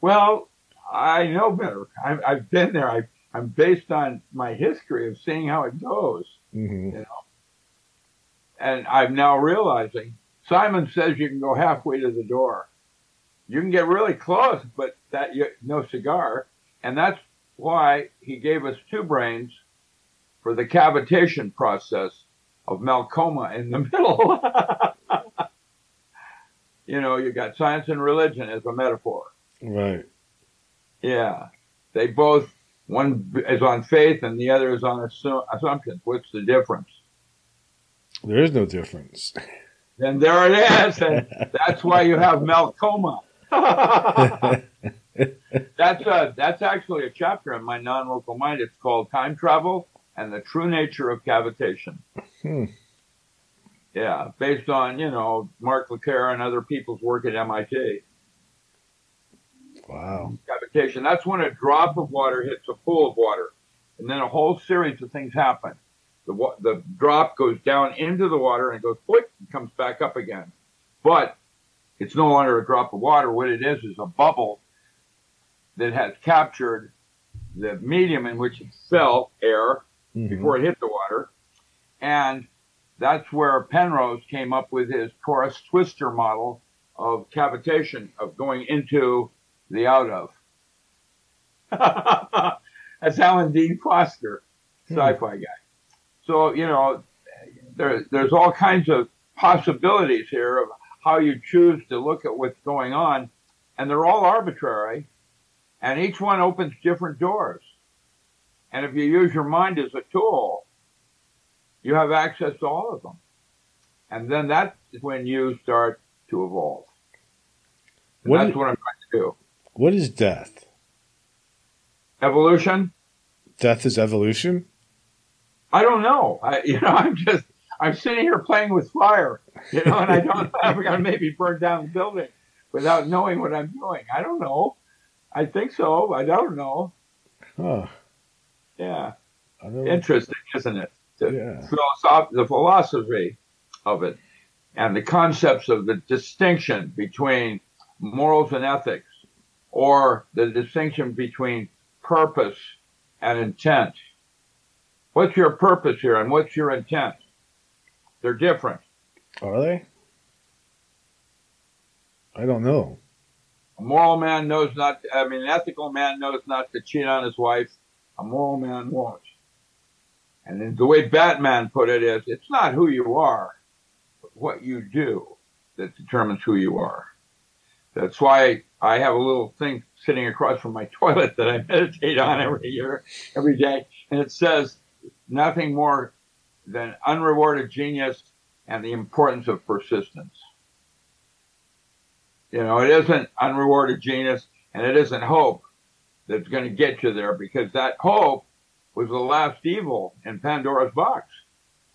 Well, 0.00 0.50
I 0.92 1.28
know 1.28 1.52
better. 1.52 1.86
I've, 2.04 2.20
I've 2.26 2.50
been 2.50 2.72
there. 2.72 2.90
I, 2.90 3.02
I'm 3.32 3.46
based 3.46 3.92
on 3.92 4.20
my 4.32 4.54
history 4.54 5.08
of 5.08 5.16
seeing 5.18 5.46
how 5.46 5.62
it 5.62 5.80
goes. 5.80 6.24
hmm 6.52 6.90
And 8.58 8.86
I'm 8.88 9.14
now 9.14 9.38
realizing 9.38 10.16
Simon 10.48 10.90
says 10.92 11.18
you 11.18 11.28
can 11.28 11.40
go 11.40 11.54
halfway 11.54 12.00
to 12.00 12.10
the 12.10 12.24
door. 12.24 12.68
You 13.46 13.60
can 13.60 13.70
get 13.70 13.86
really 13.86 14.14
close, 14.14 14.64
but 14.76 14.96
that 15.12 15.36
you, 15.36 15.46
no 15.62 15.86
cigar. 15.86 16.48
And 16.82 16.98
that's 16.98 17.20
why 17.56 18.08
he 18.20 18.36
gave 18.38 18.64
us 18.64 18.76
two 18.90 19.04
brains 19.04 19.52
for 20.42 20.54
the 20.56 20.64
cavitation 20.64 21.54
process 21.54 22.10
of 22.66 22.80
Malcoma 22.80 23.56
in 23.56 23.70
the 23.70 23.78
middle. 23.92 24.40
You 26.92 27.00
know, 27.00 27.16
you 27.16 27.32
got 27.32 27.56
science 27.56 27.88
and 27.88 28.02
religion 28.02 28.50
as 28.50 28.66
a 28.66 28.72
metaphor. 28.72 29.24
Right. 29.62 30.04
Yeah. 31.00 31.46
They 31.94 32.08
both, 32.08 32.52
one 32.86 33.32
is 33.48 33.62
on 33.62 33.82
faith 33.82 34.22
and 34.22 34.38
the 34.38 34.50
other 34.50 34.74
is 34.74 34.84
on 34.84 35.08
assu- 35.08 35.46
assumptions. 35.50 36.02
What's 36.04 36.30
the 36.34 36.42
difference? 36.42 36.88
There 38.22 38.42
is 38.42 38.52
no 38.52 38.66
difference. 38.66 39.32
Then 39.96 40.18
there 40.18 40.52
it 40.52 40.86
is. 40.86 41.00
And 41.00 41.26
that's 41.52 41.82
why 41.82 42.02
you 42.02 42.18
have 42.18 42.40
Malcoma. 42.40 43.20
that's 45.78 46.06
a, 46.06 46.34
that's 46.36 46.60
actually 46.60 47.06
a 47.06 47.10
chapter 47.10 47.54
in 47.54 47.64
my 47.64 47.78
non-local 47.78 48.36
mind. 48.36 48.60
It's 48.60 48.76
called 48.76 49.10
Time 49.10 49.34
Travel 49.34 49.88
and 50.18 50.30
the 50.30 50.40
True 50.40 50.68
Nature 50.68 51.08
of 51.08 51.24
Cavitation. 51.24 52.00
Hmm. 52.42 52.66
Yeah, 53.94 54.30
based 54.38 54.70
on, 54.70 54.98
you 54.98 55.10
know, 55.10 55.50
Marc 55.60 55.90
LeClair 55.90 56.30
and 56.30 56.40
other 56.42 56.62
people's 56.62 57.02
work 57.02 57.26
at 57.26 57.36
MIT. 57.36 58.00
Wow. 59.88 60.38
Cavitation. 60.48 61.02
That's 61.02 61.26
when 61.26 61.40
a 61.42 61.50
drop 61.50 61.98
of 61.98 62.10
water 62.10 62.42
hits 62.42 62.68
a 62.68 62.74
pool 62.74 63.10
of 63.10 63.16
water. 63.16 63.52
And 63.98 64.08
then 64.08 64.18
a 64.18 64.28
whole 64.28 64.58
series 64.60 65.00
of 65.02 65.12
things 65.12 65.34
happen. 65.34 65.72
The, 66.26 66.32
the 66.60 66.82
drop 66.96 67.36
goes 67.36 67.58
down 67.64 67.94
into 67.94 68.28
the 68.28 68.38
water 68.38 68.70
and 68.70 68.78
it 68.78 68.82
goes, 68.82 68.96
quick, 69.06 69.30
and 69.40 69.50
comes 69.50 69.70
back 69.76 70.00
up 70.00 70.16
again. 70.16 70.50
But 71.02 71.36
it's 71.98 72.14
no 72.14 72.28
longer 72.28 72.58
a 72.58 72.64
drop 72.66 72.92
of 72.94 73.00
water. 73.00 73.30
What 73.30 73.48
it 73.48 73.62
is 73.62 73.82
is 73.84 73.96
a 73.98 74.06
bubble 74.06 74.60
that 75.76 75.92
has 75.92 76.14
captured 76.22 76.92
the 77.56 77.74
medium 77.76 78.26
in 78.26 78.38
which 78.38 78.60
it 78.60 78.68
fell, 78.88 79.32
air, 79.42 79.82
Mhm. 80.16 80.28
before 80.30 80.56
it 80.58 80.62
hit 80.64 80.78
the 80.80 80.86
water. 80.88 81.30
And 82.00 82.46
that's 82.98 83.30
where 83.32 83.64
Penrose 83.64 84.22
came 84.30 84.52
up 84.52 84.70
with 84.70 84.90
his 84.90 85.10
torus 85.26 85.56
twistor 85.72 86.14
model 86.14 86.62
of 86.96 87.28
cavitation, 87.30 88.10
of 88.18 88.36
going 88.36 88.66
into 88.68 89.30
the 89.70 89.86
out 89.86 90.10
of. 90.10 90.30
that's 93.00 93.18
Alan 93.18 93.52
Dean 93.52 93.78
Foster, 93.82 94.42
hmm. 94.88 94.94
sci-fi 94.94 95.36
guy. 95.36 95.46
So, 96.26 96.54
you 96.54 96.66
know, 96.66 97.02
there, 97.76 98.04
there's 98.10 98.32
all 98.32 98.52
kinds 98.52 98.88
of 98.88 99.08
possibilities 99.36 100.28
here 100.30 100.58
of 100.62 100.68
how 101.02 101.18
you 101.18 101.40
choose 101.44 101.82
to 101.88 101.98
look 101.98 102.24
at 102.24 102.36
what's 102.36 102.58
going 102.64 102.92
on. 102.92 103.28
And 103.78 103.90
they're 103.90 104.04
all 104.04 104.24
arbitrary. 104.24 105.08
And 105.80 105.98
each 105.98 106.20
one 106.20 106.40
opens 106.40 106.74
different 106.82 107.18
doors. 107.18 107.62
And 108.70 108.86
if 108.86 108.94
you 108.94 109.04
use 109.04 109.34
your 109.34 109.44
mind 109.44 109.78
as 109.78 109.94
a 109.94 110.02
tool, 110.12 110.64
you 111.82 111.94
have 111.94 112.12
access 112.12 112.58
to 112.60 112.66
all 112.66 112.92
of 112.94 113.02
them. 113.02 113.18
And 114.10 114.30
then 114.30 114.48
that's 114.48 114.76
when 115.00 115.26
you 115.26 115.58
start 115.62 116.00
to 116.30 116.44
evolve. 116.44 116.84
What 118.24 118.38
that's 118.38 118.50
is- 118.50 118.56
what 118.56 118.68
I'm 118.68 118.76
trying 118.76 119.10
to 119.10 119.18
do. 119.18 119.34
What 119.74 119.94
is 119.94 120.10
death? 120.10 120.66
Evolution? 122.20 122.92
Death 123.58 123.84
is 123.86 123.98
evolution? 123.98 124.66
I 125.72 125.82
don't 125.82 126.02
know. 126.02 126.38
I, 126.42 126.62
you 126.64 126.80
know, 126.80 126.88
I'm 126.88 127.16
just, 127.16 127.44
I'm 127.80 127.94
sitting 127.94 128.20
here 128.24 128.38
playing 128.38 128.72
with 128.74 128.90
fire, 128.90 129.40
you 129.72 129.84
know, 129.84 129.98
and 129.98 130.10
I 130.10 130.20
don't, 130.20 130.52
I'm 130.62 130.74
going 130.74 130.92
to 130.92 130.98
maybe 130.98 131.30
burn 131.30 131.58
down 131.60 131.84
the 131.84 131.88
building 131.88 132.28
without 132.70 133.08
knowing 133.08 133.40
what 133.40 133.54
I'm 133.54 133.68
doing. 133.72 134.02
I 134.14 134.22
don't 134.22 134.40
know. 134.40 134.76
I 135.32 135.46
think 135.46 135.72
so. 135.72 136.12
I 136.12 136.24
don't 136.24 136.54
know. 136.56 136.92
Huh. 137.56 137.86
Yeah. 138.78 139.12
Interesting, 139.64 140.34
isn't 140.54 140.76
it? 140.76 140.92
The, 141.22 141.32
Yeah. 141.32 141.68
philosoph- 141.68 142.30
the 142.32 142.46
philosophy 142.46 143.38
of 143.86 144.02
it 144.02 144.18
and 144.74 144.96
the 144.96 145.02
concepts 145.02 145.68
of 145.68 145.86
the 145.86 145.96
distinction 146.08 146.92
between 146.96 147.60
morals 148.00 148.52
and 148.52 148.64
ethics 148.64 149.06
or 149.70 150.26
the 150.34 150.46
distinction 150.50 151.12
between 151.12 151.68
purpose 152.02 152.58
and 153.20 153.38
intent. 153.38 153.94
What's 155.12 155.36
your 155.36 155.50
purpose 155.52 156.00
here 156.00 156.16
and 156.20 156.30
what's 156.30 156.56
your 156.56 156.70
intent? 156.72 157.14
They're 158.20 158.34
different. 158.34 158.80
Are 159.42 159.60
they? 159.60 159.84
I 162.34 162.46
don't 162.46 162.62
know. 162.64 162.98
A 163.78 163.82
moral 163.82 164.16
man 164.16 164.48
knows 164.48 164.74
not, 164.74 165.00
I 165.12 165.28
mean, 165.28 165.42
an 165.42 165.48
ethical 165.48 165.92
man 165.92 166.18
knows 166.18 166.40
not 166.46 166.72
to 166.72 166.80
cheat 166.80 167.06
on 167.06 167.24
his 167.24 167.36
wife. 167.38 167.70
A 168.18 168.24
moral 168.24 168.56
man 168.56 168.90
won't. 168.90 169.20
And 170.44 170.76
the 170.76 170.86
way 170.86 171.08
Batman 171.08 171.70
put 171.70 171.88
it 171.88 172.02
is, 172.02 172.22
it's 172.26 172.50
not 172.50 172.74
who 172.74 172.88
you 172.88 173.16
are, 173.16 173.52
but 174.20 174.30
what 174.34 174.62
you 174.62 174.82
do 174.82 175.36
that 175.76 175.96
determines 175.96 176.42
who 176.42 176.56
you 176.56 176.78
are. 176.78 177.06
That's 177.94 178.20
why 178.20 178.64
I 178.80 178.98
have 178.98 179.14
a 179.14 179.18
little 179.18 179.54
thing 179.58 179.84
sitting 180.04 180.26
across 180.26 180.60
from 180.60 180.72
my 180.72 180.88
toilet 180.98 181.36
that 181.36 181.48
I 181.48 181.58
meditate 181.68 182.18
on 182.18 182.40
every 182.40 182.68
year, 182.68 183.04
every 183.36 183.56
day. 183.56 183.86
And 184.10 184.20
it 184.20 184.32
says 184.32 184.76
nothing 185.28 185.74
more 185.74 186.14
than 186.66 186.94
unrewarded 187.06 187.70
genius 187.70 188.22
and 188.66 188.84
the 188.84 188.92
importance 188.92 189.48
of 189.48 189.66
persistence. 189.66 190.36
You 192.50 192.62
know, 192.62 192.78
it 192.78 192.90
isn't 192.90 193.28
unrewarded 193.40 194.00
genius 194.00 194.46
and 194.74 194.84
it 194.84 194.96
isn't 194.96 195.22
hope 195.22 195.62
that's 196.26 196.48
going 196.48 196.64
to 196.64 196.70
get 196.70 197.02
you 197.02 197.12
there 197.12 197.34
because 197.34 197.72
that 197.72 197.96
hope 197.98 198.46
was 198.94 199.08
the 199.08 199.14
last 199.18 199.58
evil 199.64 200.14
in 200.24 200.38
Pandora's 200.40 200.92
box. 200.94 201.26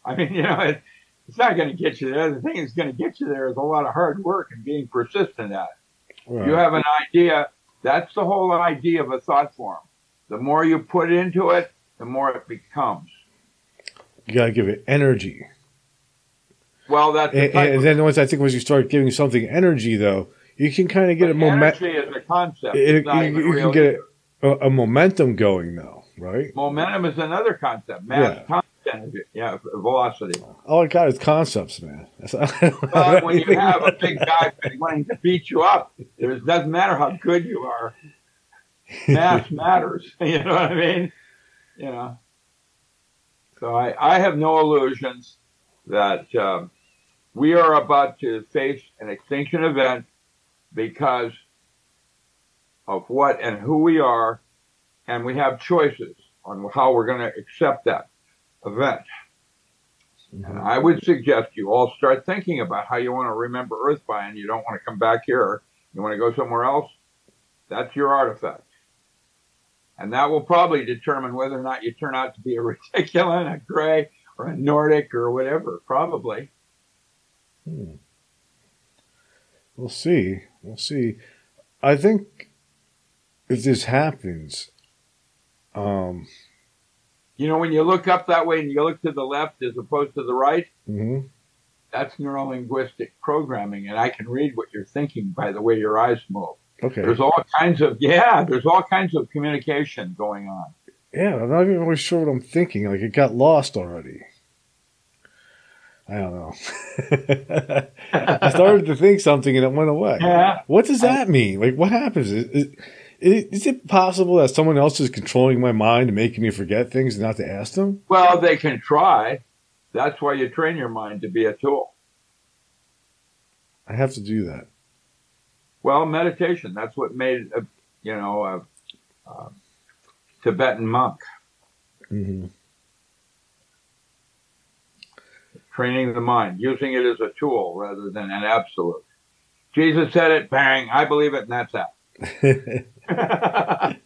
I 0.06 0.16
mean, 0.16 0.34
you 0.36 0.44
know, 0.44 0.60
it, 0.62 0.82
it's 1.28 1.38
not 1.38 1.56
going 1.58 1.70
to 1.70 1.76
get 1.76 2.00
you 2.02 2.12
there. 2.12 2.34
The 2.34 2.42
thing 2.42 2.58
that's 2.58 2.74
going 2.74 2.88
to 2.90 2.94
get 2.98 3.20
you 3.20 3.28
there 3.28 3.48
is 3.50 3.58
a 3.58 3.62
lot 3.62 3.86
of 3.86 3.94
hard 3.94 4.24
work 4.24 4.50
and 4.54 4.64
being 4.64 4.88
persistent 4.88 5.52
at 5.52 5.68
it. 5.70 6.32
Right. 6.32 6.48
You 6.48 6.54
have 6.54 6.74
an 6.74 6.84
idea. 7.10 7.50
That's 7.84 8.14
the 8.16 8.24
whole 8.26 8.52
idea 8.54 9.04
of 9.04 9.12
a 9.12 9.20
thought 9.20 9.56
form. 9.56 9.80
The 10.30 10.38
more 10.38 10.66
you 10.66 10.80
put 10.80 11.12
into 11.12 11.52
it, 11.52 11.72
the 12.00 12.06
more 12.06 12.32
it 12.32 12.48
becomes. 12.48 13.10
You 14.26 14.34
gotta 14.34 14.52
give 14.52 14.68
it 14.68 14.84
energy. 14.88 15.46
Well, 16.90 17.12
that's 17.14 17.34
the 17.34 17.44
And, 17.46 17.54
type 17.54 17.68
and 17.68 17.76
of- 17.78 17.84
then 17.84 18.04
once 18.04 18.18
I 18.18 18.26
think 18.26 18.42
once 18.42 18.54
you 18.54 18.60
start 18.60 18.90
giving 18.90 19.12
something 19.12 19.46
energy, 19.48 19.96
though, 19.96 20.28
you 20.58 20.72
can 20.72 20.88
kind 20.88 21.12
of 21.12 21.18
get 21.18 21.30
a 21.30 21.34
momentum. 21.34 21.60
moment, 21.60 21.82
energy 21.82 21.98
is 22.10 22.16
a 22.16 22.22
concept. 22.22 22.76
It- 22.76 23.06
you- 23.06 23.54
you 23.54 23.54
can 23.54 23.72
get 23.72 24.00
a, 24.42 24.50
a 24.68 24.70
momentum 24.70 25.36
going, 25.36 25.76
though, 25.76 25.97
right? 26.18 26.54
Momentum 26.56 27.06
is 27.06 27.18
another 27.18 27.54
concept. 27.54 28.04
Mass 28.06 28.40
Yeah. 28.50 28.62
yeah, 29.34 29.58
velocity. 29.76 30.40
All 30.66 30.84
I 30.84 30.88
got 30.88 31.10
is 31.10 31.18
concepts, 31.20 31.82
man. 31.82 32.08
That's, 32.20 32.34
I 32.34 32.70
don't 32.70 32.92
Well, 32.94 33.26
when 33.26 33.38
you 33.40 33.60
have 33.60 33.84
a 33.84 33.92
big 33.92 34.18
guy 34.20 34.54
wanting 34.78 35.06
to 35.06 35.16
beat 35.22 35.50
you 35.50 35.62
up, 35.62 35.94
it 36.18 36.46
doesn't 36.46 36.72
matter 36.72 36.96
how 36.98 37.18
good 37.22 37.46
you 37.46 37.62
are. 37.64 37.94
Mass 39.08 39.50
matters. 39.52 40.10
You 40.22 40.44
know 40.44 40.54
what 40.54 40.72
I 40.72 40.76
mean? 40.76 41.12
You 41.78 41.86
know. 41.92 42.20
So 43.60 43.76
I, 43.76 44.16
I 44.16 44.20
have 44.20 44.38
no 44.38 44.60
illusions 44.60 45.38
that 45.88 46.34
um, 46.36 46.72
we 47.34 47.54
are 47.54 47.74
about 47.82 48.20
to 48.20 48.44
face 48.54 48.82
an 49.00 49.10
extinction 49.10 49.64
event 49.64 50.06
because 50.74 51.32
of 52.88 53.04
what 53.10 53.42
and 53.42 53.58
who 53.60 53.80
we 53.80 54.00
are, 54.00 54.42
and 55.08 55.26
we 55.26 55.36
have 55.36 55.60
choices 55.60 56.16
on 56.44 56.70
how 56.74 56.94
we're 56.94 57.06
going 57.06 57.20
to 57.20 57.32
accept 57.38 57.86
that 57.86 58.10
event. 58.66 59.02
And 60.32 60.60
I 60.60 60.78
would 60.78 61.04
suggest 61.04 61.56
you 61.56 61.72
all 61.72 61.94
start 61.98 62.26
thinking 62.26 62.60
about 62.60 62.86
how 62.86 62.98
you 62.98 63.14
want 63.14 63.28
to 63.28 63.34
remember 63.34 63.78
Earth 63.86 64.02
by, 64.06 64.28
and 64.28 64.38
you 64.38 64.46
don't 64.46 64.64
want 64.64 64.80
to 64.80 64.86
come 64.86 65.00
back 65.00 65.22
here. 65.26 65.62
You 65.94 66.02
want 66.02 66.14
to 66.14 66.18
go 66.18 66.34
somewhere 66.36 66.66
else. 66.66 66.92
That's 67.70 67.96
your 67.96 68.14
artifact. 68.14 68.64
And 69.98 70.14
that 70.14 70.30
will 70.30 70.42
probably 70.42 70.86
determine 70.86 71.34
whether 71.34 71.58
or 71.58 71.64
not 71.64 71.84
you 71.84 71.94
turn 71.94 72.14
out 72.14 72.36
to 72.36 72.42
be 72.42 72.56
a 72.56 72.60
reticulan, 72.62 73.54
a 73.54 73.60
gray, 73.60 74.10
or 74.38 74.48
a 74.48 74.56
Nordic, 74.56 75.14
or 75.14 75.32
whatever. 75.32 75.82
Probably. 75.88 76.52
Hmm. 77.68 77.96
We'll 79.76 79.90
see. 79.90 80.42
We'll 80.62 80.78
see. 80.78 81.18
I 81.82 81.96
think 81.96 82.50
if 83.48 83.64
this 83.64 83.86
happens, 83.86 84.72
um, 85.78 86.28
You 87.38 87.48
know, 87.48 87.58
when 87.58 87.72
you 87.72 87.84
look 87.84 88.08
up 88.08 88.28
that 88.28 88.46
way 88.48 88.60
and 88.60 88.72
you 88.72 88.84
look 88.84 89.02
to 89.04 89.12
the 89.12 89.24
left 89.24 89.62
as 89.64 89.78
opposed 89.78 90.16
to 90.16 90.24
the 90.24 90.34
right, 90.34 90.66
mhm. 90.90 91.30
that's 91.92 92.16
neurolinguistic 92.16 93.12
programming, 93.22 93.88
and 93.88 93.98
I 93.98 94.10
can 94.10 94.28
read 94.28 94.56
what 94.56 94.70
you're 94.74 94.86
thinking 94.86 95.30
by 95.36 95.52
the 95.52 95.62
way 95.62 95.76
your 95.76 96.00
eyes 96.00 96.20
move. 96.30 96.56
okay. 96.84 97.02
There's 97.02 97.20
all 97.20 97.44
kinds 97.60 97.82
of 97.82 97.98
yeah, 98.00 98.44
there's 98.44 98.66
all 98.66 98.84
kinds 98.84 99.16
of 99.16 99.30
communication 99.30 100.16
going 100.18 100.48
on. 100.48 100.74
Yeah, 101.14 101.36
I'm 101.36 101.50
not 101.50 101.64
even 101.64 101.82
really 101.82 101.96
sure 101.96 102.20
what 102.20 102.32
I'm 102.32 102.42
thinking. 102.42 102.86
Like 102.90 103.02
it 103.02 103.14
got 103.14 103.34
lost 103.34 103.78
already. 103.78 104.22
I 106.10 106.14
don't 106.20 106.36
know. 106.36 106.54
I 108.14 108.50
started 108.50 108.86
to 108.86 108.96
think 108.96 109.20
something 109.20 109.56
and 109.56 109.66
it 109.66 109.72
went 109.72 109.90
away. 109.90 110.20
Yeah. 110.28 110.62
What 110.68 110.86
does 110.86 111.02
that 111.02 111.28
mean? 111.28 111.60
Like, 111.60 111.76
what 111.76 111.92
happens? 111.92 112.32
Is, 112.32 112.46
is, 112.50 112.68
is 113.20 113.66
it 113.66 113.88
possible 113.88 114.36
that 114.36 114.50
someone 114.50 114.78
else 114.78 115.00
is 115.00 115.10
controlling 115.10 115.60
my 115.60 115.72
mind 115.72 116.10
and 116.10 116.16
making 116.16 116.44
me 116.44 116.50
forget 116.50 116.92
things 116.92 117.16
and 117.16 117.24
not 117.24 117.38
to 117.38 117.50
ask 117.50 117.74
them? 117.74 118.02
Well, 118.10 118.40
they 118.40 118.58
can 118.58 118.80
try. 118.80 119.40
That's 119.94 120.22
why 120.22 120.34
you 120.34 120.50
train 120.50 120.78
your 120.78 120.90
mind 120.90 121.22
to 121.22 121.30
be 121.30 121.46
a 121.46 121.54
tool. 121.54 121.94
I 123.88 123.96
have 123.96 124.14
to 124.14 124.22
do 124.22 124.46
that. 124.46 124.68
Well, 125.82 126.06
meditation. 126.06 126.74
That's 126.74 126.96
what 126.98 127.16
made 127.16 127.52
a, 127.56 127.66
you 128.04 128.16
know 128.16 128.44
a, 128.44 129.30
a 129.30 129.50
Tibetan 130.44 130.88
monk 130.88 131.20
hmm 132.10 132.48
training 135.78 136.12
the 136.16 136.20
mind, 136.20 136.60
using 136.60 136.94
it 136.94 137.06
as 137.06 137.20
a 137.20 137.30
tool 137.40 137.76
rather 137.78 138.10
than 138.10 138.32
an 138.32 138.44
absolute. 138.44 139.06
Jesus 139.76 140.12
said 140.12 140.32
it. 140.32 140.50
Bang! 140.50 140.90
I 140.92 141.06
believe 141.06 141.36
it, 141.36 141.44
and 141.44 141.52
that's 141.52 141.74
that. 141.74 141.94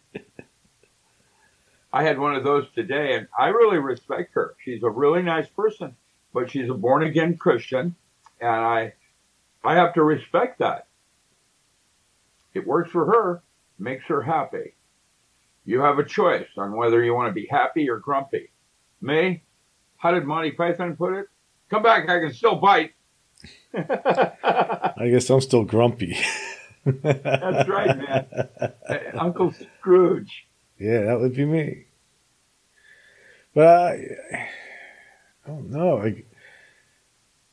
I 1.92 2.02
had 2.02 2.18
one 2.18 2.34
of 2.34 2.44
those 2.44 2.66
today, 2.74 3.16
and 3.16 3.28
I 3.38 3.48
really 3.48 3.78
respect 3.78 4.34
her. 4.34 4.54
She's 4.64 4.82
a 4.82 4.88
really 4.88 5.22
nice 5.22 5.48
person, 5.48 5.94
but 6.32 6.50
she's 6.50 6.70
a 6.70 6.74
born 6.74 7.02
again 7.02 7.36
Christian, 7.36 7.94
and 8.40 8.50
I, 8.50 8.94
I 9.62 9.74
have 9.74 9.94
to 9.94 10.02
respect 10.02 10.60
that. 10.60 10.86
It 12.54 12.66
works 12.66 12.90
for 12.90 13.06
her, 13.06 13.42
makes 13.78 14.04
her 14.06 14.22
happy. 14.22 14.74
You 15.64 15.80
have 15.80 15.98
a 15.98 16.04
choice 16.04 16.48
on 16.56 16.74
whether 16.74 17.02
you 17.02 17.14
want 17.14 17.28
to 17.28 17.34
be 17.34 17.46
happy 17.50 17.88
or 17.88 17.98
grumpy. 17.98 18.50
Me, 19.00 19.42
how 19.96 20.12
did 20.12 20.24
Monty 20.24 20.52
Python 20.52 20.96
put 20.96 21.14
it? 21.14 21.26
Come 21.70 21.82
back, 21.82 22.08
I 22.08 22.20
can 22.20 22.32
still 22.32 22.56
bite. 22.56 22.92
I 23.74 25.08
guess 25.10 25.30
I'm 25.30 25.40
still 25.40 25.64
grumpy. 25.64 26.16
That's 26.84 27.68
right, 27.68 27.96
man. 27.96 28.26
Uncle 29.18 29.52
Scrooge. 29.78 30.46
Yeah, 30.78 31.02
that 31.02 31.20
would 31.20 31.34
be 31.36 31.44
me. 31.44 31.84
But 33.54 33.66
I, 33.68 33.92
I 35.44 35.48
don't 35.48 35.70
know. 35.70 35.96
Like, 35.96 36.26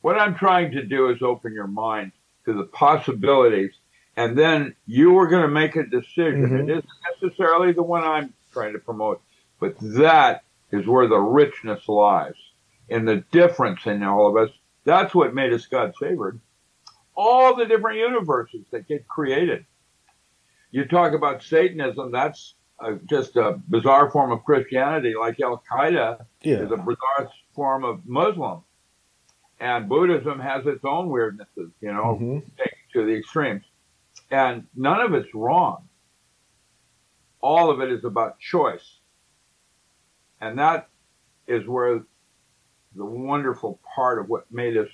What 0.00 0.18
I'm 0.18 0.34
trying 0.34 0.72
to 0.72 0.82
do 0.84 1.10
is 1.10 1.22
open 1.22 1.52
your 1.52 1.66
mind 1.66 2.12
to 2.46 2.54
the 2.54 2.64
possibilities, 2.64 3.72
and 4.16 4.36
then 4.36 4.74
you 4.86 5.16
are 5.18 5.28
going 5.28 5.42
to 5.42 5.48
make 5.48 5.76
a 5.76 5.84
decision. 5.84 6.48
Mhm. 6.50 6.60
It 6.64 6.70
isn't 6.78 6.88
necessarily 7.22 7.72
the 7.72 7.82
one 7.82 8.02
I'm 8.02 8.32
trying 8.52 8.72
to 8.72 8.78
promote, 8.78 9.20
but 9.60 9.76
that 9.80 10.42
is 10.72 10.86
where 10.86 11.06
the 11.06 11.18
richness 11.18 11.86
lies 11.88 12.34
in 12.88 13.04
the 13.04 13.16
difference 13.30 13.86
in 13.86 14.02
all 14.02 14.26
of 14.28 14.36
us. 14.36 14.54
That's 14.84 15.14
what 15.14 15.34
made 15.34 15.52
us 15.52 15.66
God 15.66 15.92
favored. 16.00 16.40
All 17.16 17.54
the 17.56 17.66
different 17.66 17.98
universes 17.98 18.64
that 18.70 18.88
get 18.88 19.06
created. 19.08 19.66
You 20.70 20.84
talk 20.86 21.12
about 21.12 21.42
Satanism, 21.42 22.12
that's 22.12 22.54
uh, 22.78 22.94
just 23.08 23.36
a 23.36 23.60
bizarre 23.68 24.10
form 24.10 24.32
of 24.32 24.44
Christianity, 24.44 25.14
like 25.18 25.40
Al 25.40 25.62
Qaeda 25.70 26.24
yeah, 26.42 26.54
is 26.60 26.70
a 26.70 26.76
bizarre 26.76 27.28
form 27.54 27.84
of 27.84 28.06
Muslim. 28.06 28.62
And 29.58 29.88
Buddhism 29.88 30.40
has 30.40 30.64
its 30.66 30.84
own 30.84 31.08
weirdnesses, 31.10 31.70
you 31.82 31.92
know, 31.92 32.16
Mhm. 32.20 32.42
taken 32.56 32.78
to 32.94 33.04
the 33.04 33.14
extremes. 33.14 33.64
And 34.30 34.66
none 34.74 35.00
of 35.00 35.12
it's 35.12 35.34
wrong. 35.34 35.88
All 37.42 37.70
of 37.70 37.80
it 37.80 37.90
is 37.90 38.04
about 38.04 38.38
choice. 38.38 39.00
And 40.40 40.58
that 40.58 40.88
is 41.46 41.66
where 41.66 42.04
the 42.94 43.04
wonderful 43.04 43.78
part 43.94 44.18
of 44.18 44.28
what 44.28 44.50
made 44.50 44.76
us 44.76 44.88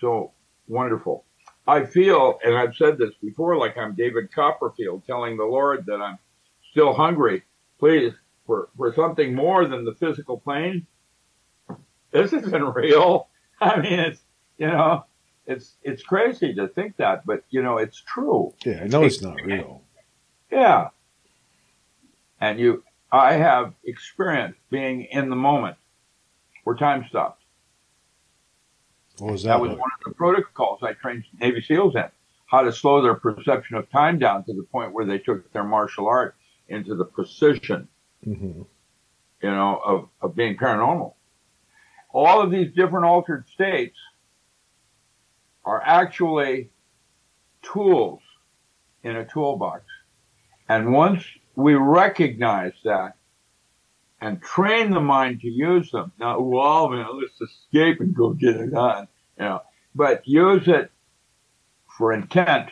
so 0.00 0.32
wonderful. 0.68 1.24
I 1.66 1.84
feel, 1.84 2.38
and 2.44 2.56
I've 2.56 2.74
said 2.76 2.96
this 2.98 3.14
before, 3.22 3.56
like 3.56 3.76
I'm 3.76 3.94
David 3.94 4.32
Copperfield 4.32 5.04
telling 5.06 5.36
the 5.36 5.44
Lord 5.44 5.84
that 5.86 6.00
I'm 6.00 6.18
still 6.70 6.94
hungry. 6.94 7.42
Please, 7.78 8.14
for, 8.46 8.70
for 8.76 8.92
something 8.94 9.34
more 9.34 9.66
than 9.66 9.84
the 9.84 9.94
physical 9.94 10.38
plane. 10.38 10.86
This 12.10 12.32
isn't 12.32 12.62
real. 12.74 13.28
I 13.60 13.80
mean, 13.80 14.00
it's, 14.00 14.20
you 14.56 14.68
know, 14.68 15.04
it's, 15.46 15.74
it's 15.82 16.02
crazy 16.02 16.54
to 16.54 16.68
think 16.68 16.96
that, 16.96 17.26
but 17.26 17.44
you 17.50 17.62
know, 17.62 17.76
it's 17.76 18.00
true. 18.00 18.54
yeah. 18.64 18.80
I 18.82 18.86
know 18.86 19.04
it's 19.04 19.22
not 19.22 19.40
real. 19.42 19.82
Yeah. 20.50 20.88
And 22.40 22.58
you, 22.58 22.84
I 23.12 23.34
have 23.34 23.74
experience 23.84 24.56
being 24.70 25.02
in 25.04 25.28
the 25.28 25.36
moment 25.36 25.76
where 26.64 26.76
time 26.76 27.04
stopped. 27.08 27.37
What 29.20 29.32
was 29.32 29.42
that? 29.42 29.50
That 29.50 29.60
was 29.60 29.70
like? 29.70 29.78
one 29.80 29.90
of 29.98 30.04
the 30.04 30.14
protocols 30.14 30.80
I 30.82 30.92
trained 30.94 31.24
Navy 31.40 31.60
SEALs 31.60 31.96
in, 31.96 32.04
how 32.46 32.62
to 32.62 32.72
slow 32.72 33.02
their 33.02 33.14
perception 33.14 33.76
of 33.76 33.90
time 33.90 34.18
down 34.18 34.44
to 34.44 34.54
the 34.54 34.62
point 34.62 34.92
where 34.92 35.04
they 35.04 35.18
took 35.18 35.52
their 35.52 35.64
martial 35.64 36.06
art 36.06 36.36
into 36.68 36.94
the 36.94 37.04
precision, 37.04 37.88
Mhm. 38.26 38.66
you 39.42 39.50
know, 39.50 39.80
of, 39.84 40.08
of 40.20 40.34
being 40.34 40.56
paranormal. 40.56 41.14
All 42.10 42.40
of 42.40 42.50
these 42.50 42.72
different 42.72 43.04
altered 43.04 43.46
states 43.48 43.98
are 45.64 45.82
actually 45.84 46.70
tools 47.62 48.20
in 49.02 49.16
a 49.16 49.24
toolbox. 49.26 49.84
And 50.68 50.92
once 50.92 51.22
we 51.54 51.74
recognize 51.74 52.72
that 52.84 53.16
and 54.20 54.42
train 54.42 54.90
the 54.90 55.00
mind 55.00 55.40
to 55.40 55.48
use 55.48 55.90
them, 55.90 56.12
not, 56.18 56.44
well, 56.44 56.88
man, 56.88 57.06
let's 57.20 57.40
escape 57.40 58.00
and 58.00 58.14
go 58.14 58.30
get 58.30 58.56
it 58.56 58.72
done, 58.72 59.06
you 59.38 59.44
know, 59.44 59.62
but 59.94 60.26
use 60.26 60.66
it 60.66 60.90
for 61.96 62.12
intent 62.12 62.70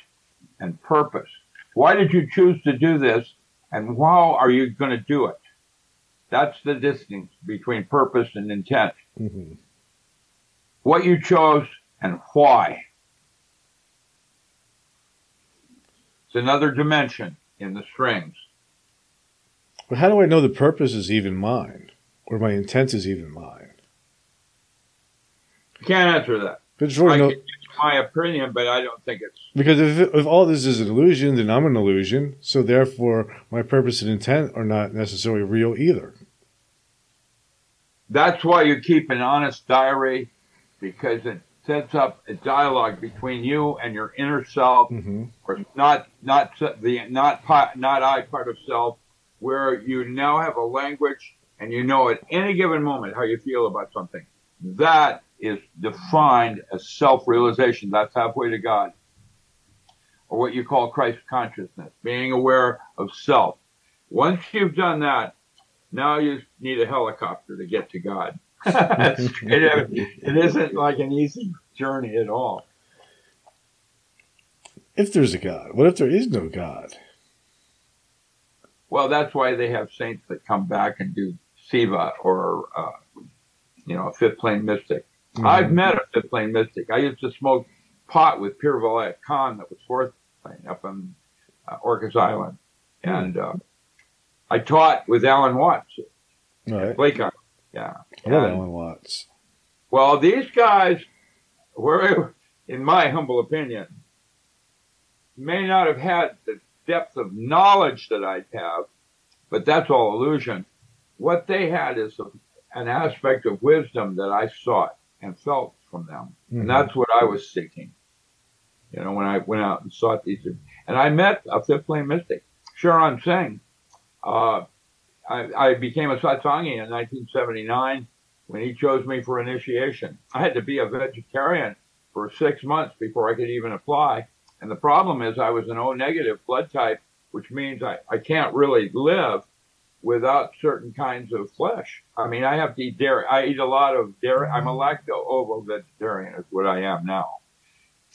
and 0.60 0.80
purpose. 0.82 1.30
Why 1.74 1.94
did 1.94 2.12
you 2.12 2.28
choose 2.30 2.60
to 2.62 2.72
do 2.72 2.98
this? 2.98 3.32
And 3.72 3.96
how 3.98 4.36
are 4.40 4.50
you 4.50 4.70
going 4.70 4.92
to 4.92 4.96
do 4.98 5.26
it? 5.26 5.38
That's 6.30 6.58
the 6.64 6.74
distance 6.74 7.30
between 7.44 7.84
purpose 7.84 8.28
and 8.34 8.50
intent. 8.50 8.94
hmm 9.16 9.52
What 10.82 11.04
you 11.04 11.20
chose 11.20 11.66
and 12.00 12.20
why. 12.32 12.84
It's 16.26 16.34
another 16.36 16.70
dimension 16.72 17.36
in 17.58 17.74
the 17.74 17.84
strings. 17.92 18.34
But 19.88 19.98
how 19.98 20.08
do 20.08 20.20
I 20.20 20.26
know 20.26 20.40
the 20.40 20.48
purpose 20.48 20.94
is 20.94 21.10
even 21.10 21.36
mine, 21.36 21.90
or 22.26 22.38
my 22.38 22.52
intent 22.52 22.92
is 22.92 23.06
even 23.06 23.30
mine? 23.30 23.72
You 25.80 25.86
can't 25.86 26.16
answer 26.16 26.38
that. 26.40 26.62
But 26.78 26.86
it's 26.86 26.98
really 26.98 27.14
I 27.14 27.18
no, 27.18 27.32
my 27.78 27.94
opinion, 27.98 28.52
but 28.52 28.66
I 28.66 28.80
don't 28.80 29.02
think 29.04 29.22
it's 29.22 29.38
because 29.54 29.80
if 29.80 30.14
if 30.14 30.26
all 30.26 30.46
this 30.46 30.66
is 30.66 30.80
an 30.80 30.88
illusion, 30.88 31.36
then 31.36 31.50
I'm 31.50 31.66
an 31.66 31.76
illusion. 31.76 32.36
So 32.40 32.62
therefore, 32.62 33.34
my 33.50 33.62
purpose 33.62 34.02
and 34.02 34.10
intent 34.10 34.52
are 34.54 34.64
not 34.64 34.94
necessarily 34.94 35.42
real 35.42 35.74
either. 35.76 36.14
That's 38.08 38.44
why 38.44 38.62
you 38.62 38.80
keep 38.80 39.10
an 39.10 39.20
honest 39.20 39.66
diary 39.66 40.30
because 40.80 41.24
it 41.26 41.40
sets 41.66 41.94
up 41.94 42.22
a 42.28 42.34
dialogue 42.34 43.00
between 43.00 43.42
you 43.42 43.76
and 43.78 43.92
your 43.92 44.14
inner 44.16 44.44
self, 44.44 44.88
hmm 44.88 45.24
or 45.46 45.64
not 45.74 46.08
not 46.22 46.52
the 46.58 47.08
not 47.08 47.42
not 47.76 48.02
I 48.02 48.22
part 48.22 48.48
of 48.48 48.56
self, 48.66 48.98
where 49.38 49.80
you 49.80 50.04
now 50.08 50.40
have 50.40 50.56
a 50.56 50.64
language 50.64 51.36
and 51.58 51.72
you 51.72 51.84
know 51.84 52.08
at 52.08 52.20
any 52.30 52.54
given 52.54 52.82
moment 52.82 53.14
how 53.14 53.22
you 53.22 53.38
feel 53.38 53.66
about 53.66 53.92
something. 53.92 54.24
That 54.60 55.22
is 55.38 55.58
defined 55.80 56.62
as 56.72 56.88
self-realization. 56.88 57.90
That's 57.90 58.14
halfway 58.14 58.50
to 58.50 58.58
God, 58.58 58.92
or 60.28 60.38
what 60.38 60.54
you 60.54 60.64
call 60.64 60.90
Christ 60.90 61.18
consciousness, 61.28 61.92
being 62.02 62.32
aware 62.32 62.80
of 62.96 63.12
self. 63.14 63.56
Once 64.08 64.40
you've 64.52 64.74
done 64.74 65.00
that, 65.00 65.34
now 65.92 66.18
you 66.18 66.40
need 66.60 66.80
a 66.80 66.86
helicopter 66.86 67.56
to 67.56 67.66
get 67.66 67.90
to 67.90 67.98
God. 67.98 68.38
it, 68.66 68.74
uh, 68.74 69.86
it 69.90 70.36
isn't 70.36 70.74
like 70.74 70.98
an 70.98 71.12
easy 71.12 71.52
journey 71.76 72.16
at 72.16 72.28
all. 72.28 72.66
If 74.96 75.12
there's 75.12 75.34
a 75.34 75.38
God, 75.38 75.74
what 75.74 75.86
if 75.86 75.96
there 75.96 76.08
is 76.08 76.28
no 76.28 76.48
God? 76.48 76.96
Well, 78.90 79.08
that's 79.08 79.34
why 79.34 79.54
they 79.54 79.70
have 79.70 79.90
saints 79.92 80.22
that 80.28 80.44
come 80.46 80.66
back 80.66 81.00
and 81.00 81.14
do 81.14 81.34
Siva 81.68 82.12
or, 82.22 82.68
uh, 82.76 83.20
you 83.86 83.96
know, 83.96 84.08
a 84.08 84.12
fifth 84.12 84.38
plane 84.38 84.64
mystic. 84.64 85.06
Mhm. 85.34 85.46
I've 85.46 85.72
met 85.72 85.96
a 85.96 86.02
fifth 86.14 86.30
plane 86.30 86.52
mystic. 86.52 86.90
I 86.90 86.98
used 86.98 87.20
to 87.20 87.30
smoke 87.32 87.66
pot 88.08 88.40
with 88.40 88.58
Pir 88.58 88.80
Vilayat 88.80 89.16
Khan 89.26 89.58
that 89.58 89.68
was 89.70 89.78
fourth 89.86 90.12
plane 90.42 90.64
up 90.68 90.84
on 90.84 91.14
uh, 91.68 91.78
Orcas 91.84 92.14
Island. 92.16 92.58
And 93.02 93.36
uh, 93.36 93.54
I 94.50 94.60
taught 94.60 95.08
with 95.08 95.24
Alan 95.24 95.56
Watts 95.56 95.98
All 96.70 96.78
right. 96.78 96.96
Blake 96.96 97.18
Island. 97.18 97.32
Yeah. 97.72 97.94
I 98.24 98.30
love 98.30 98.44
And- 98.44 98.52
Alan 98.54 98.70
Watts. 98.70 99.26
Well, 99.90 100.18
these 100.18 100.50
guys 100.50 101.00
were, 101.76 102.34
in 102.68 102.82
my 102.84 103.08
humble 103.08 103.40
opinion, 103.40 103.86
may 105.36 105.66
not 105.66 105.86
have 105.86 105.98
had 105.98 106.36
the 106.46 106.60
depth 106.86 107.16
of 107.16 107.32
knowledge 107.34 108.08
that 108.08 108.24
I'd 108.24 108.46
have, 108.54 108.84
but 109.50 109.64
that's 109.64 109.90
all 109.90 110.14
illusion. 110.14 110.64
What 111.18 111.46
they 111.46 111.70
had 111.70 111.98
is 111.98 112.18
a, 112.18 112.24
an 112.78 112.88
aspect 112.88 113.46
of 113.46 113.62
wisdom 113.62 114.16
that 114.16 114.30
I 114.30 114.48
sought 114.48 114.96
and 115.22 115.38
felt 115.38 115.74
from 115.90 116.06
them. 116.06 116.36
Mhm. 116.52 116.60
And 116.60 116.70
that's 116.70 116.94
what 116.94 117.08
I 117.20 117.24
was 117.24 117.50
seeking. 117.50 117.92
You 118.92 119.02
know, 119.04 119.12
when 119.12 119.26
I 119.26 119.38
went 119.38 119.62
out 119.62 119.82
and 119.82 119.92
sought 119.92 120.24
these, 120.24 120.46
and 120.86 120.96
I 120.96 121.10
met 121.10 121.42
a 121.50 121.62
fifth 121.62 121.86
plane 121.86 122.06
mystic, 122.06 122.44
Charan 122.76 123.20
Singh. 123.20 123.60
Uh, 124.22 124.64
I, 125.28 125.48
I 125.56 125.74
became 125.74 126.10
a 126.10 126.16
satsangi 126.18 126.72
in 126.74 126.90
1979 126.90 128.06
when 128.46 128.62
he 128.62 128.74
chose 128.74 129.04
me 129.06 129.22
for 129.22 129.40
initiation. 129.40 130.18
I 130.34 130.40
had 130.40 130.54
to 130.54 130.62
be 130.62 130.78
a 130.78 130.86
vegetarian 130.86 131.74
for 132.12 132.30
six 132.32 132.62
months 132.62 132.94
before 132.98 133.30
I 133.30 133.34
could 133.34 133.50
even 133.50 133.72
apply. 133.72 134.28
And 134.60 134.70
the 134.70 134.76
problem 134.76 135.22
is 135.22 135.38
I 135.38 135.50
was 135.50 135.68
an 135.68 135.78
O 135.78 135.92
negative 135.92 136.38
blood 136.46 136.70
type, 136.72 137.00
which 137.30 137.50
means 137.50 137.82
I, 137.82 137.98
I 138.10 138.18
can't 138.18 138.54
really 138.54 138.90
live 138.94 139.42
without 140.02 140.52
certain 140.60 140.92
kinds 140.92 141.32
of 141.32 141.50
flesh. 141.52 142.02
I 142.16 142.28
mean, 142.28 142.44
I 142.44 142.56
have 142.56 142.76
to 142.76 142.82
eat 142.82 142.98
dairy. 142.98 143.24
I 143.28 143.46
eat 143.46 143.58
a 143.58 143.66
lot 143.66 143.96
of 143.96 144.18
dairy. 144.20 144.48
I'm 144.48 144.68
a 144.68 144.72
lacto 144.72 145.26
ovo 145.26 145.60
vegetarian 145.60 146.34
is 146.38 146.44
what 146.50 146.66
I 146.66 146.82
am 146.82 147.04
now. 147.04 147.26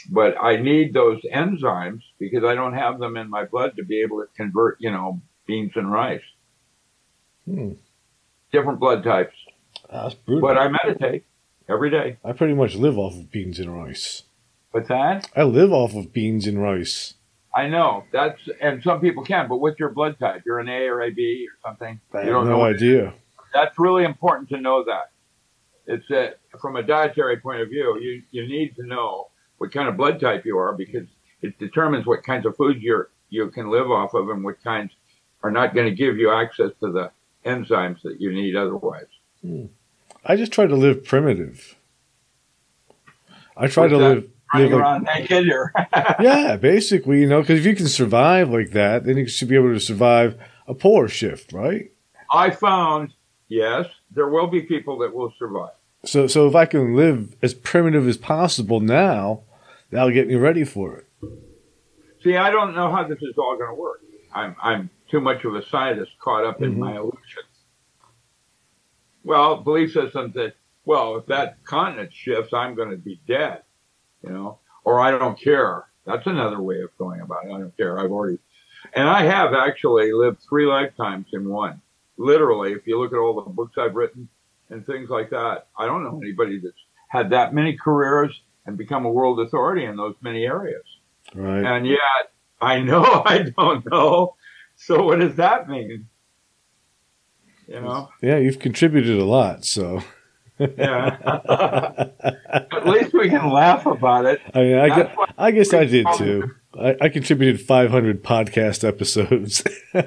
But 0.10 0.36
I 0.42 0.56
need 0.56 0.94
those 0.94 1.22
enzymes 1.24 2.02
because 2.18 2.44
I 2.44 2.56
don't 2.56 2.74
have 2.74 3.00
them 3.00 3.18
in 3.18 3.30
my 3.30 3.46
blood 3.46 3.76
to 3.76 3.84
be 3.84 4.02
able 4.02 4.22
to 4.22 4.28
convert, 4.36 4.78
you 4.80 4.90
know, 4.90 5.22
beans 5.46 5.74
and 5.76 5.92
rice. 5.92 6.24
Hmm. 7.46 7.74
Different 8.52 8.80
blood 8.80 9.04
types. 9.04 9.36
That's 9.92 10.16
brutal. 10.16 10.48
But 10.48 10.58
I 10.58 10.70
meditate 10.70 11.26
every 11.70 11.90
day. 11.90 12.18
I 12.24 12.32
pretty 12.32 12.54
much 12.54 12.76
live 12.76 12.98
off 12.98 13.14
of 13.14 13.32
beans 13.32 13.60
and 13.60 13.76
rice. 13.76 14.24
What's 14.72 14.88
that? 14.88 15.30
I 15.36 15.44
live 15.44 15.72
off 15.72 15.96
of 15.96 16.14
beans 16.14 16.48
and 16.48 16.62
rice. 16.62 17.16
I 17.54 17.68
know 17.68 18.06
that's, 18.14 18.40
and 18.62 18.82
some 18.82 19.02
people 19.02 19.24
can. 19.24 19.50
But 19.50 19.58
what's 19.58 19.80
your 19.80 19.90
blood 19.90 20.18
type? 20.20 20.44
You're 20.46 20.60
an 20.60 20.70
A 20.70 20.88
or 20.88 21.02
AB 21.02 21.48
or 21.48 21.70
something. 21.70 22.00
I 22.14 22.20
you 22.20 22.24
have 22.28 22.46
don't 22.46 22.48
no 22.48 22.64
idea. 22.64 23.14
That's 23.54 23.78
really 23.78 24.06
important 24.06 24.48
to 24.50 24.62
know 24.62 24.86
that. 24.86 25.12
It's 25.88 26.10
a, 26.10 26.36
from 26.62 26.78
a 26.78 26.84
dietary 26.84 27.38
point 27.38 27.60
of 27.62 27.68
view. 27.70 28.00
You 28.00 28.24
you 28.32 28.48
need 28.48 28.76
to 28.78 28.84
know 28.86 29.28
what 29.58 29.74
kind 29.74 29.90
of 29.90 29.98
blood 29.98 30.22
type 30.22 30.46
you 30.46 30.58
are 30.58 30.74
because 30.74 31.08
it 31.42 31.60
determines 31.60 32.06
what 32.06 32.24
kinds 32.24 32.46
of 32.46 32.56
foods 32.56 32.80
you're 32.82 33.10
you 33.30 33.50
can 33.50 33.70
live 33.70 33.92
off 33.92 34.14
of 34.14 34.30
and 34.30 34.44
what 34.44 34.64
kinds 34.64 34.92
are 35.44 35.52
not 35.52 35.74
going 35.76 35.88
to 35.90 35.96
give 35.96 36.18
you 36.18 36.32
access 36.32 36.72
to 36.80 36.92
the 36.92 37.12
enzymes 37.46 38.02
that 38.04 38.22
you 38.22 38.32
need 38.32 38.56
otherwise. 38.56 39.08
Hmm. 39.42 39.66
I 40.24 40.36
just 40.36 40.52
try 40.54 40.68
to 40.68 40.76
live 40.76 41.04
primitive. 41.04 41.76
I 43.58 43.68
try 43.68 43.84
What's 43.84 43.94
to 43.94 44.00
that? 44.00 44.10
live, 44.16 44.30
Running 44.54 44.74
around 44.74 45.04
naked 45.04 45.50
or 45.50 45.72
yeah, 46.20 46.58
basically, 46.58 47.22
you 47.22 47.28
know, 47.28 47.42
because 47.42 47.60
if 47.60 47.66
you 47.66 47.76
can 47.76 47.88
survive 47.88 48.50
like 48.50 48.72
that, 48.72 49.06
then 49.06 49.18
you 49.18 49.28
should 49.28 49.48
be 49.48 49.56
able 49.56 49.74
to 49.74 49.80
survive 49.80 50.38
a 50.68 50.74
polar 50.74 51.08
shift, 51.08 51.54
right? 51.54 51.92
I 52.34 52.50
found 52.52 53.14
yes, 53.48 53.88
there 54.12 54.28
will 54.28 54.48
be 54.48 54.62
people 54.62 54.98
that 55.00 55.14
will 55.14 55.34
survive. 55.40 55.72
So, 56.06 56.28
so 56.28 56.48
if 56.48 56.56
I 56.56 56.66
can 56.66 56.96
live 56.96 57.36
as 57.42 57.54
primitive 57.54 58.08
as 58.08 58.18
possible 58.18 58.80
now, 58.80 59.44
that'll 59.92 60.12
get 60.12 60.28
me 60.28 60.36
ready 60.36 60.64
for 60.64 60.98
it. 60.98 61.08
See, 62.24 62.36
I 62.38 62.50
don't 62.52 62.76
know 62.76 62.92
how 62.92 63.04
this 63.08 63.22
is 63.22 63.36
all 63.38 63.56
going 63.58 63.70
to 63.70 63.76
work. 63.76 64.02
I'm 64.34 64.56
I'm 64.62 64.90
too 65.10 65.20
much 65.22 65.44
of 65.46 65.56
a 65.56 65.66
scientist 65.68 66.12
caught 66.20 66.46
up 66.46 66.62
in 66.62 66.76
Mhm. 66.76 66.78
my 66.78 66.96
illusions. 66.96 67.46
Well, 69.24 69.58
belief 69.58 69.94
systems 69.94 70.34
that 70.36 70.54
well, 70.86 71.18
if 71.18 71.28
that 71.28 71.64
continent 71.64 72.12
shifts, 72.14 72.54
I'm 72.54 72.74
going 72.76 72.90
to 72.90 72.98
be 72.98 73.20
dead, 73.28 73.62
you 74.24 74.32
know, 74.32 74.60
or 74.84 75.00
I 75.00 75.12
don't 75.12 75.40
care. 75.40 75.86
That's 76.06 76.26
another 76.26 76.62
way 76.62 76.82
of 76.82 76.96
going 76.98 77.22
about 77.22 77.46
it. 77.46 77.52
I 77.52 77.60
don't 77.60 77.76
care. 77.78 78.00
I've 78.00 78.12
already, 78.12 78.40
and 78.94 79.08
I 79.08 79.24
have 79.24 79.54
actually 79.54 80.12
lived 80.14 80.42
three 80.48 80.66
lifetimes 80.66 81.28
in 81.34 81.48
one. 81.48 81.82
Literally, 82.18 82.74
if 82.74 82.86
you 82.88 83.00
look 83.00 83.14
at 83.14 83.18
all 83.18 83.42
the 83.42 83.50
books 83.50 83.78
I've 83.78 83.96
written 83.96 84.28
and 84.70 84.86
things 84.86 85.10
like 85.10 85.30
that, 85.30 85.68
I 85.78 85.86
don't 85.86 86.04
know 86.04 86.20
anybody 86.22 86.60
that's 86.60 86.76
had 87.08 87.30
that 87.32 87.54
many 87.54 87.78
careers 87.78 88.42
and 88.66 88.78
become 88.78 89.06
a 89.06 89.12
world 89.12 89.40
authority 89.40 89.86
in 89.86 89.96
those 89.96 90.16
many 90.22 90.46
areas. 90.46 90.84
Right. 91.34 91.64
And 91.64 91.88
yet, 91.88 92.32
I 92.60 92.80
know 92.80 93.04
I 93.26 93.52
don't 93.58 93.90
know. 93.90 94.36
So 94.76 95.04
what 95.04 95.20
does 95.20 95.36
that 95.36 95.70
mean? 95.70 96.08
You 97.68 97.82
know? 97.82 98.10
Yeah, 98.22 98.38
you've 98.38 98.60
contributed 98.60 99.18
a 99.18 99.26
lot, 99.26 99.64
so. 99.66 100.04
Yeah. 100.78 102.08
At 102.72 102.86
least 102.88 103.14
we 103.14 103.30
can 103.30 103.50
laugh 103.50 103.86
about 103.86 104.26
it. 104.26 104.42
I 104.54 104.60
mean, 104.62 104.78
I, 104.78 104.96
gu- 105.04 105.26
I 105.38 105.52
guess 105.52 105.74
I 105.74 105.86
did 105.86 106.06
too. 106.18 106.52
I, 106.80 106.96
I 107.02 107.10
contributed 107.10 107.62
500 107.62 108.24
podcast 108.24 108.88
episodes. 108.88 109.64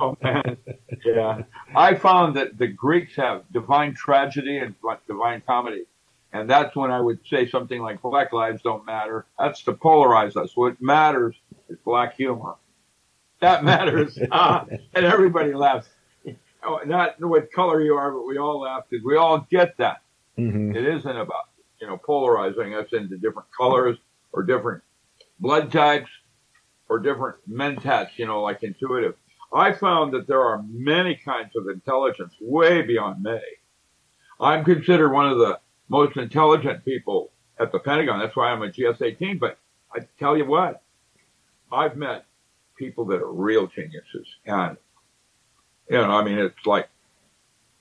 Oh 0.00 0.16
man, 0.22 0.56
yeah. 1.04 1.42
I 1.76 1.94
found 1.94 2.36
that 2.36 2.58
the 2.58 2.66
Greeks 2.66 3.14
have 3.16 3.42
divine 3.52 3.94
tragedy 3.94 4.58
and 4.58 4.74
divine 5.06 5.42
comedy, 5.46 5.84
and 6.32 6.50
that's 6.50 6.74
when 6.76 6.90
I 6.90 7.00
would 7.00 7.20
say 7.28 7.48
something 7.48 7.80
like 7.80 8.02
"Black 8.02 8.32
lives 8.32 8.62
don't 8.62 8.84
matter." 8.84 9.26
That's 9.38 9.62
to 9.64 9.72
polarize 9.74 10.36
us. 10.36 10.56
What 10.56 10.80
matters 10.82 11.36
is 11.68 11.78
black 11.84 12.16
humor. 12.16 12.54
That 13.40 13.62
matters, 13.64 14.18
Ah, 14.32 14.66
and 14.94 15.04
everybody 15.06 15.54
laughs. 15.54 15.88
Oh, 16.64 16.80
Not 16.84 17.20
what 17.20 17.52
color 17.52 17.80
you 17.80 17.94
are, 17.94 18.10
but 18.12 18.26
we 18.26 18.38
all 18.38 18.60
laugh 18.60 18.84
because 18.88 19.04
we 19.04 19.16
all 19.16 19.46
get 19.50 19.76
that. 19.78 20.02
hmm 20.36 20.74
It 20.74 20.84
isn't 20.84 21.16
about 21.16 21.44
you 21.80 21.86
know 21.86 21.96
polarizing 21.98 22.74
us 22.74 22.88
into 22.92 23.16
different 23.16 23.48
colors 23.56 23.96
or 24.32 24.42
different 24.42 24.82
blood 25.40 25.70
types 25.72 26.10
or 26.88 26.98
different 26.98 27.36
mentats. 27.48 28.10
You 28.16 28.26
know, 28.26 28.42
like 28.42 28.62
intuitive. 28.62 29.14
I 29.52 29.72
found 29.72 30.12
that 30.12 30.26
there 30.26 30.42
are 30.42 30.62
many 30.68 31.14
kinds 31.14 31.56
of 31.56 31.68
intelligence 31.68 32.34
way 32.40 32.82
beyond 32.82 33.22
me. 33.22 33.40
I'm 34.40 34.64
considered 34.64 35.10
one 35.10 35.28
of 35.28 35.38
the 35.38 35.58
most 35.88 36.16
intelligent 36.16 36.84
people 36.84 37.30
at 37.58 37.72
the 37.72 37.78
Pentagon. 37.78 38.18
That's 38.20 38.36
why 38.36 38.50
I'm 38.50 38.62
a 38.62 38.68
GS-18. 38.68 39.40
But 39.40 39.58
I 39.94 40.00
tell 40.18 40.36
you 40.36 40.44
what, 40.44 40.82
I've 41.72 41.96
met 41.96 42.26
people 42.76 43.04
that 43.06 43.22
are 43.22 43.32
real 43.32 43.66
geniuses, 43.66 44.26
and 44.46 44.76
you 45.90 45.98
know, 45.98 46.10
I 46.10 46.24
mean, 46.24 46.38
it's 46.38 46.66
like 46.66 46.88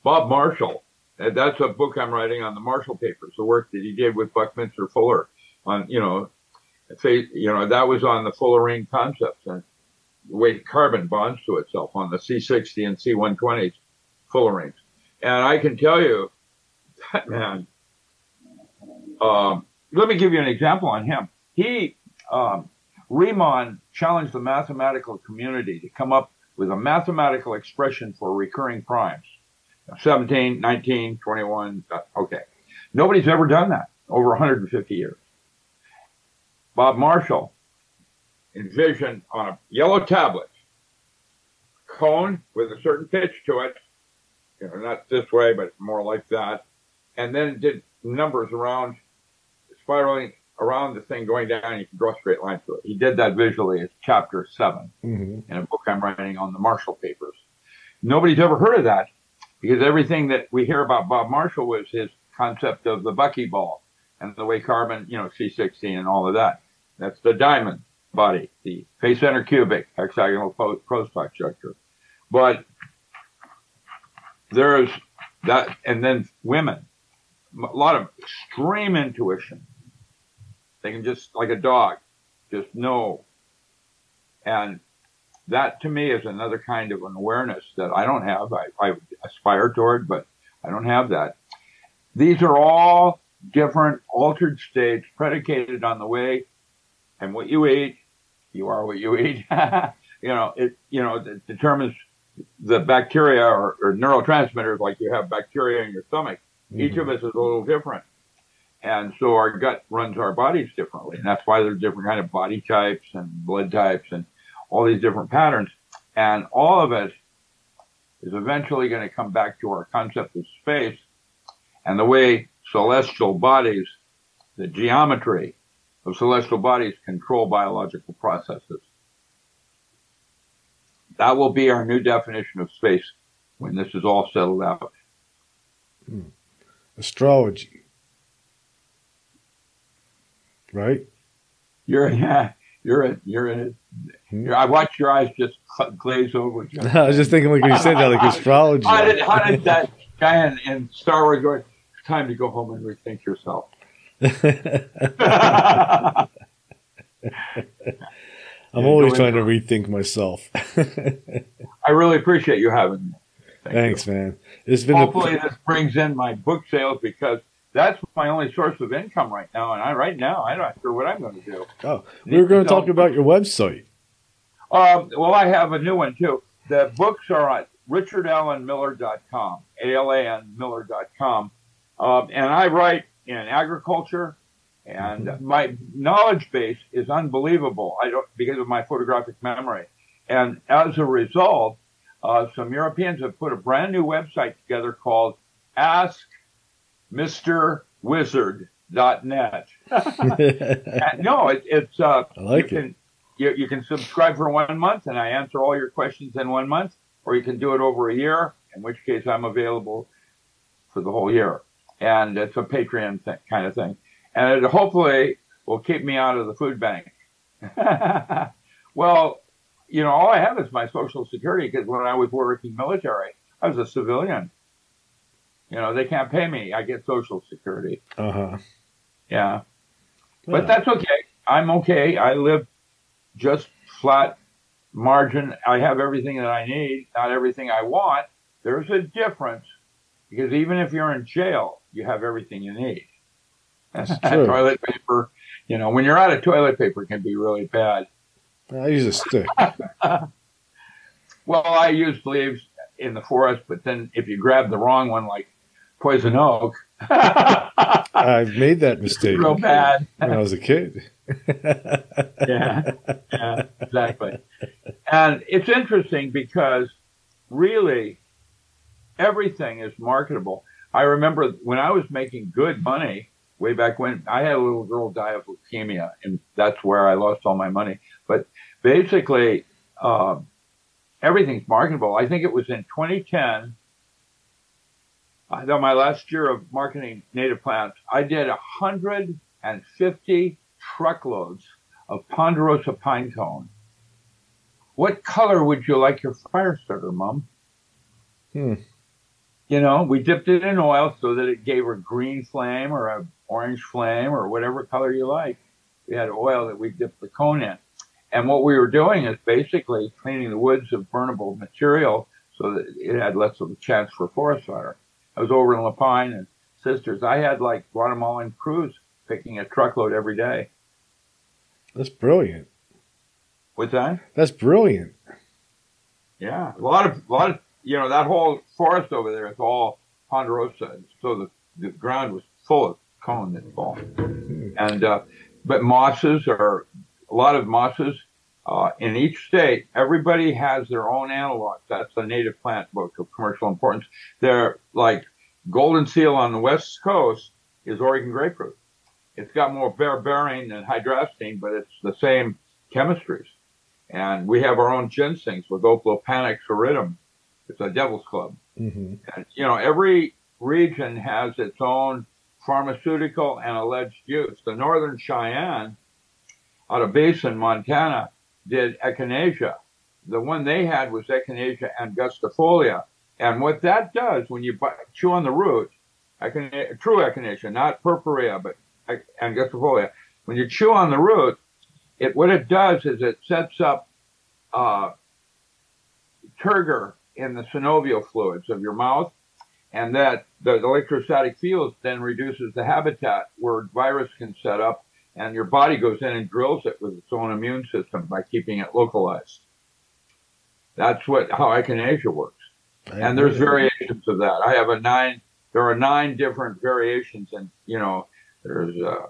Bob 0.03 0.29
Marshall. 0.29 0.83
uh, 1.19 1.29
That's 1.31 1.59
a 1.59 1.67
book 1.69 1.97
I'm 1.97 2.11
writing 2.11 2.43
on 2.43 2.55
the 2.55 2.61
Marshall 2.61 2.97
Papers, 2.97 3.33
the 3.37 3.45
work 3.45 3.69
that 3.71 3.81
he 3.81 3.95
did 3.95 4.15
with 4.15 4.33
Buckminster 4.33 4.87
Fuller 4.87 5.29
on, 5.65 5.85
you 5.89 5.99
know, 5.99 6.29
you 7.03 7.53
know, 7.53 7.67
that 7.67 7.87
was 7.87 8.03
on 8.03 8.23
the 8.23 8.31
Fullerene 8.31 8.89
concepts 8.89 9.45
and 9.45 9.61
the 10.29 10.37
way 10.37 10.59
carbon 10.59 11.07
bonds 11.07 11.41
to 11.45 11.57
itself 11.57 11.91
on 11.95 12.09
the 12.09 12.17
C60 12.17 12.87
and 12.87 12.97
C120s 12.97 13.73
Fullerenes. 14.33 14.73
And 15.21 15.33
I 15.33 15.57
can 15.57 15.77
tell 15.77 16.01
you, 16.01 16.31
that 17.13 17.29
man, 17.29 17.67
um, 19.21 19.65
let 19.93 20.07
me 20.07 20.15
give 20.15 20.33
you 20.33 20.39
an 20.39 20.47
example 20.47 20.89
on 20.89 21.05
him. 21.05 21.29
He, 21.53 21.97
um, 22.31 22.69
Riemann 23.09 23.79
challenged 23.93 24.33
the 24.33 24.39
mathematical 24.39 25.17
community 25.19 25.79
to 25.79 25.89
come 25.89 26.11
up 26.11 26.31
with 26.57 26.71
a 26.71 26.75
mathematical 26.75 27.53
expression 27.53 28.13
for 28.17 28.33
recurring 28.33 28.81
primes. 28.81 29.25
17, 30.01 30.59
19, 30.59 31.17
21, 31.23 31.83
uh, 31.91 31.99
okay. 32.17 32.41
Nobody's 32.93 33.27
ever 33.27 33.47
done 33.47 33.69
that 33.69 33.89
over 34.09 34.29
150 34.29 34.95
years. 34.95 35.15
Bob 36.75 36.97
Marshall 36.97 37.53
envisioned 38.55 39.21
on 39.31 39.49
a 39.49 39.59
yellow 39.69 39.99
tablet, 39.99 40.49
cone 41.87 42.41
with 42.53 42.71
a 42.71 42.81
certain 42.81 43.07
pitch 43.07 43.31
to 43.45 43.59
it, 43.59 43.75
you 44.59 44.67
know, 44.67 44.75
not 44.75 45.07
this 45.09 45.31
way, 45.31 45.53
but 45.53 45.73
more 45.79 46.03
like 46.03 46.27
that, 46.29 46.65
and 47.15 47.33
then 47.33 47.59
did 47.59 47.81
numbers 48.03 48.51
around, 48.51 48.95
spiraling 49.83 50.33
around 50.59 50.95
the 50.95 51.01
thing 51.01 51.25
going 51.25 51.47
down, 51.47 51.63
and 51.63 51.81
you 51.81 51.87
can 51.87 51.97
draw 51.97 52.11
a 52.11 52.15
straight 52.19 52.41
line 52.41 52.59
through 52.65 52.77
it. 52.77 52.81
He 52.85 52.97
did 52.97 53.17
that 53.17 53.35
visually. 53.35 53.81
It's 53.81 53.93
chapter 54.01 54.47
seven 54.51 54.91
hmm 55.01 55.39
in 55.49 55.57
a 55.57 55.61
book 55.63 55.81
I'm 55.87 56.01
writing 56.01 56.37
on 56.37 56.53
the 56.53 56.59
Marshall 56.59 56.95
Papers. 56.95 57.35
Nobody's 58.01 58.39
ever 58.39 58.57
heard 58.57 58.77
of 58.79 58.83
that 58.85 59.07
because 59.61 59.81
everything 59.81 60.27
that 60.29 60.47
we 60.51 60.65
hear 60.65 60.81
about 60.83 61.07
Bob 61.07 61.29
Marshall 61.29 61.67
was 61.67 61.87
his 61.91 62.09
concept 62.35 62.85
of 62.85 63.03
the 63.03 63.13
buckyball 63.13 63.79
and 64.19 64.35
the 64.35 64.45
way 64.45 64.59
carbon, 64.59 65.05
you 65.09 65.17
know, 65.17 65.29
C16 65.39 65.97
and 65.97 66.07
all 66.07 66.27
of 66.27 66.35
that. 66.35 66.61
That's 66.99 67.19
the 67.21 67.33
diamond 67.33 67.81
body, 68.13 68.49
the 68.63 68.85
face 69.01 69.19
center 69.19 69.43
cubic 69.43 69.87
hexagonal 69.95 70.53
prostock 70.89 71.33
structure. 71.33 71.75
But 72.31 72.65
there's 74.51 74.89
that, 75.45 75.77
and 75.85 76.03
then 76.03 76.27
women, 76.43 76.85
a 77.57 77.75
lot 77.75 77.95
of 77.95 78.09
extreme 78.19 78.95
intuition. 78.95 79.65
They 80.87 80.93
can 80.93 81.03
just, 81.03 81.35
like 81.35 81.49
a 81.49 81.57
dog, 81.57 81.97
just 82.49 82.73
know. 82.73 83.25
And 84.45 84.79
that 85.49 85.81
to 85.81 85.89
me 85.89 86.11
is 86.11 86.25
another 86.25 86.63
kind 86.65 86.93
of 86.93 87.03
an 87.03 87.13
awareness 87.13 87.65
that 87.75 87.91
I 87.93 88.05
don't 88.05 88.25
have. 88.25 88.53
I, 88.53 88.67
I 88.79 88.93
aspire 89.25 89.73
toward, 89.73 90.07
but 90.07 90.27
I 90.63 90.69
don't 90.69 90.85
have 90.85 91.09
that. 91.09 91.35
These 92.15 92.41
are 92.41 92.55
all 92.55 93.19
different 93.51 94.01
altered 94.07 94.61
states 94.61 95.05
predicated 95.17 95.83
on 95.83 95.99
the 95.99 96.07
way 96.07 96.45
and 97.19 97.33
what 97.33 97.49
you 97.49 97.67
eat. 97.67 97.97
You 98.53 98.69
are 98.69 98.85
what 98.85 98.97
you 98.97 99.17
eat. 99.17 99.45
you 100.21 100.29
know, 100.29 100.53
it, 100.55 100.77
you 100.89 101.03
know, 101.03 101.17
it 101.17 101.45
determines 101.47 101.95
the 102.61 102.79
bacteria 102.79 103.43
or, 103.43 103.75
or 103.83 103.93
neurotransmitters, 103.93 104.79
like 104.79 105.01
you 105.01 105.11
have 105.11 105.29
bacteria 105.29 105.83
in 105.83 105.91
your 105.91 106.03
stomach. 106.07 106.39
Each 106.73 106.93
mm-hmm. 106.93 107.01
of 107.01 107.09
us 107.09 107.17
is 107.17 107.33
a 107.35 107.37
little 107.37 107.65
different. 107.65 108.05
And 108.83 109.13
so 109.19 109.33
our 109.33 109.57
gut 109.57 109.83
runs 109.89 110.17
our 110.17 110.33
bodies 110.33 110.69
differently. 110.75 111.17
And 111.17 111.25
that's 111.25 111.41
why 111.45 111.61
there's 111.61 111.79
different 111.79 112.07
kind 112.07 112.19
of 112.19 112.31
body 112.31 112.61
types 112.61 113.07
and 113.13 113.29
blood 113.45 113.71
types 113.71 114.07
and 114.11 114.25
all 114.69 114.85
these 114.85 115.01
different 115.01 115.31
patterns. 115.31 115.69
And 116.15 116.45
all 116.51 116.81
of 116.81 116.91
it 116.91 117.11
is 118.21 118.33
eventually 118.33 118.89
going 118.89 119.07
to 119.07 119.13
come 119.13 119.31
back 119.31 119.59
to 119.61 119.71
our 119.71 119.85
concept 119.91 120.35
of 120.35 120.45
space 120.61 120.97
and 121.85 121.97
the 121.97 122.05
way 122.05 122.49
celestial 122.71 123.33
bodies, 123.33 123.87
the 124.57 124.67
geometry 124.67 125.55
of 126.05 126.17
celestial 126.17 126.57
bodies 126.57 126.93
control 127.05 127.47
biological 127.47 128.13
processes. 128.15 128.81
That 131.17 131.37
will 131.37 131.51
be 131.51 131.69
our 131.69 131.85
new 131.85 131.99
definition 131.99 132.61
of 132.61 132.71
space 132.71 133.03
when 133.57 133.75
this 133.75 133.93
is 133.93 134.03
all 134.03 134.29
settled 134.33 134.61
out. 134.61 134.93
Hmm. 136.07 136.29
Astrology. 136.97 137.86
Right? 140.73 141.07
You're 141.85 142.09
yeah, 142.09 142.53
you're 142.83 143.03
a, 143.03 143.19
you're 143.25 143.49
in 143.49 143.59
it. 143.59 143.75
You're, 144.31 144.53
hmm? 144.53 144.53
I 144.53 144.65
watched 144.65 144.99
your 144.99 145.11
eyes 145.11 145.29
just 145.37 145.57
glaze 145.97 146.35
over. 146.35 146.67
I 146.93 147.07
was 147.07 147.15
just 147.15 147.31
thinking, 147.31 147.51
like 147.51 147.63
you 147.63 147.77
said, 147.77 147.97
that, 147.97 148.07
like 148.07 148.21
astrology. 148.21 148.87
How 148.87 149.05
did, 149.05 149.19
how 149.19 149.39
did 149.39 149.63
that 149.63 149.89
guy 150.19 150.47
in, 150.47 150.59
in 150.59 150.89
Star 150.91 151.23
Wars 151.23 151.41
go? 151.41 151.53
It's 151.53 151.65
time 152.05 152.27
to 152.27 152.35
go 152.35 152.49
home 152.49 152.73
and 152.73 152.85
rethink 152.85 153.25
yourself. 153.25 153.69
I'm 158.73 158.85
always 158.85 159.13
trying 159.13 159.33
to 159.33 159.41
rethink 159.41 159.87
myself. 159.87 160.49
I 160.75 161.91
really 161.91 162.17
appreciate 162.17 162.59
you 162.59 162.69
having 162.69 163.07
me. 163.07 163.13
Thank 163.63 163.75
you. 163.75 163.81
Thanks, 163.81 164.07
man. 164.07 164.37
It's 164.65 164.83
been 164.83 164.97
Hopefully, 164.97 165.35
a, 165.35 165.41
this 165.41 165.53
brings 165.65 165.95
in 165.95 166.15
my 166.15 166.35
book 166.35 166.63
sales 166.69 166.99
because 167.01 167.39
that's 167.73 167.99
my 168.15 168.29
only 168.29 168.51
source 168.53 168.79
of 168.79 168.93
income 168.93 169.31
right 169.31 169.49
now. 169.53 169.73
And 169.73 169.81
I 169.81 169.93
right 169.93 170.17
now 170.17 170.43
I'm 170.43 170.57
not 170.57 170.77
sure 170.81 170.93
what 170.93 171.05
I'm 171.05 171.21
going 171.21 171.41
to 171.41 171.51
do. 171.51 171.65
oh, 171.83 172.03
we 172.25 172.37
were 172.37 172.47
going 172.47 172.63
to 172.63 172.69
talk 172.69 172.87
about 172.87 173.13
your 173.13 173.23
website. 173.23 173.85
Um, 174.71 175.09
well, 175.17 175.33
I 175.33 175.47
have 175.47 175.71
a 175.71 175.79
new 175.79 175.95
one 175.95 176.15
too. 176.15 176.43
The 176.69 176.91
books 176.97 177.29
are 177.29 177.49
at 177.49 177.69
richardalanmiller.com, 177.89 179.59
A-L-A-N 179.83 180.55
Miller.com. 180.57 181.51
Um, 181.99 182.27
and 182.33 182.45
I 182.45 182.67
write 182.67 183.05
in 183.25 183.37
agriculture 183.37 184.37
and 184.87 185.39
my 185.41 185.75
knowledge 185.93 186.49
base 186.51 186.77
is 186.93 187.09
unbelievable. 187.09 187.97
I 188.01 188.09
don't, 188.09 188.25
because 188.37 188.57
of 188.57 188.67
my 188.67 188.83
photographic 188.83 189.35
memory. 189.41 189.85
And 190.29 190.61
as 190.69 190.97
a 190.97 191.05
result, 191.05 191.77
uh, 192.23 192.47
some 192.55 192.71
Europeans 192.71 193.21
have 193.21 193.37
put 193.37 193.51
a 193.51 193.57
brand 193.57 193.91
new 193.91 194.03
website 194.05 194.55
together 194.61 194.93
called 194.93 195.35
AskMrWizard.net. 195.77 196.15
And 199.91 201.23
no, 201.23 201.49
it, 201.49 201.63
it's 201.65 201.99
uh, 201.99 202.23
I 202.37 202.41
like 202.41 202.71
you 202.71 202.77
it. 202.77 202.81
can 202.81 202.95
you, 203.37 203.53
you 203.55 203.67
can 203.67 203.83
subscribe 203.83 204.35
for 204.37 204.49
one 204.49 204.77
month, 204.77 205.07
and 205.07 205.17
I 205.17 205.29
answer 205.29 205.61
all 205.61 205.75
your 205.75 205.89
questions 205.89 206.35
in 206.35 206.49
one 206.49 206.67
month, 206.67 206.95
or 207.25 207.35
you 207.35 207.43
can 207.43 207.59
do 207.59 207.73
it 207.73 207.81
over 207.81 208.09
a 208.09 208.15
year, 208.15 208.55
in 208.75 208.81
which 208.81 208.97
case 209.05 209.27
I'm 209.27 209.45
available 209.45 210.09
for 210.93 211.01
the 211.01 211.11
whole 211.11 211.31
year. 211.31 211.61
And 211.99 212.37
it's 212.37 212.57
a 212.57 212.63
Patreon 212.63 213.19
kind 213.49 213.65
of 213.65 213.75
thing, 213.75 213.97
and 214.35 214.63
it 214.63 214.69
hopefully 214.69 215.37
will 215.65 215.79
keep 215.79 216.03
me 216.03 216.17
out 216.17 216.37
of 216.37 216.47
the 216.47 216.53
food 216.55 216.79
bank. 216.79 217.11
well, 218.95 219.41
you 219.87 220.03
know, 220.03 220.11
all 220.11 220.29
I 220.29 220.39
have 220.39 220.59
is 220.59 220.71
my 220.71 220.87
Social 220.89 221.25
Security 221.25 221.69
because 221.69 221.87
when 221.87 222.01
I 222.01 222.13
was 222.13 222.31
working 222.31 222.75
military, 222.75 223.31
I 223.61 223.67
was 223.67 223.77
a 223.77 223.85
civilian. 223.85 224.51
You 225.69 225.77
know, 225.77 225.93
they 225.93 226.05
can't 226.05 226.31
pay 226.31 226.47
me. 226.47 226.73
I 226.73 226.83
get 226.83 227.05
Social 227.05 227.43
Security. 227.49 228.01
Uh 228.17 228.31
huh. 228.31 228.57
Yeah. 229.29 229.61
But 230.45 230.65
that's 230.65 230.87
okay. 230.87 231.05
I'm 231.45 231.69
okay. 231.71 232.17
I 232.17 232.33
live 232.33 232.67
just 233.35 233.67
flat 234.01 234.37
margin. 234.93 235.53
I 235.65 235.79
have 235.79 235.99
everything 235.99 236.37
that 236.37 236.47
I 236.47 236.65
need, 236.65 237.07
not 237.15 237.31
everything 237.31 237.69
I 237.69 237.81
want. 237.81 238.27
There's 238.63 238.89
a 238.89 239.01
difference 239.01 239.65
because 240.29 240.53
even 240.53 240.77
if 240.77 240.93
you're 240.93 241.13
in 241.13 241.25
jail, 241.25 241.81
you 241.91 242.05
have 242.05 242.23
everything 242.23 242.63
you 242.63 242.73
need. 242.73 243.05
That's 243.93 244.17
true. 244.25 244.45
toilet 244.45 244.81
paper, 244.81 245.31
you 245.67 245.77
know, 245.77 245.89
when 245.89 246.05
you're 246.05 246.17
out 246.17 246.31
of 246.31 246.41
toilet 246.41 246.77
paper, 246.77 247.03
it 247.03 247.07
can 247.07 247.21
be 247.21 247.35
really 247.35 247.65
bad. 247.65 248.07
I 248.71 248.87
use 248.87 249.05
a 249.05 249.13
stick. 249.13 249.47
Well, 251.47 251.63
I 251.63 251.87
use 251.89 252.19
leaves 252.25 252.59
in 252.99 253.13
the 253.13 253.21
forest, 253.21 253.63
but 253.69 253.81
then 253.85 254.11
if 254.13 254.27
you 254.27 254.37
grab 254.37 254.69
the 254.69 254.77
wrong 254.77 255.07
one, 255.07 255.27
like 255.27 255.47
poison 255.99 256.35
oak, 256.35 256.75
I've 257.09 258.55
made 258.55 258.79
that 258.81 259.01
mistake 259.01 259.37
real 259.37 259.55
bad. 259.55 260.07
when 260.17 260.31
I 260.31 260.37
was 260.37 260.53
a 260.53 260.57
kid. 260.57 261.01
yeah, 262.47 262.91
yeah, 263.31 263.63
exactly. 263.81 264.39
And 265.11 265.43
it's 265.47 265.69
interesting 265.69 266.31
because 266.31 266.89
really 267.49 268.19
everything 269.19 269.79
is 269.81 269.93
marketable. 269.97 270.63
I 270.93 271.03
remember 271.03 271.51
when 271.63 271.79
I 271.79 271.91
was 271.91 272.05
making 272.09 272.51
good 272.55 272.83
money 272.83 273.29
way 273.59 273.73
back 273.73 273.99
when 273.99 274.23
I 274.27 274.41
had 274.41 274.53
a 274.53 274.59
little 274.59 274.83
girl 274.83 275.11
die 275.11 275.33
of 275.33 275.43
leukemia, 275.45 276.11
and 276.23 276.39
that's 276.55 276.83
where 276.83 277.07
I 277.07 277.15
lost 277.15 277.41
all 277.45 277.55
my 277.55 277.69
money. 277.69 277.99
But 278.27 278.47
basically, 278.83 279.65
um, 280.01 280.47
everything's 281.21 281.67
marketable. 281.67 282.15
I 282.15 282.27
think 282.27 282.43
it 282.43 282.53
was 282.53 282.69
in 282.69 282.85
2010. 282.95 283.75
I 285.49 285.65
thought 285.65 285.79
my 285.79 285.93
last 285.93 286.31
year 286.31 286.49
of 286.49 286.71
marketing 286.73 287.23
native 287.33 287.63
plants, 287.63 287.97
I 288.11 288.23
did 288.23 288.47
150 288.47 290.57
truckloads 290.79 291.65
of 292.09 292.27
ponderosa 292.27 292.93
pine 292.93 293.31
cone. 293.31 293.69
What 294.95 295.23
color 295.23 295.63
would 295.63 295.87
you 295.87 295.97
like 295.97 296.23
your 296.23 296.33
fire 296.33 296.79
starter, 296.83 297.11
Mom? 297.11 297.47
Hmm. 298.53 298.75
you 299.67 299.81
know, 299.81 300.03
we 300.03 300.23
dipped 300.23 300.47
it 300.47 300.63
in 300.63 300.79
oil 300.79 301.15
so 301.21 301.35
that 301.35 301.47
it 301.47 301.65
gave 301.65 301.85
a 301.85 301.95
green 301.95 302.43
flame 302.43 302.91
or 302.91 303.07
a 303.07 303.27
orange 303.47 303.81
flame 303.81 304.33
or 304.33 304.47
whatever 304.47 304.85
color 304.85 305.11
you 305.11 305.27
like. 305.27 305.57
We 306.07 306.15
had 306.15 306.29
oil 306.29 306.67
that 306.67 306.79
we 306.79 306.89
dipped 306.89 307.21
the 307.21 307.27
cone 307.27 307.61
in. 307.61 307.77
And 308.31 308.47
what 308.47 308.63
we 308.63 308.77
were 308.77 308.87
doing 308.87 309.25
is 309.25 309.37
basically 309.45 310.11
cleaning 310.21 310.49
the 310.49 310.57
woods 310.57 310.91
of 310.93 311.11
burnable 311.11 311.57
material 311.57 312.27
so 312.57 312.73
that 312.73 312.85
it 312.97 313.19
had 313.19 313.35
less 313.35 313.59
of 313.61 313.71
a 313.71 313.75
chance 313.75 314.11
for 314.13 314.29
forest 314.29 314.65
fire. 314.65 314.97
I 315.37 315.41
was 315.41 315.51
over 315.51 315.75
in 315.75 315.83
La 315.83 315.91
Pine 315.91 316.33
and 316.33 316.47
Sisters. 316.83 317.21
I 317.21 317.37
had 317.37 317.61
like 317.61 317.85
Guatemalan 317.93 318.55
crews 318.57 318.93
picking 319.27 319.59
a 319.59 319.65
truckload 319.65 320.11
every 320.11 320.35
day. 320.35 320.71
That's 321.93 322.09
brilliant. 322.09 322.67
What's 323.75 323.91
that? 323.91 324.19
That's 324.33 324.49
brilliant. 324.49 325.13
Yeah, 326.39 326.73
a 326.75 326.81
lot 326.81 327.05
of, 327.05 327.21
a 327.29 327.33
lot 327.33 327.51
of, 327.51 327.59
you 327.83 327.97
know, 327.97 328.09
that 328.09 328.25
whole 328.25 328.61
forest 328.75 329.13
over 329.13 329.31
there 329.31 329.47
is 329.51 329.59
all 329.59 329.99
ponderosa, 330.29 330.99
so 331.21 331.35
the, 331.35 331.49
the 331.77 331.89
ground 331.89 332.33
was 332.33 332.43
full 332.67 332.85
of 332.85 332.97
cone 333.23 333.53
that 333.53 333.75
fall. 333.75 333.97
And 334.77 335.03
uh, 335.03 335.21
but 335.65 335.83
mosses 335.83 336.47
are 336.47 336.87
a 337.29 337.35
lot 337.35 337.55
of 337.55 337.67
mosses 337.67 338.15
uh, 338.67 338.91
in 338.99 339.15
each 339.15 339.47
state. 339.47 339.87
Everybody 339.95 340.53
has 340.53 340.87
their 340.89 341.09
own 341.09 341.31
analog. 341.31 341.77
That's 341.89 342.13
the 342.15 342.25
native 342.25 342.61
plant 342.61 342.91
book 342.93 343.13
of 343.17 343.31
commercial 343.31 343.69
importance. 343.69 344.05
They're 344.41 344.79
like 344.93 345.25
golden 345.69 346.05
seal 346.05 346.35
on 346.35 346.51
the 346.51 346.59
west 346.59 346.99
coast 347.03 347.51
is 347.85 348.01
Oregon 348.01 348.31
grape 348.31 348.59
root. 348.59 348.77
It's 349.37 349.51
got 349.53 349.73
more 349.73 349.95
berberine 349.95 350.69
than 350.69 350.83
hydrastine, 350.83 351.59
but 351.59 351.73
it's 351.73 351.91
the 352.03 352.15
same 352.19 352.57
chemistries. 352.93 353.45
And 354.09 354.47
we 354.47 354.61
have 354.61 354.79
our 354.79 354.93
own 354.93 355.09
ginsengs 355.09 355.65
with 355.69 355.83
Oplopanax 355.83 356.59
horridum. 356.69 357.15
It's 357.69 357.79
a 357.79 357.89
devil's 357.89 358.25
club. 358.29 358.55
Mm-hmm. 358.79 359.15
And, 359.35 359.45
you 359.53 359.63
know, 359.63 359.75
every 359.75 360.35
region 360.59 361.17
has 361.17 361.53
its 361.57 361.77
own 361.79 362.25
pharmaceutical 362.65 363.59
and 363.59 363.77
alleged 363.77 364.15
use. 364.25 364.59
The 364.65 364.75
Northern 364.75 365.17
Cheyenne 365.17 365.97
out 366.89 367.01
of 367.01 367.13
Basin, 367.13 367.57
Montana, 367.57 368.29
did 368.67 368.99
echinacea. 368.99 369.75
The 370.27 370.39
one 370.39 370.65
they 370.65 370.85
had 370.85 371.11
was 371.11 371.25
echinacea 371.27 371.89
angustifolia. 371.99 373.03
And 373.39 373.61
what 373.61 373.81
that 373.83 374.13
does 374.13 374.45
when 374.49 374.63
you 374.63 374.77
chew 375.13 375.31
on 375.31 375.43
the 375.43 375.51
root, 375.51 375.91
echinacea, 376.41 376.99
true 376.99 377.17
echinacea, 377.17 377.71
not 377.71 378.03
purpurea, 378.03 378.59
but 378.59 378.75
angustifolia, 379.41 380.11
when 380.45 380.57
you 380.57 380.67
chew 380.69 380.93
on 380.93 381.09
the 381.09 381.19
root, 381.19 381.59
it 382.19 382.35
what 382.35 382.49
it 382.49 382.67
does 382.67 383.05
is 383.05 383.21
it 383.21 383.37
sets 383.45 383.79
up 383.79 384.09
uh, 384.73 385.11
turgor 386.63 387.13
in 387.35 387.53
the 387.53 387.63
synovial 387.73 388.25
fluids 388.25 388.69
of 388.69 388.81
your 388.81 388.93
mouth, 388.93 389.31
and 389.93 390.15
that 390.15 390.45
the 390.61 390.75
electrostatic 390.75 391.57
fields 391.59 391.95
then 392.01 392.21
reduces 392.21 392.73
the 392.73 392.83
habitat 392.83 393.45
where 393.57 393.87
virus 393.93 394.29
can 394.37 394.55
set 394.63 394.81
up, 394.81 395.05
and 395.37 395.53
your 395.53 395.65
body 395.65 395.97
goes 395.97 396.19
in 396.21 396.29
and 396.29 396.49
drills 396.49 396.83
it 396.85 396.97
with 397.01 397.13
its 397.13 397.31
own 397.31 397.51
immune 397.51 397.85
system 397.91 398.25
by 398.25 398.41
keeping 398.41 398.79
it 398.79 398.93
localized. 398.93 399.61
That's 400.95 401.27
what 401.27 401.51
how 401.51 401.67
echinacea 401.67 402.33
works. 402.33 402.63
And 403.11 403.37
there's 403.37 403.57
variations 403.57 404.27
of 404.27 404.39
that. 404.39 404.61
I 404.65 404.73
have 404.73 404.89
a 404.89 404.99
nine. 404.99 405.41
There 405.73 405.87
are 405.87 405.95
nine 405.95 406.37
different 406.37 406.81
variations, 406.81 407.49
and 407.53 407.69
you 407.85 407.99
know, 407.99 408.27
there's 408.63 408.99
uh, 409.01 409.27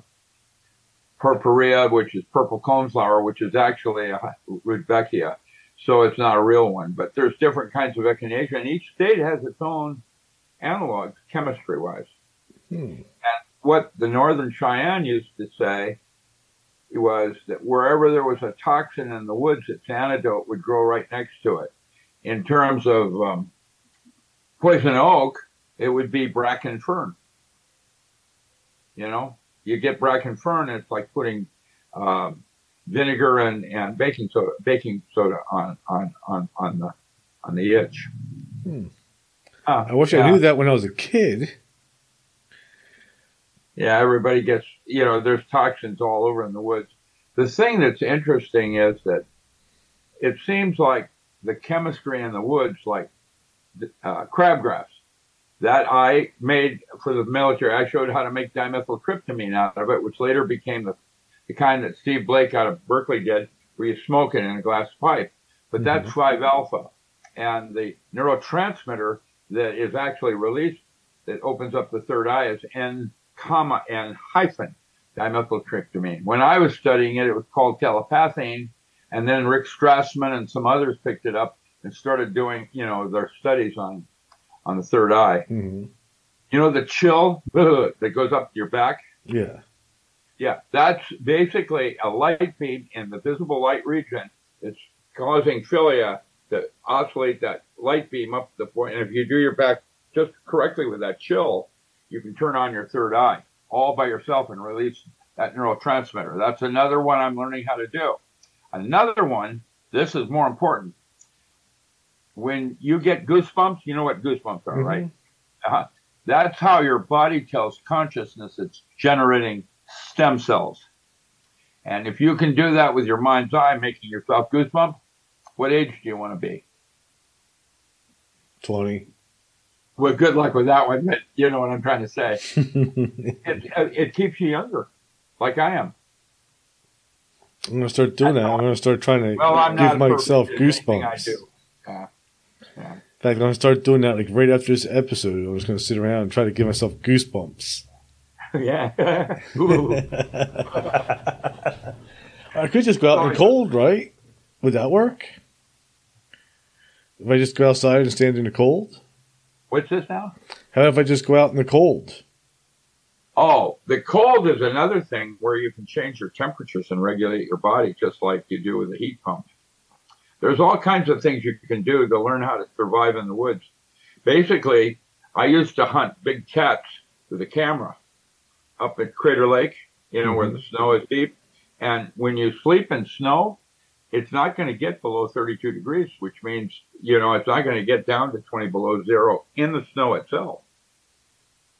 purpurea, 1.19 1.89
which 1.89 2.15
is 2.15 2.23
purple 2.31 2.59
coneflower, 2.59 3.23
which 3.23 3.41
is 3.41 3.55
actually 3.55 4.09
a 4.09 4.35
rudbeckia. 4.65 5.37
So 5.85 6.03
it's 6.03 6.17
not 6.17 6.37
a 6.37 6.41
real 6.41 6.69
one, 6.69 6.93
but 6.93 7.13
there's 7.13 7.37
different 7.37 7.71
kinds 7.71 7.97
of 7.97 8.05
echinacea, 8.05 8.55
and 8.55 8.67
each 8.67 8.89
state 8.95 9.19
has 9.19 9.43
its 9.43 9.61
own 9.61 10.01
analogs 10.63 11.13
chemistry-wise. 11.31 12.07
Hmm. 12.69 13.01
What 13.61 13.91
the 13.97 14.07
Northern 14.07 14.51
Cheyenne 14.51 15.05
used 15.05 15.29
to 15.37 15.47
say 15.59 15.99
was 16.91 17.35
that 17.47 17.63
wherever 17.63 18.11
there 18.11 18.23
was 18.23 18.41
a 18.41 18.53
toxin 18.63 19.11
in 19.11 19.25
the 19.25 19.35
woods, 19.35 19.63
its 19.67 19.89
antidote 19.89 20.47
would 20.47 20.61
grow 20.61 20.83
right 20.83 21.05
next 21.11 21.33
to 21.43 21.59
it. 21.59 21.71
In 22.23 22.43
terms 22.43 22.87
of 22.87 23.21
um, 23.21 23.51
poison 24.61 24.95
oak, 24.95 25.37
it 25.77 25.89
would 25.89 26.11
be 26.11 26.27
bracken 26.27 26.79
fern. 26.79 27.15
You 28.95 29.09
know, 29.09 29.37
you 29.63 29.77
get 29.77 29.99
bracken 29.99 30.37
fern, 30.37 30.69
it's 30.69 30.89
like 30.89 31.13
putting 31.13 31.47
um, 31.93 32.43
vinegar 32.87 33.39
and, 33.39 33.65
and 33.65 33.97
baking 33.97 34.29
soda 34.31 34.51
baking 34.63 35.03
soda 35.13 35.37
on 35.51 35.77
on 35.87 36.13
on 36.27 36.49
on 36.55 36.79
the 36.79 36.93
on 37.43 37.55
the 37.55 37.75
itch. 37.75 38.07
Hmm. 38.63 38.87
Uh, 39.65 39.85
I 39.89 39.93
wish 39.93 40.13
yeah. 40.13 40.25
I 40.25 40.31
knew 40.31 40.39
that 40.39 40.57
when 40.57 40.67
I 40.67 40.73
was 40.73 40.85
a 40.85 40.91
kid. 40.91 41.57
Yeah, 43.77 43.99
everybody 43.99 44.41
gets 44.41 44.65
you 44.85 45.05
know 45.05 45.21
there's 45.21 45.45
toxins 45.51 46.01
all 46.01 46.25
over 46.25 46.43
in 46.43 46.51
the 46.51 46.61
woods. 46.61 46.89
The 47.35 47.47
thing 47.47 47.79
that's 47.79 48.01
interesting 48.01 48.75
is 48.75 48.99
that 49.05 49.25
it 50.19 50.37
seems 50.47 50.79
like 50.79 51.11
the 51.43 51.53
chemistry 51.53 52.23
in 52.23 52.31
the 52.31 52.41
woods, 52.41 52.79
like 52.87 53.11
uh, 54.03 54.25
crabgrass, 54.25 54.87
that 55.61 55.85
I 55.91 56.31
made 56.39 56.79
for 57.03 57.13
the 57.13 57.23
military. 57.23 57.71
I 57.71 57.87
showed 57.87 58.09
how 58.09 58.23
to 58.23 58.31
make 58.31 58.55
dimethyltryptamine 58.55 59.53
out 59.53 59.77
of 59.77 59.91
it, 59.91 60.03
which 60.03 60.19
later 60.19 60.45
became 60.45 60.83
the, 60.85 60.95
the 61.47 61.53
kind 61.53 61.83
that 61.83 61.97
Steve 61.97 62.25
Blake 62.25 62.55
out 62.55 62.65
of 62.65 62.85
Berkeley 62.87 63.19
did, 63.19 63.47
where 63.75 63.89
you 63.89 63.97
smoke 64.07 64.33
it 64.33 64.43
in 64.43 64.57
a 64.57 64.61
glass 64.63 64.87
pipe. 64.99 65.31
But 65.69 65.83
that's 65.83 66.11
5 66.11 66.41
alpha. 66.41 66.89
And 67.35 67.75
the 67.75 67.95
neurotransmitter 68.15 69.19
that 69.51 69.75
is 69.75 69.93
actually 69.93 70.33
released 70.33 70.81
that 71.27 71.41
opens 71.43 71.75
up 71.75 71.91
the 71.91 72.01
third 72.01 72.27
eye 72.27 72.49
is 72.49 72.61
N 72.73 73.11
comma 73.37 73.83
and 73.89 74.15
hyphen 74.33 74.75
dimethyltryptamine. 75.17 76.23
When 76.23 76.41
I 76.41 76.59
was 76.59 76.75
studying 76.75 77.17
it, 77.17 77.27
it 77.27 77.33
was 77.33 77.45
called 77.53 77.79
telepathine. 77.79 78.69
And 79.11 79.27
then 79.27 79.47
Rick 79.47 79.67
Strassman 79.67 80.37
and 80.37 80.49
some 80.49 80.67
others 80.67 80.97
picked 81.03 81.25
it 81.25 81.35
up 81.35 81.57
and 81.83 81.93
started 81.93 82.33
doing, 82.33 82.67
you 82.73 82.85
know, 82.85 83.09
their 83.09 83.31
studies 83.39 83.77
on 83.77 84.05
on 84.65 84.77
the 84.77 84.83
third 84.83 85.13
eye. 85.13 85.45
Mm-hmm. 85.49 85.85
You 86.51 86.59
know 86.59 86.71
the 86.71 86.85
chill 86.85 87.41
that 87.53 88.11
goes 88.13 88.33
up 88.33 88.51
your 88.53 88.69
back? 88.69 88.99
Yeah. 89.25 89.61
Yeah, 90.37 90.59
that's 90.71 91.03
basically 91.23 91.97
a 92.03 92.09
light 92.09 92.57
beam 92.59 92.87
in 92.93 93.09
the 93.09 93.19
visible 93.19 93.61
light 93.61 93.85
region. 93.85 94.29
It's 94.61 94.77
causing 95.15 95.63
philia 95.63 96.19
to 96.51 96.69
oscillate 96.85 97.41
that 97.41 97.63
light 97.77 98.11
beam 98.11 98.33
up 98.33 98.51
to 98.51 98.65
the 98.65 98.67
point. 98.67 98.95
And 98.95 99.03
if 99.03 99.11
you 99.11 99.27
do 99.27 99.37
your 99.37 99.55
back 99.55 99.81
just 100.13 100.31
correctly 100.45 100.85
with 100.85 100.99
that 100.99 101.19
chill, 101.19 101.69
you 102.09 102.21
can 102.21 102.33
turn 102.35 102.55
on 102.55 102.73
your 102.73 102.87
third 102.87 103.13
eye 103.13 103.43
all 103.69 103.95
by 103.95 104.05
yourself 104.05 104.49
and 104.49 104.63
release 104.63 105.03
that 105.35 105.55
neurotransmitter. 105.55 106.37
That's 106.37 106.61
another 106.61 107.01
one 107.01 107.19
I'm 107.19 107.35
learning 107.35 107.65
how 107.67 107.75
to 107.75 107.87
do. 107.87 108.15
Another 108.73 109.25
one, 109.25 109.61
this 109.91 110.15
is 110.15 110.29
more 110.29 110.47
important. 110.47 110.93
When 112.35 112.77
you 112.79 112.99
get 112.99 113.25
goosebumps, 113.25 113.81
you 113.85 113.95
know 113.95 114.03
what 114.03 114.23
goosebumps 114.23 114.67
are, 114.67 114.77
Mhm. 114.77 114.85
right? 114.85 115.11
Uh, 115.65 115.85
that's 116.25 116.59
how 116.59 116.81
your 116.81 116.99
body 116.99 117.41
tells 117.41 117.81
consciousness 117.81 118.59
it's 118.59 118.83
generating 118.97 119.67
stem 119.87 120.37
cells. 120.39 120.83
And 121.85 122.07
if 122.07 122.19
you 122.19 122.35
can 122.35 122.53
do 122.53 122.73
that 122.73 122.93
with 122.93 123.05
your 123.05 123.17
mind's 123.17 123.53
eye, 123.53 123.77
making 123.77 124.09
yourself 124.09 124.51
goosebumps, 124.51 124.99
what 125.55 125.71
age 125.71 125.89
do 126.03 126.09
you 126.09 126.17
want 126.17 126.33
to 126.33 126.47
be? 126.47 126.65
20. 128.63 129.07
Well, 129.97 130.13
good 130.13 130.35
luck 130.35 130.53
with 130.53 130.67
that 130.67 130.87
one, 130.87 131.05
but 131.07 131.19
you 131.35 131.49
know 131.49 131.59
what 131.59 131.71
I'm 131.71 131.81
trying 131.81 132.01
to 132.01 132.07
say. 132.07 132.39
It, 132.55 133.71
it 133.75 134.13
keeps 134.13 134.39
you 134.39 134.49
younger, 134.49 134.87
like 135.39 135.57
I 135.57 135.75
am. 135.75 135.93
I'm 137.67 137.73
going 137.73 137.83
to 137.83 137.89
start 137.89 138.15
doing 138.15 138.35
that. 138.35 138.45
I'm 138.45 138.59
going 138.59 138.71
to 138.71 138.75
start 138.77 139.01
trying 139.01 139.23
to 139.23 139.35
Well, 139.35 139.75
give 139.75 139.97
myself 139.97 140.47
anything 140.49 141.03
I 141.03 141.15
goosebumps. 141.15 141.25
do. 141.25 141.47
Uh, 141.87 142.05
yeah. 142.77 142.93
In 142.93 143.21
fact, 143.21 143.33
I'm 143.33 143.39
going 143.39 143.51
to 143.51 143.55
start 143.55 143.83
doing 143.83 144.01
that 144.01 144.15
like 144.15 144.27
right 144.29 144.49
after 144.49 144.67
this 144.67 144.85
episode. 144.89 145.47
I'm 145.47 145.55
just 145.55 145.65
going 145.67 145.79
to 145.79 145.83
sit 145.83 145.97
around 145.97 146.21
and 146.23 146.31
try 146.31 146.43
to 146.43 146.51
give 146.51 146.67
myself 146.67 146.93
goosebumps. 146.99 147.83
yeah. 148.59 148.91
I 152.55 152.67
could 152.67 152.83
just 152.83 152.99
go 152.99 153.09
out 153.17 153.25
in 153.25 153.31
the 153.33 153.37
cold, 153.37 153.73
right? 153.73 154.13
Would 154.61 154.73
that 154.73 154.91
work? 154.91 155.25
If 157.19 157.29
I 157.29 157.37
just 157.37 157.55
go 157.55 157.69
outside 157.69 158.01
and 158.01 158.11
stand 158.11 158.37
in 158.37 158.45
the 158.45 158.51
cold? 158.51 158.99
What's 159.69 159.89
this 159.89 160.05
now? 160.09 160.33
How 160.71 160.87
if 160.87 160.97
I 160.97 161.03
just 161.03 161.25
go 161.25 161.35
out 161.35 161.51
in 161.51 161.57
the 161.57 161.65
cold? 161.65 162.23
Oh, 163.35 163.79
the 163.85 164.01
cold 164.01 164.49
is 164.49 164.61
another 164.61 165.01
thing 165.01 165.37
where 165.39 165.57
you 165.57 165.71
can 165.71 165.85
change 165.85 166.19
your 166.19 166.29
temperatures 166.29 166.87
and 166.89 167.01
regulate 167.01 167.47
your 167.47 167.57
body 167.57 167.95
just 167.99 168.21
like 168.21 168.45
you 168.47 168.63
do 168.63 168.77
with 168.77 168.91
a 168.93 168.97
heat 168.97 169.21
pump. 169.21 169.45
There's 170.39 170.59
all 170.59 170.77
kinds 170.77 171.09
of 171.09 171.21
things 171.21 171.43
you 171.43 171.55
can 171.67 171.83
do 171.83 172.07
to 172.07 172.21
learn 172.21 172.41
how 172.41 172.57
to 172.57 172.65
survive 172.75 173.15
in 173.15 173.27
the 173.27 173.35
woods. 173.35 173.63
Basically, 174.23 174.99
I 175.35 175.45
used 175.45 175.75
to 175.75 175.85
hunt 175.85 176.15
big 176.23 176.47
cats 176.47 176.87
with 177.29 177.41
a 177.41 177.45
camera 177.45 177.95
up 178.79 178.99
at 178.99 179.15
Crater 179.15 179.47
Lake, 179.47 179.75
you 180.11 180.23
know, 180.23 180.33
where 180.33 180.47
the 180.49 180.57
mm-hmm. 180.57 180.75
snow 180.75 180.93
is 180.93 181.03
deep. 181.09 181.37
And 181.79 182.11
when 182.15 182.37
you 182.37 182.53
sleep 182.63 182.91
in 182.91 183.05
snow, 183.05 183.59
it's 184.11 184.31
not 184.31 184.55
going 184.55 184.67
to 184.67 184.73
get 184.73 185.01
below 185.01 185.27
32 185.27 185.73
degrees, 185.73 186.09
which 186.19 186.41
means, 186.43 186.73
you 187.01 187.19
know, 187.19 187.33
it's 187.33 187.47
not 187.47 187.63
going 187.63 187.77
to 187.77 187.85
get 187.85 188.05
down 188.05 188.31
to 188.33 188.39
20 188.39 188.67
below 188.67 189.03
zero 189.03 189.45
in 189.55 189.71
the 189.71 189.85
snow 189.93 190.15
itself. 190.15 190.61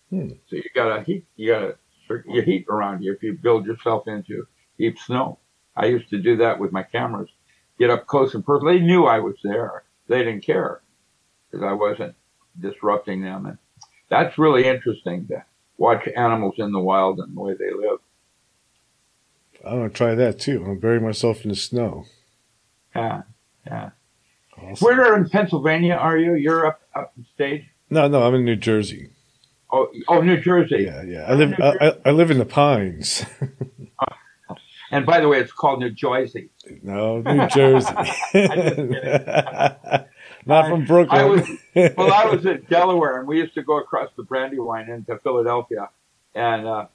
Hmm. 0.10 0.30
So 0.50 0.56
you 0.56 0.64
got 0.74 0.96
to 0.96 1.04
heat, 1.04 1.26
you 1.36 1.52
got 1.52 1.60
to 1.60 2.24
you 2.28 2.42
heat 2.42 2.66
around 2.70 3.04
you 3.04 3.14
if 3.14 3.22
you 3.24 3.34
build 3.34 3.66
yourself 3.66 4.08
into 4.08 4.48
deep 4.78 4.98
snow. 5.00 5.40
I 5.76 5.88
used 5.88 6.10
to 6.10 6.22
do 6.22 6.38
that 6.38 6.60
with 6.60 6.72
my 6.72 6.84
cameras, 6.84 7.30
get 7.78 7.90
up 7.90 8.08
close 8.08 8.34
and 8.34 8.46
personal. 8.46 8.74
They 8.74 8.80
knew 8.80 9.06
I 9.06 9.20
was 9.20 9.36
there. 9.44 9.84
They 10.08 10.20
didn't 10.20 10.46
care 10.46 10.82
because 11.52 11.66
I 11.66 11.74
wasn't 11.74 12.16
disrupting 12.60 13.22
them. 13.22 13.46
And 13.46 13.58
that's 14.10 14.38
really 14.38 14.66
interesting 14.66 15.28
to 15.28 15.44
watch 15.78 16.08
animals 16.16 16.56
in 16.58 16.72
the 16.72 16.80
wild 16.80 17.20
and 17.20 17.36
the 17.36 17.42
way 17.42 17.54
they 17.54 17.72
live. 17.72 18.00
I 19.66 19.74
want 19.74 19.94
to 19.94 19.98
try 19.98 20.16
that 20.16 20.40
too. 20.40 20.60
I'm 20.60 20.66
gonna 20.66 20.80
bury 20.80 21.00
myself 21.00 21.44
in 21.44 21.50
the 21.50 21.56
snow. 21.56 22.06
Yeah, 22.96 23.24
yeah. 23.66 23.90
Awesome. 24.62 24.86
Where 24.86 25.16
in 25.16 25.30
Pennsylvania 25.30 25.96
are 25.96 26.18
you? 26.18 26.36
You're 26.36 26.68
up 26.68 26.82
up 26.96 27.14
in 27.18 27.26
stage. 27.36 27.66
No, 27.90 28.08
no, 28.08 28.24
I'm 28.24 28.36
in 28.36 28.46
New 28.46 28.56
Jersey. 28.56 29.10
Oh, 29.72 29.90
oh, 30.08 30.22
New 30.22 30.40
Jersey. 30.40 30.84
Yeah, 30.86 31.04
yeah. 31.04 31.26
I 31.28 31.34
live. 31.34 31.54
I, 31.60 31.94
I- 32.06 32.12
live 32.12 32.32
in 32.32 32.38
the 32.38 32.46
Pines. 32.46 33.26
And 34.90 35.06
by 35.06 35.20
the 35.20 35.28
way, 35.28 35.40
it's 35.40 35.52
called 35.52 35.82
New 35.82 35.90
Jersey. 35.90 36.50
no, 36.82 37.20
New 37.20 37.46
Jersey. 37.48 37.94
Not 40.46 40.70
from 40.70 40.86
Brooklyn. 40.86 41.20
I 41.20 41.26
was 41.26 41.46
well, 41.98 42.14
I 42.14 42.26
was 42.26 42.46
in 42.46 42.66
Delaware, 42.70 43.20
and 43.20 43.28
we 43.28 43.38
used 43.38 43.54
to 43.56 43.64
go 43.64 43.80
across 43.80 44.10
the 44.16 44.24
Brandywine 44.24 44.90
into 44.90 45.18
Philadelphia, 45.20 45.90
and 46.34 46.66
uh, 46.66 46.86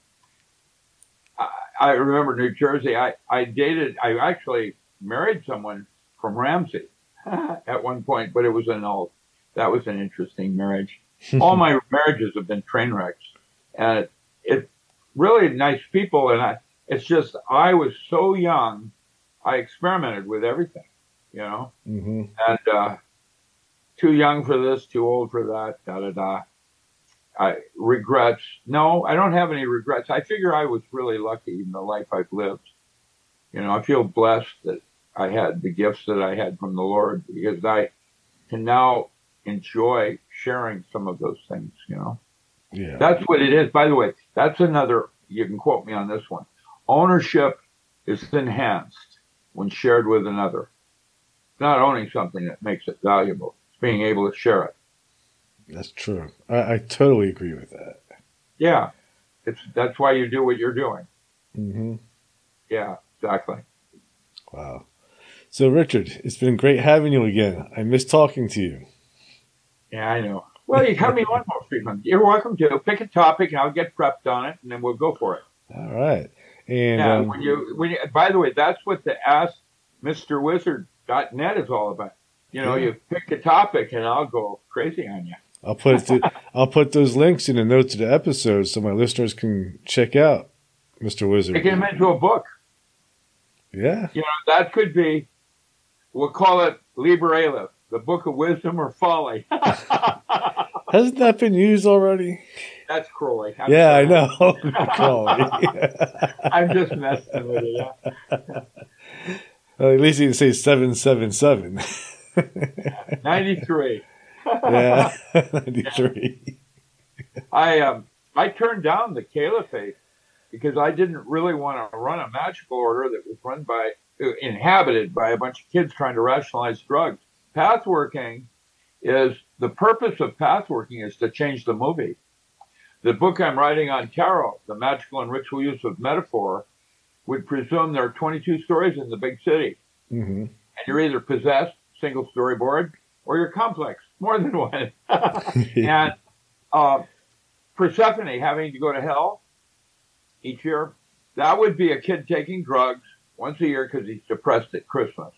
I, 1.39 1.49
I 1.81 1.91
remember 1.91 2.35
New 2.35 2.55
Jersey. 2.55 2.97
I 2.97 3.13
I 3.29 3.45
dated. 3.45 3.99
I 4.03 4.17
actually 4.17 4.75
married 5.03 5.43
someone 5.47 5.87
from 6.19 6.35
Ramsey 6.35 6.87
at 7.67 7.83
one 7.83 8.03
point, 8.03 8.33
but 8.33 8.45
it 8.45 8.51
was 8.51 8.69
an 8.69 8.85
old. 8.85 9.11
That 9.55 9.71
was 9.71 9.87
an 9.87 10.01
interesting 10.01 10.57
marriage. 10.57 11.01
All 11.41 11.57
my 11.57 11.79
marriages 11.91 12.33
have 12.35 12.47
been 12.47 12.63
train 12.63 12.93
wrecks, 12.93 13.25
and 13.75 14.01
it, 14.01 14.13
it 14.45 14.71
really 15.15 15.49
nice 15.49 15.81
people. 15.93 16.31
And 16.31 16.41
I, 16.41 16.59
it's 16.89 17.05
just 17.05 17.37
I 17.49 17.75
was 17.75 17.93
so 18.09 18.35
young, 18.35 18.93
I 19.45 19.57
experimented 19.57 20.27
with 20.27 20.45
everything, 20.45 20.85
you 21.33 21.41
know 21.41 21.73
hmm 21.85 22.25
and 22.47 22.59
uh, 22.73 22.97
too 23.97 24.13
young 24.13 24.45
for 24.45 24.59
this, 24.59 24.87
too 24.87 25.07
old 25.07 25.31
for 25.31 25.47
that, 25.47 25.79
da 25.87 26.01
da 26.01 26.11
da. 26.11 26.43
I 27.39 27.57
regrets. 27.77 28.43
No, 28.67 29.05
I 29.05 29.15
don't 29.15 29.33
have 29.33 29.53
any 29.53 29.65
regrets. 29.65 30.11
I 30.11 30.21
figure 30.21 30.55
I 30.55 30.67
was 30.67 30.83
really 30.93 31.19
lucky 31.19 31.61
in 31.61 31.73
the 31.73 31.81
life 31.81 32.07
I've 32.13 32.33
lived. 32.33 32.69
You 33.53 33.63
know, 33.63 33.73
I 33.73 33.83
feel 33.83 34.05
blessed 34.05 34.55
that 34.65 34.83
I 35.17 35.29
had 35.29 35.63
the 35.63 35.71
gifts 35.71 36.05
that 36.07 36.23
I 36.23 36.35
had 36.35 36.59
from 36.59 36.75
the 36.75 36.83
Lord 36.83 37.25
because 37.33 37.65
I 37.65 37.91
can 38.49 38.65
now 38.65 39.11
enjoy 39.45 40.19
sharing 40.31 40.85
some 40.93 41.07
of 41.09 41.19
those 41.19 41.39
things. 41.49 41.73
You 41.89 41.97
know, 41.97 42.19
Yeah. 42.73 42.97
that's 42.99 43.23
what 43.25 43.43
it 43.43 43.53
is. 43.53 43.71
By 43.71 43.89
the 43.89 43.95
way, 43.95 44.15
that's 44.35 44.61
another. 44.61 45.11
You 45.29 45.47
can 45.47 45.59
quote 45.59 45.87
me 45.87 45.93
on 45.93 46.09
this 46.09 46.29
one. 46.31 46.47
Ownership 46.89 47.61
is 48.07 48.33
enhanced 48.33 49.19
when 49.53 49.69
shared 49.69 50.07
with 50.07 50.27
another. 50.27 50.69
It's 51.53 51.61
not 51.61 51.79
owning 51.79 52.11
something 52.11 52.47
that 52.47 52.63
makes 52.63 52.89
it 52.89 52.99
valuable. 53.03 53.55
It's 53.71 53.81
being 53.81 54.03
able 54.03 54.31
to 54.31 54.37
share 54.37 54.65
it. 54.65 54.77
That's 55.69 55.93
true. 55.93 56.31
I, 56.49 56.75
I 56.75 56.79
totally 56.79 57.29
agree 57.29 57.55
with 57.55 57.71
that. 57.71 58.01
Yeah, 58.59 58.91
it's 59.47 59.61
that's 59.75 59.99
why 59.99 60.13
you 60.13 60.29
do 60.29 60.45
what 60.45 60.59
you're 60.59 60.75
doing. 60.75 61.07
Mm-hmm. 61.57 61.95
Yeah, 62.69 62.97
exactly. 63.17 63.57
Wow. 64.53 64.87
So, 65.53 65.69
Richard, 65.69 66.19
it's 66.25 66.39
been 66.39 66.57
great 66.57 66.81
having 66.81 67.13
you 67.13 67.25
again. 67.25 67.69
I 67.77 67.83
miss 67.83 68.07
talking 68.07 68.49
to 68.49 68.61
you. 68.63 68.87
Yeah, 69.93 70.09
I 70.09 70.23
know. 70.23 70.47
Well, 70.67 70.83
you 70.89 70.97
have 70.97 71.15
me 71.15 71.25
on 71.25 71.45
more 71.47 71.61
frequently. 71.69 72.09
You're 72.11 72.25
welcome 72.25 72.57
to 72.57 72.79
pick 72.79 73.03
a 73.03 73.07
topic, 73.07 73.51
and 73.51 73.61
I'll 73.61 73.71
get 73.71 73.95
prepped 73.95 74.27
on 74.27 74.47
it, 74.47 74.57
and 74.63 74.73
then 74.73 74.81
we'll 74.81 74.95
go 74.95 75.15
for 75.15 75.35
it. 75.35 75.43
All 75.77 75.93
right. 75.93 76.31
And 76.67 77.01
yeah. 77.01 77.17
um, 77.19 77.27
when 77.29 77.43
you 77.43 77.75
when 77.77 77.91
you, 77.91 77.99
by 78.15 78.33
the 78.33 78.39
way, 78.39 78.55
that's 78.57 78.79
what 78.85 79.05
the 79.05 79.15
Ask 79.29 79.53
Mr. 80.03 80.41
Wizard.net 80.41 81.59
is 81.59 81.69
all 81.69 81.91
about. 81.93 82.15
You 82.51 82.63
know, 82.63 82.77
Yeah. 82.77 82.87
you 82.87 82.97
pick 83.11 83.31
a 83.31 83.43
topic, 83.43 83.93
and 83.93 84.07
I'll 84.07 84.25
go 84.25 84.61
crazy 84.71 85.07
on 85.07 85.27
you. 85.27 85.35
I'll 85.63 85.75
put 85.75 86.11
I'll 86.55 86.67
put 86.67 86.93
those 86.93 87.15
links 87.15 87.51
in 87.51 87.57
the 87.57 87.65
notes 87.67 87.93
of 87.93 88.01
the 88.01 88.11
episode 88.11 88.69
so 88.69 88.81
my 88.81 88.93
listeners 88.93 89.35
can 89.35 89.81
check 89.85 90.17
out 90.17 90.49
Mr. 91.03 91.31
Wizard. 91.31 91.53
Make 91.53 91.65
them 91.65 91.83
into 91.83 92.07
a 92.07 92.19
book. 92.19 92.47
Yeah. 93.71 94.09
You 94.15 94.23
know, 94.23 94.57
that 94.57 94.73
could 94.73 94.95
be. 94.95 95.29
We'll 96.13 96.31
call 96.31 96.61
it 96.63 96.79
Liber 96.97 97.35
Aleph, 97.35 97.71
the 97.91 97.99
Book 97.99 98.27
of 98.27 98.35
Wisdom 98.35 98.79
or 98.81 98.91
Folly. 98.91 99.47
Hasn't 100.93 101.19
that 101.19 101.39
been 101.39 101.55
used 101.55 101.87
already? 101.87 102.41
That's 102.89 103.09
Crowley. 103.09 103.55
I'm 103.59 103.73
yeah, 103.73 103.95
I 103.95 104.05
know. 104.05 104.29
Me. 104.63 104.73
I'm 106.53 106.73
just 106.75 106.95
messing 106.95 107.49
with 107.49 107.65
you. 107.65 107.87
Well, 109.79 109.95
at 109.95 110.01
least 110.01 110.21
you 110.21 110.27
can 110.27 110.35
say 110.35 110.53
777. 110.53 111.81
93. 113.25 114.03
yeah. 114.47 115.13
93. 115.35 116.59
I 117.51 117.81
um 117.81 118.07
I 118.37 118.49
turned 118.49 118.83
down 118.83 119.15
the 119.15 119.23
caliphate 119.23 119.97
because 120.51 120.77
I 120.77 120.91
didn't 120.91 121.27
really 121.27 121.55
want 121.55 121.91
to 121.91 121.97
run 121.97 122.21
a 122.21 122.29
magical 122.31 122.77
order 122.77 123.09
that 123.11 123.23
was 123.27 123.39
run 123.43 123.63
by 123.63 123.93
inhabited 124.41 125.15
by 125.15 125.31
a 125.31 125.37
bunch 125.37 125.63
of 125.63 125.71
kids 125.71 125.93
trying 125.93 126.15
to 126.15 126.21
rationalize 126.21 126.81
drugs. 126.81 127.19
Pathworking 127.57 128.45
is 129.03 129.37
the 129.59 129.69
purpose 129.69 130.21
of 130.21 130.37
pathworking 130.39 131.07
is 131.07 131.17
to 131.17 131.31
change 131.31 131.65
the 131.65 131.75
movie. 131.75 132.17
The 133.03 133.13
book 133.13 133.41
I'm 133.41 133.59
writing 133.59 133.91
on 133.91 134.09
tarot, 134.09 134.61
the 134.67 134.77
magical 134.77 135.23
and 135.23 135.31
ritual 135.31 135.63
use 135.63 135.83
of 135.85 135.99
metaphor, 135.99 136.67
would 137.27 137.47
presume 137.47 137.93
there 137.93 138.05
are 138.05 138.11
22 138.11 138.63
stories 138.63 138.99
in 138.99 139.11
the 139.11 139.17
big 139.17 139.39
city, 139.45 139.79
hmm 140.09 140.47
and 140.75 140.87
you're 140.87 141.01
either 141.01 141.21
possessed, 141.21 141.75
single 142.01 142.29
storyboard, 142.35 142.93
or 143.27 143.37
you're 143.37 143.53
complex, 143.53 144.03
more 144.21 144.39
than 144.39 144.57
one. 144.57 144.91
and 145.77 146.15
uh, 146.73 147.03
Persephone 147.77 148.41
having 148.41 148.73
to 148.73 148.79
go 148.79 148.91
to 148.93 149.01
hell 149.01 149.43
each 150.43 150.65
year, 150.65 150.95
that 151.37 151.59
would 151.59 151.77
be 151.77 151.93
a 151.93 152.01
kid 152.01 152.27
taking 152.27 152.65
drugs 152.65 153.03
once 153.37 153.61
a 153.61 153.67
year 153.67 153.89
because 153.91 154.07
he's 154.07 154.23
depressed 154.29 154.75
at 154.75 154.87
Christmas. 154.87 155.33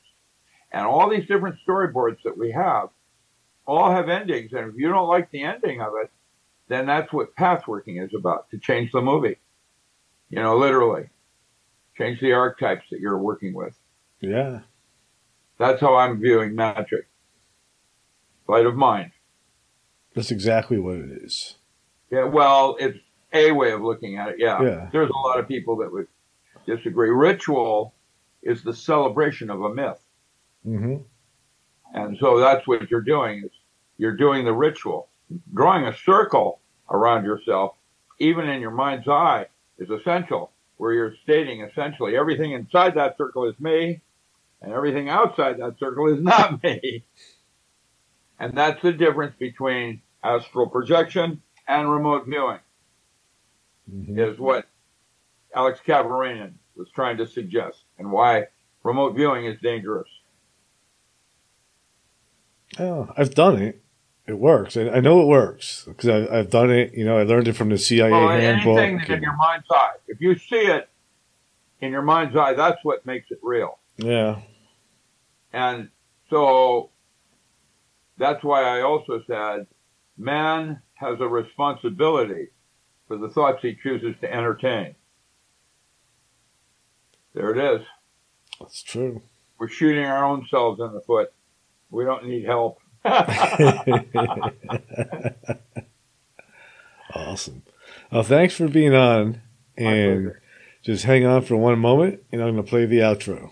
And 0.72 0.86
all 0.86 1.08
these 1.08 1.26
different 1.26 1.56
storyboards 1.66 2.18
that 2.24 2.36
we 2.36 2.50
have 2.52 2.88
all 3.66 3.90
have 3.90 4.08
endings. 4.08 4.52
And 4.52 4.70
if 4.70 4.76
you 4.76 4.88
don't 4.88 5.08
like 5.08 5.30
the 5.30 5.42
ending 5.44 5.80
of 5.80 5.92
it, 6.02 6.10
then 6.68 6.86
that's 6.86 7.12
what 7.12 7.36
pathworking 7.36 8.04
is 8.04 8.14
about 8.14 8.50
to 8.50 8.58
change 8.58 8.92
the 8.92 9.00
movie. 9.00 9.36
You 10.30 10.42
know, 10.42 10.56
literally 10.56 11.08
change 11.96 12.20
the 12.20 12.32
archetypes 12.32 12.84
that 12.90 13.00
you're 13.00 13.18
working 13.18 13.54
with. 13.54 13.78
yeah. 14.20 14.60
That's 15.56 15.80
how 15.80 15.94
I'm 15.94 16.20
viewing 16.20 16.56
magic. 16.56 17.06
Light 18.48 18.66
of 18.66 18.74
mind. 18.74 19.12
That's 20.12 20.32
exactly 20.32 20.80
what 20.80 20.96
it 20.96 21.10
is. 21.22 21.54
Yeah, 22.10 22.24
well, 22.24 22.76
it's 22.80 22.98
a 23.32 23.52
way 23.52 23.70
of 23.70 23.80
looking 23.80 24.18
at 24.18 24.30
it. 24.30 24.36
Yeah. 24.38 24.60
Yeah. 24.60 24.88
There's 24.90 25.10
a 25.10 25.18
lot 25.18 25.38
of 25.38 25.46
people 25.46 25.76
that 25.76 25.92
would 25.92 26.08
disagree. 26.66 27.10
Ritual 27.10 27.94
is 28.42 28.62
the 28.62 28.74
celebration 28.74 29.50
of 29.50 29.62
a 29.62 29.74
myth. 29.74 30.00
hmm 30.64 30.96
And 31.94 32.18
so 32.20 32.38
that's 32.40 32.66
what 32.66 32.90
you're 32.90 33.00
doing 33.02 33.44
is 33.44 33.50
you're 33.98 34.16
doing 34.16 34.44
the 34.44 34.52
ritual. 34.52 35.08
Drawing 35.54 35.86
a 35.86 35.96
circle 35.96 36.60
around 36.90 37.24
yourself, 37.24 37.76
even 38.20 38.48
in 38.48 38.60
your 38.60 38.70
mind's 38.72 39.08
eye, 39.08 39.46
is 39.78 39.90
essential, 39.90 40.52
where 40.78 40.92
you're 40.92 41.14
stating 41.24 41.62
essentially 41.62 42.16
everything 42.16 42.52
inside 42.52 42.94
that 42.96 43.16
circle 43.18 43.46
is 43.48 43.58
me, 43.60 44.00
and 44.62 44.72
everything 44.72 45.08
outside 45.10 45.58
that 45.58 45.78
circle 45.80 46.12
is 46.14 46.22
not 46.22 46.62
me. 46.64 47.04
And 48.40 48.56
that's 48.56 48.82
the 48.82 48.92
difference 48.92 49.36
between 49.38 50.02
astral 50.24 50.68
projection 50.68 51.42
and 51.68 51.90
remote 51.90 52.26
viewing. 52.26 52.60
hmm 53.90 54.18
is 54.18 54.38
what 54.38 54.66
Alex 55.55 55.81
Kaivarainen 55.86 56.52
was 56.76 56.89
trying 56.94 57.16
to 57.18 57.26
suggest 57.26 57.85
and 57.98 58.10
why 58.10 58.44
remote 58.82 59.14
viewing 59.14 59.47
is 59.47 59.56
dangerous. 59.62 60.09
Oh, 62.78 63.09
I've 63.16 63.35
done 63.35 63.60
it. 63.62 63.81
It 64.26 64.39
works. 64.39 64.76
I, 64.76 64.89
I 64.89 65.01
know 65.01 65.20
it 65.20 65.26
works 65.26 65.85
because 65.86 66.09
I've, 66.09 66.32
I've 66.32 66.51
done 66.51 66.70
it. 66.70 66.94
You 66.94 67.05
know, 67.05 67.18
I 67.18 67.22
learned 67.24 67.47
it 67.47 67.52
from 67.52 67.68
the 67.68 67.78
CIA 67.78 68.10
Well, 68.10 68.28
handbook. 68.31 68.78
anything 68.78 69.16
in 69.16 69.22
your 69.22 69.36
mind's 69.36 69.66
eye, 69.70 69.93
if 70.09 70.20
you 70.20 70.36
see 70.39 70.56
it 70.56 70.89
in 71.81 71.93
your 71.93 72.02
mind's 72.02 72.35
eye, 72.36 72.55
that's 72.55 72.82
what 72.85 73.05
makes 73.06 73.31
it 73.31 73.39
real. 73.43 73.78
yeah. 73.97 74.40
And 75.52 75.90
so 76.31 76.90
that's 78.18 78.43
why 78.43 78.64
I 78.64 78.81
also 78.82 79.22
said 79.26 79.68
man 80.16 80.81
has 80.94 81.20
a 81.20 81.28
responsibility 81.28 82.48
for 83.06 83.16
the 83.18 83.28
thoughts 83.28 83.59
he 83.62 83.76
chooses 83.81 84.16
to 84.20 84.32
entertain. 84.32 84.97
There 87.35 87.51
it 87.51 87.81
is. 87.81 87.86
That's 88.61 88.82
true. 88.82 89.23
we're 89.59 89.69
shooting 89.69 90.05
our 90.05 90.24
own 90.24 90.47
selves 90.51 90.81
in 90.81 90.93
the 90.93 91.01
foot. 91.01 91.32
We 91.90 92.05
don't 92.05 92.27
need 92.27 92.44
help. 92.44 92.81
awesome. 97.15 97.62
Well, 98.11 98.23
thanks 98.23 98.55
for 98.55 98.69
being 98.69 98.94
on. 98.94 99.43
And 99.77 100.35
just 100.82 101.05
hang 101.05 101.27
on 101.27 101.43
for 101.43 101.56
one 101.56 101.78
moment, 101.78 102.23
and 102.31 102.40
I'm 102.40 102.55
going 102.55 102.65
to 102.65 102.70
play 102.70 102.86
the 102.86 102.98
outro. 102.98 103.51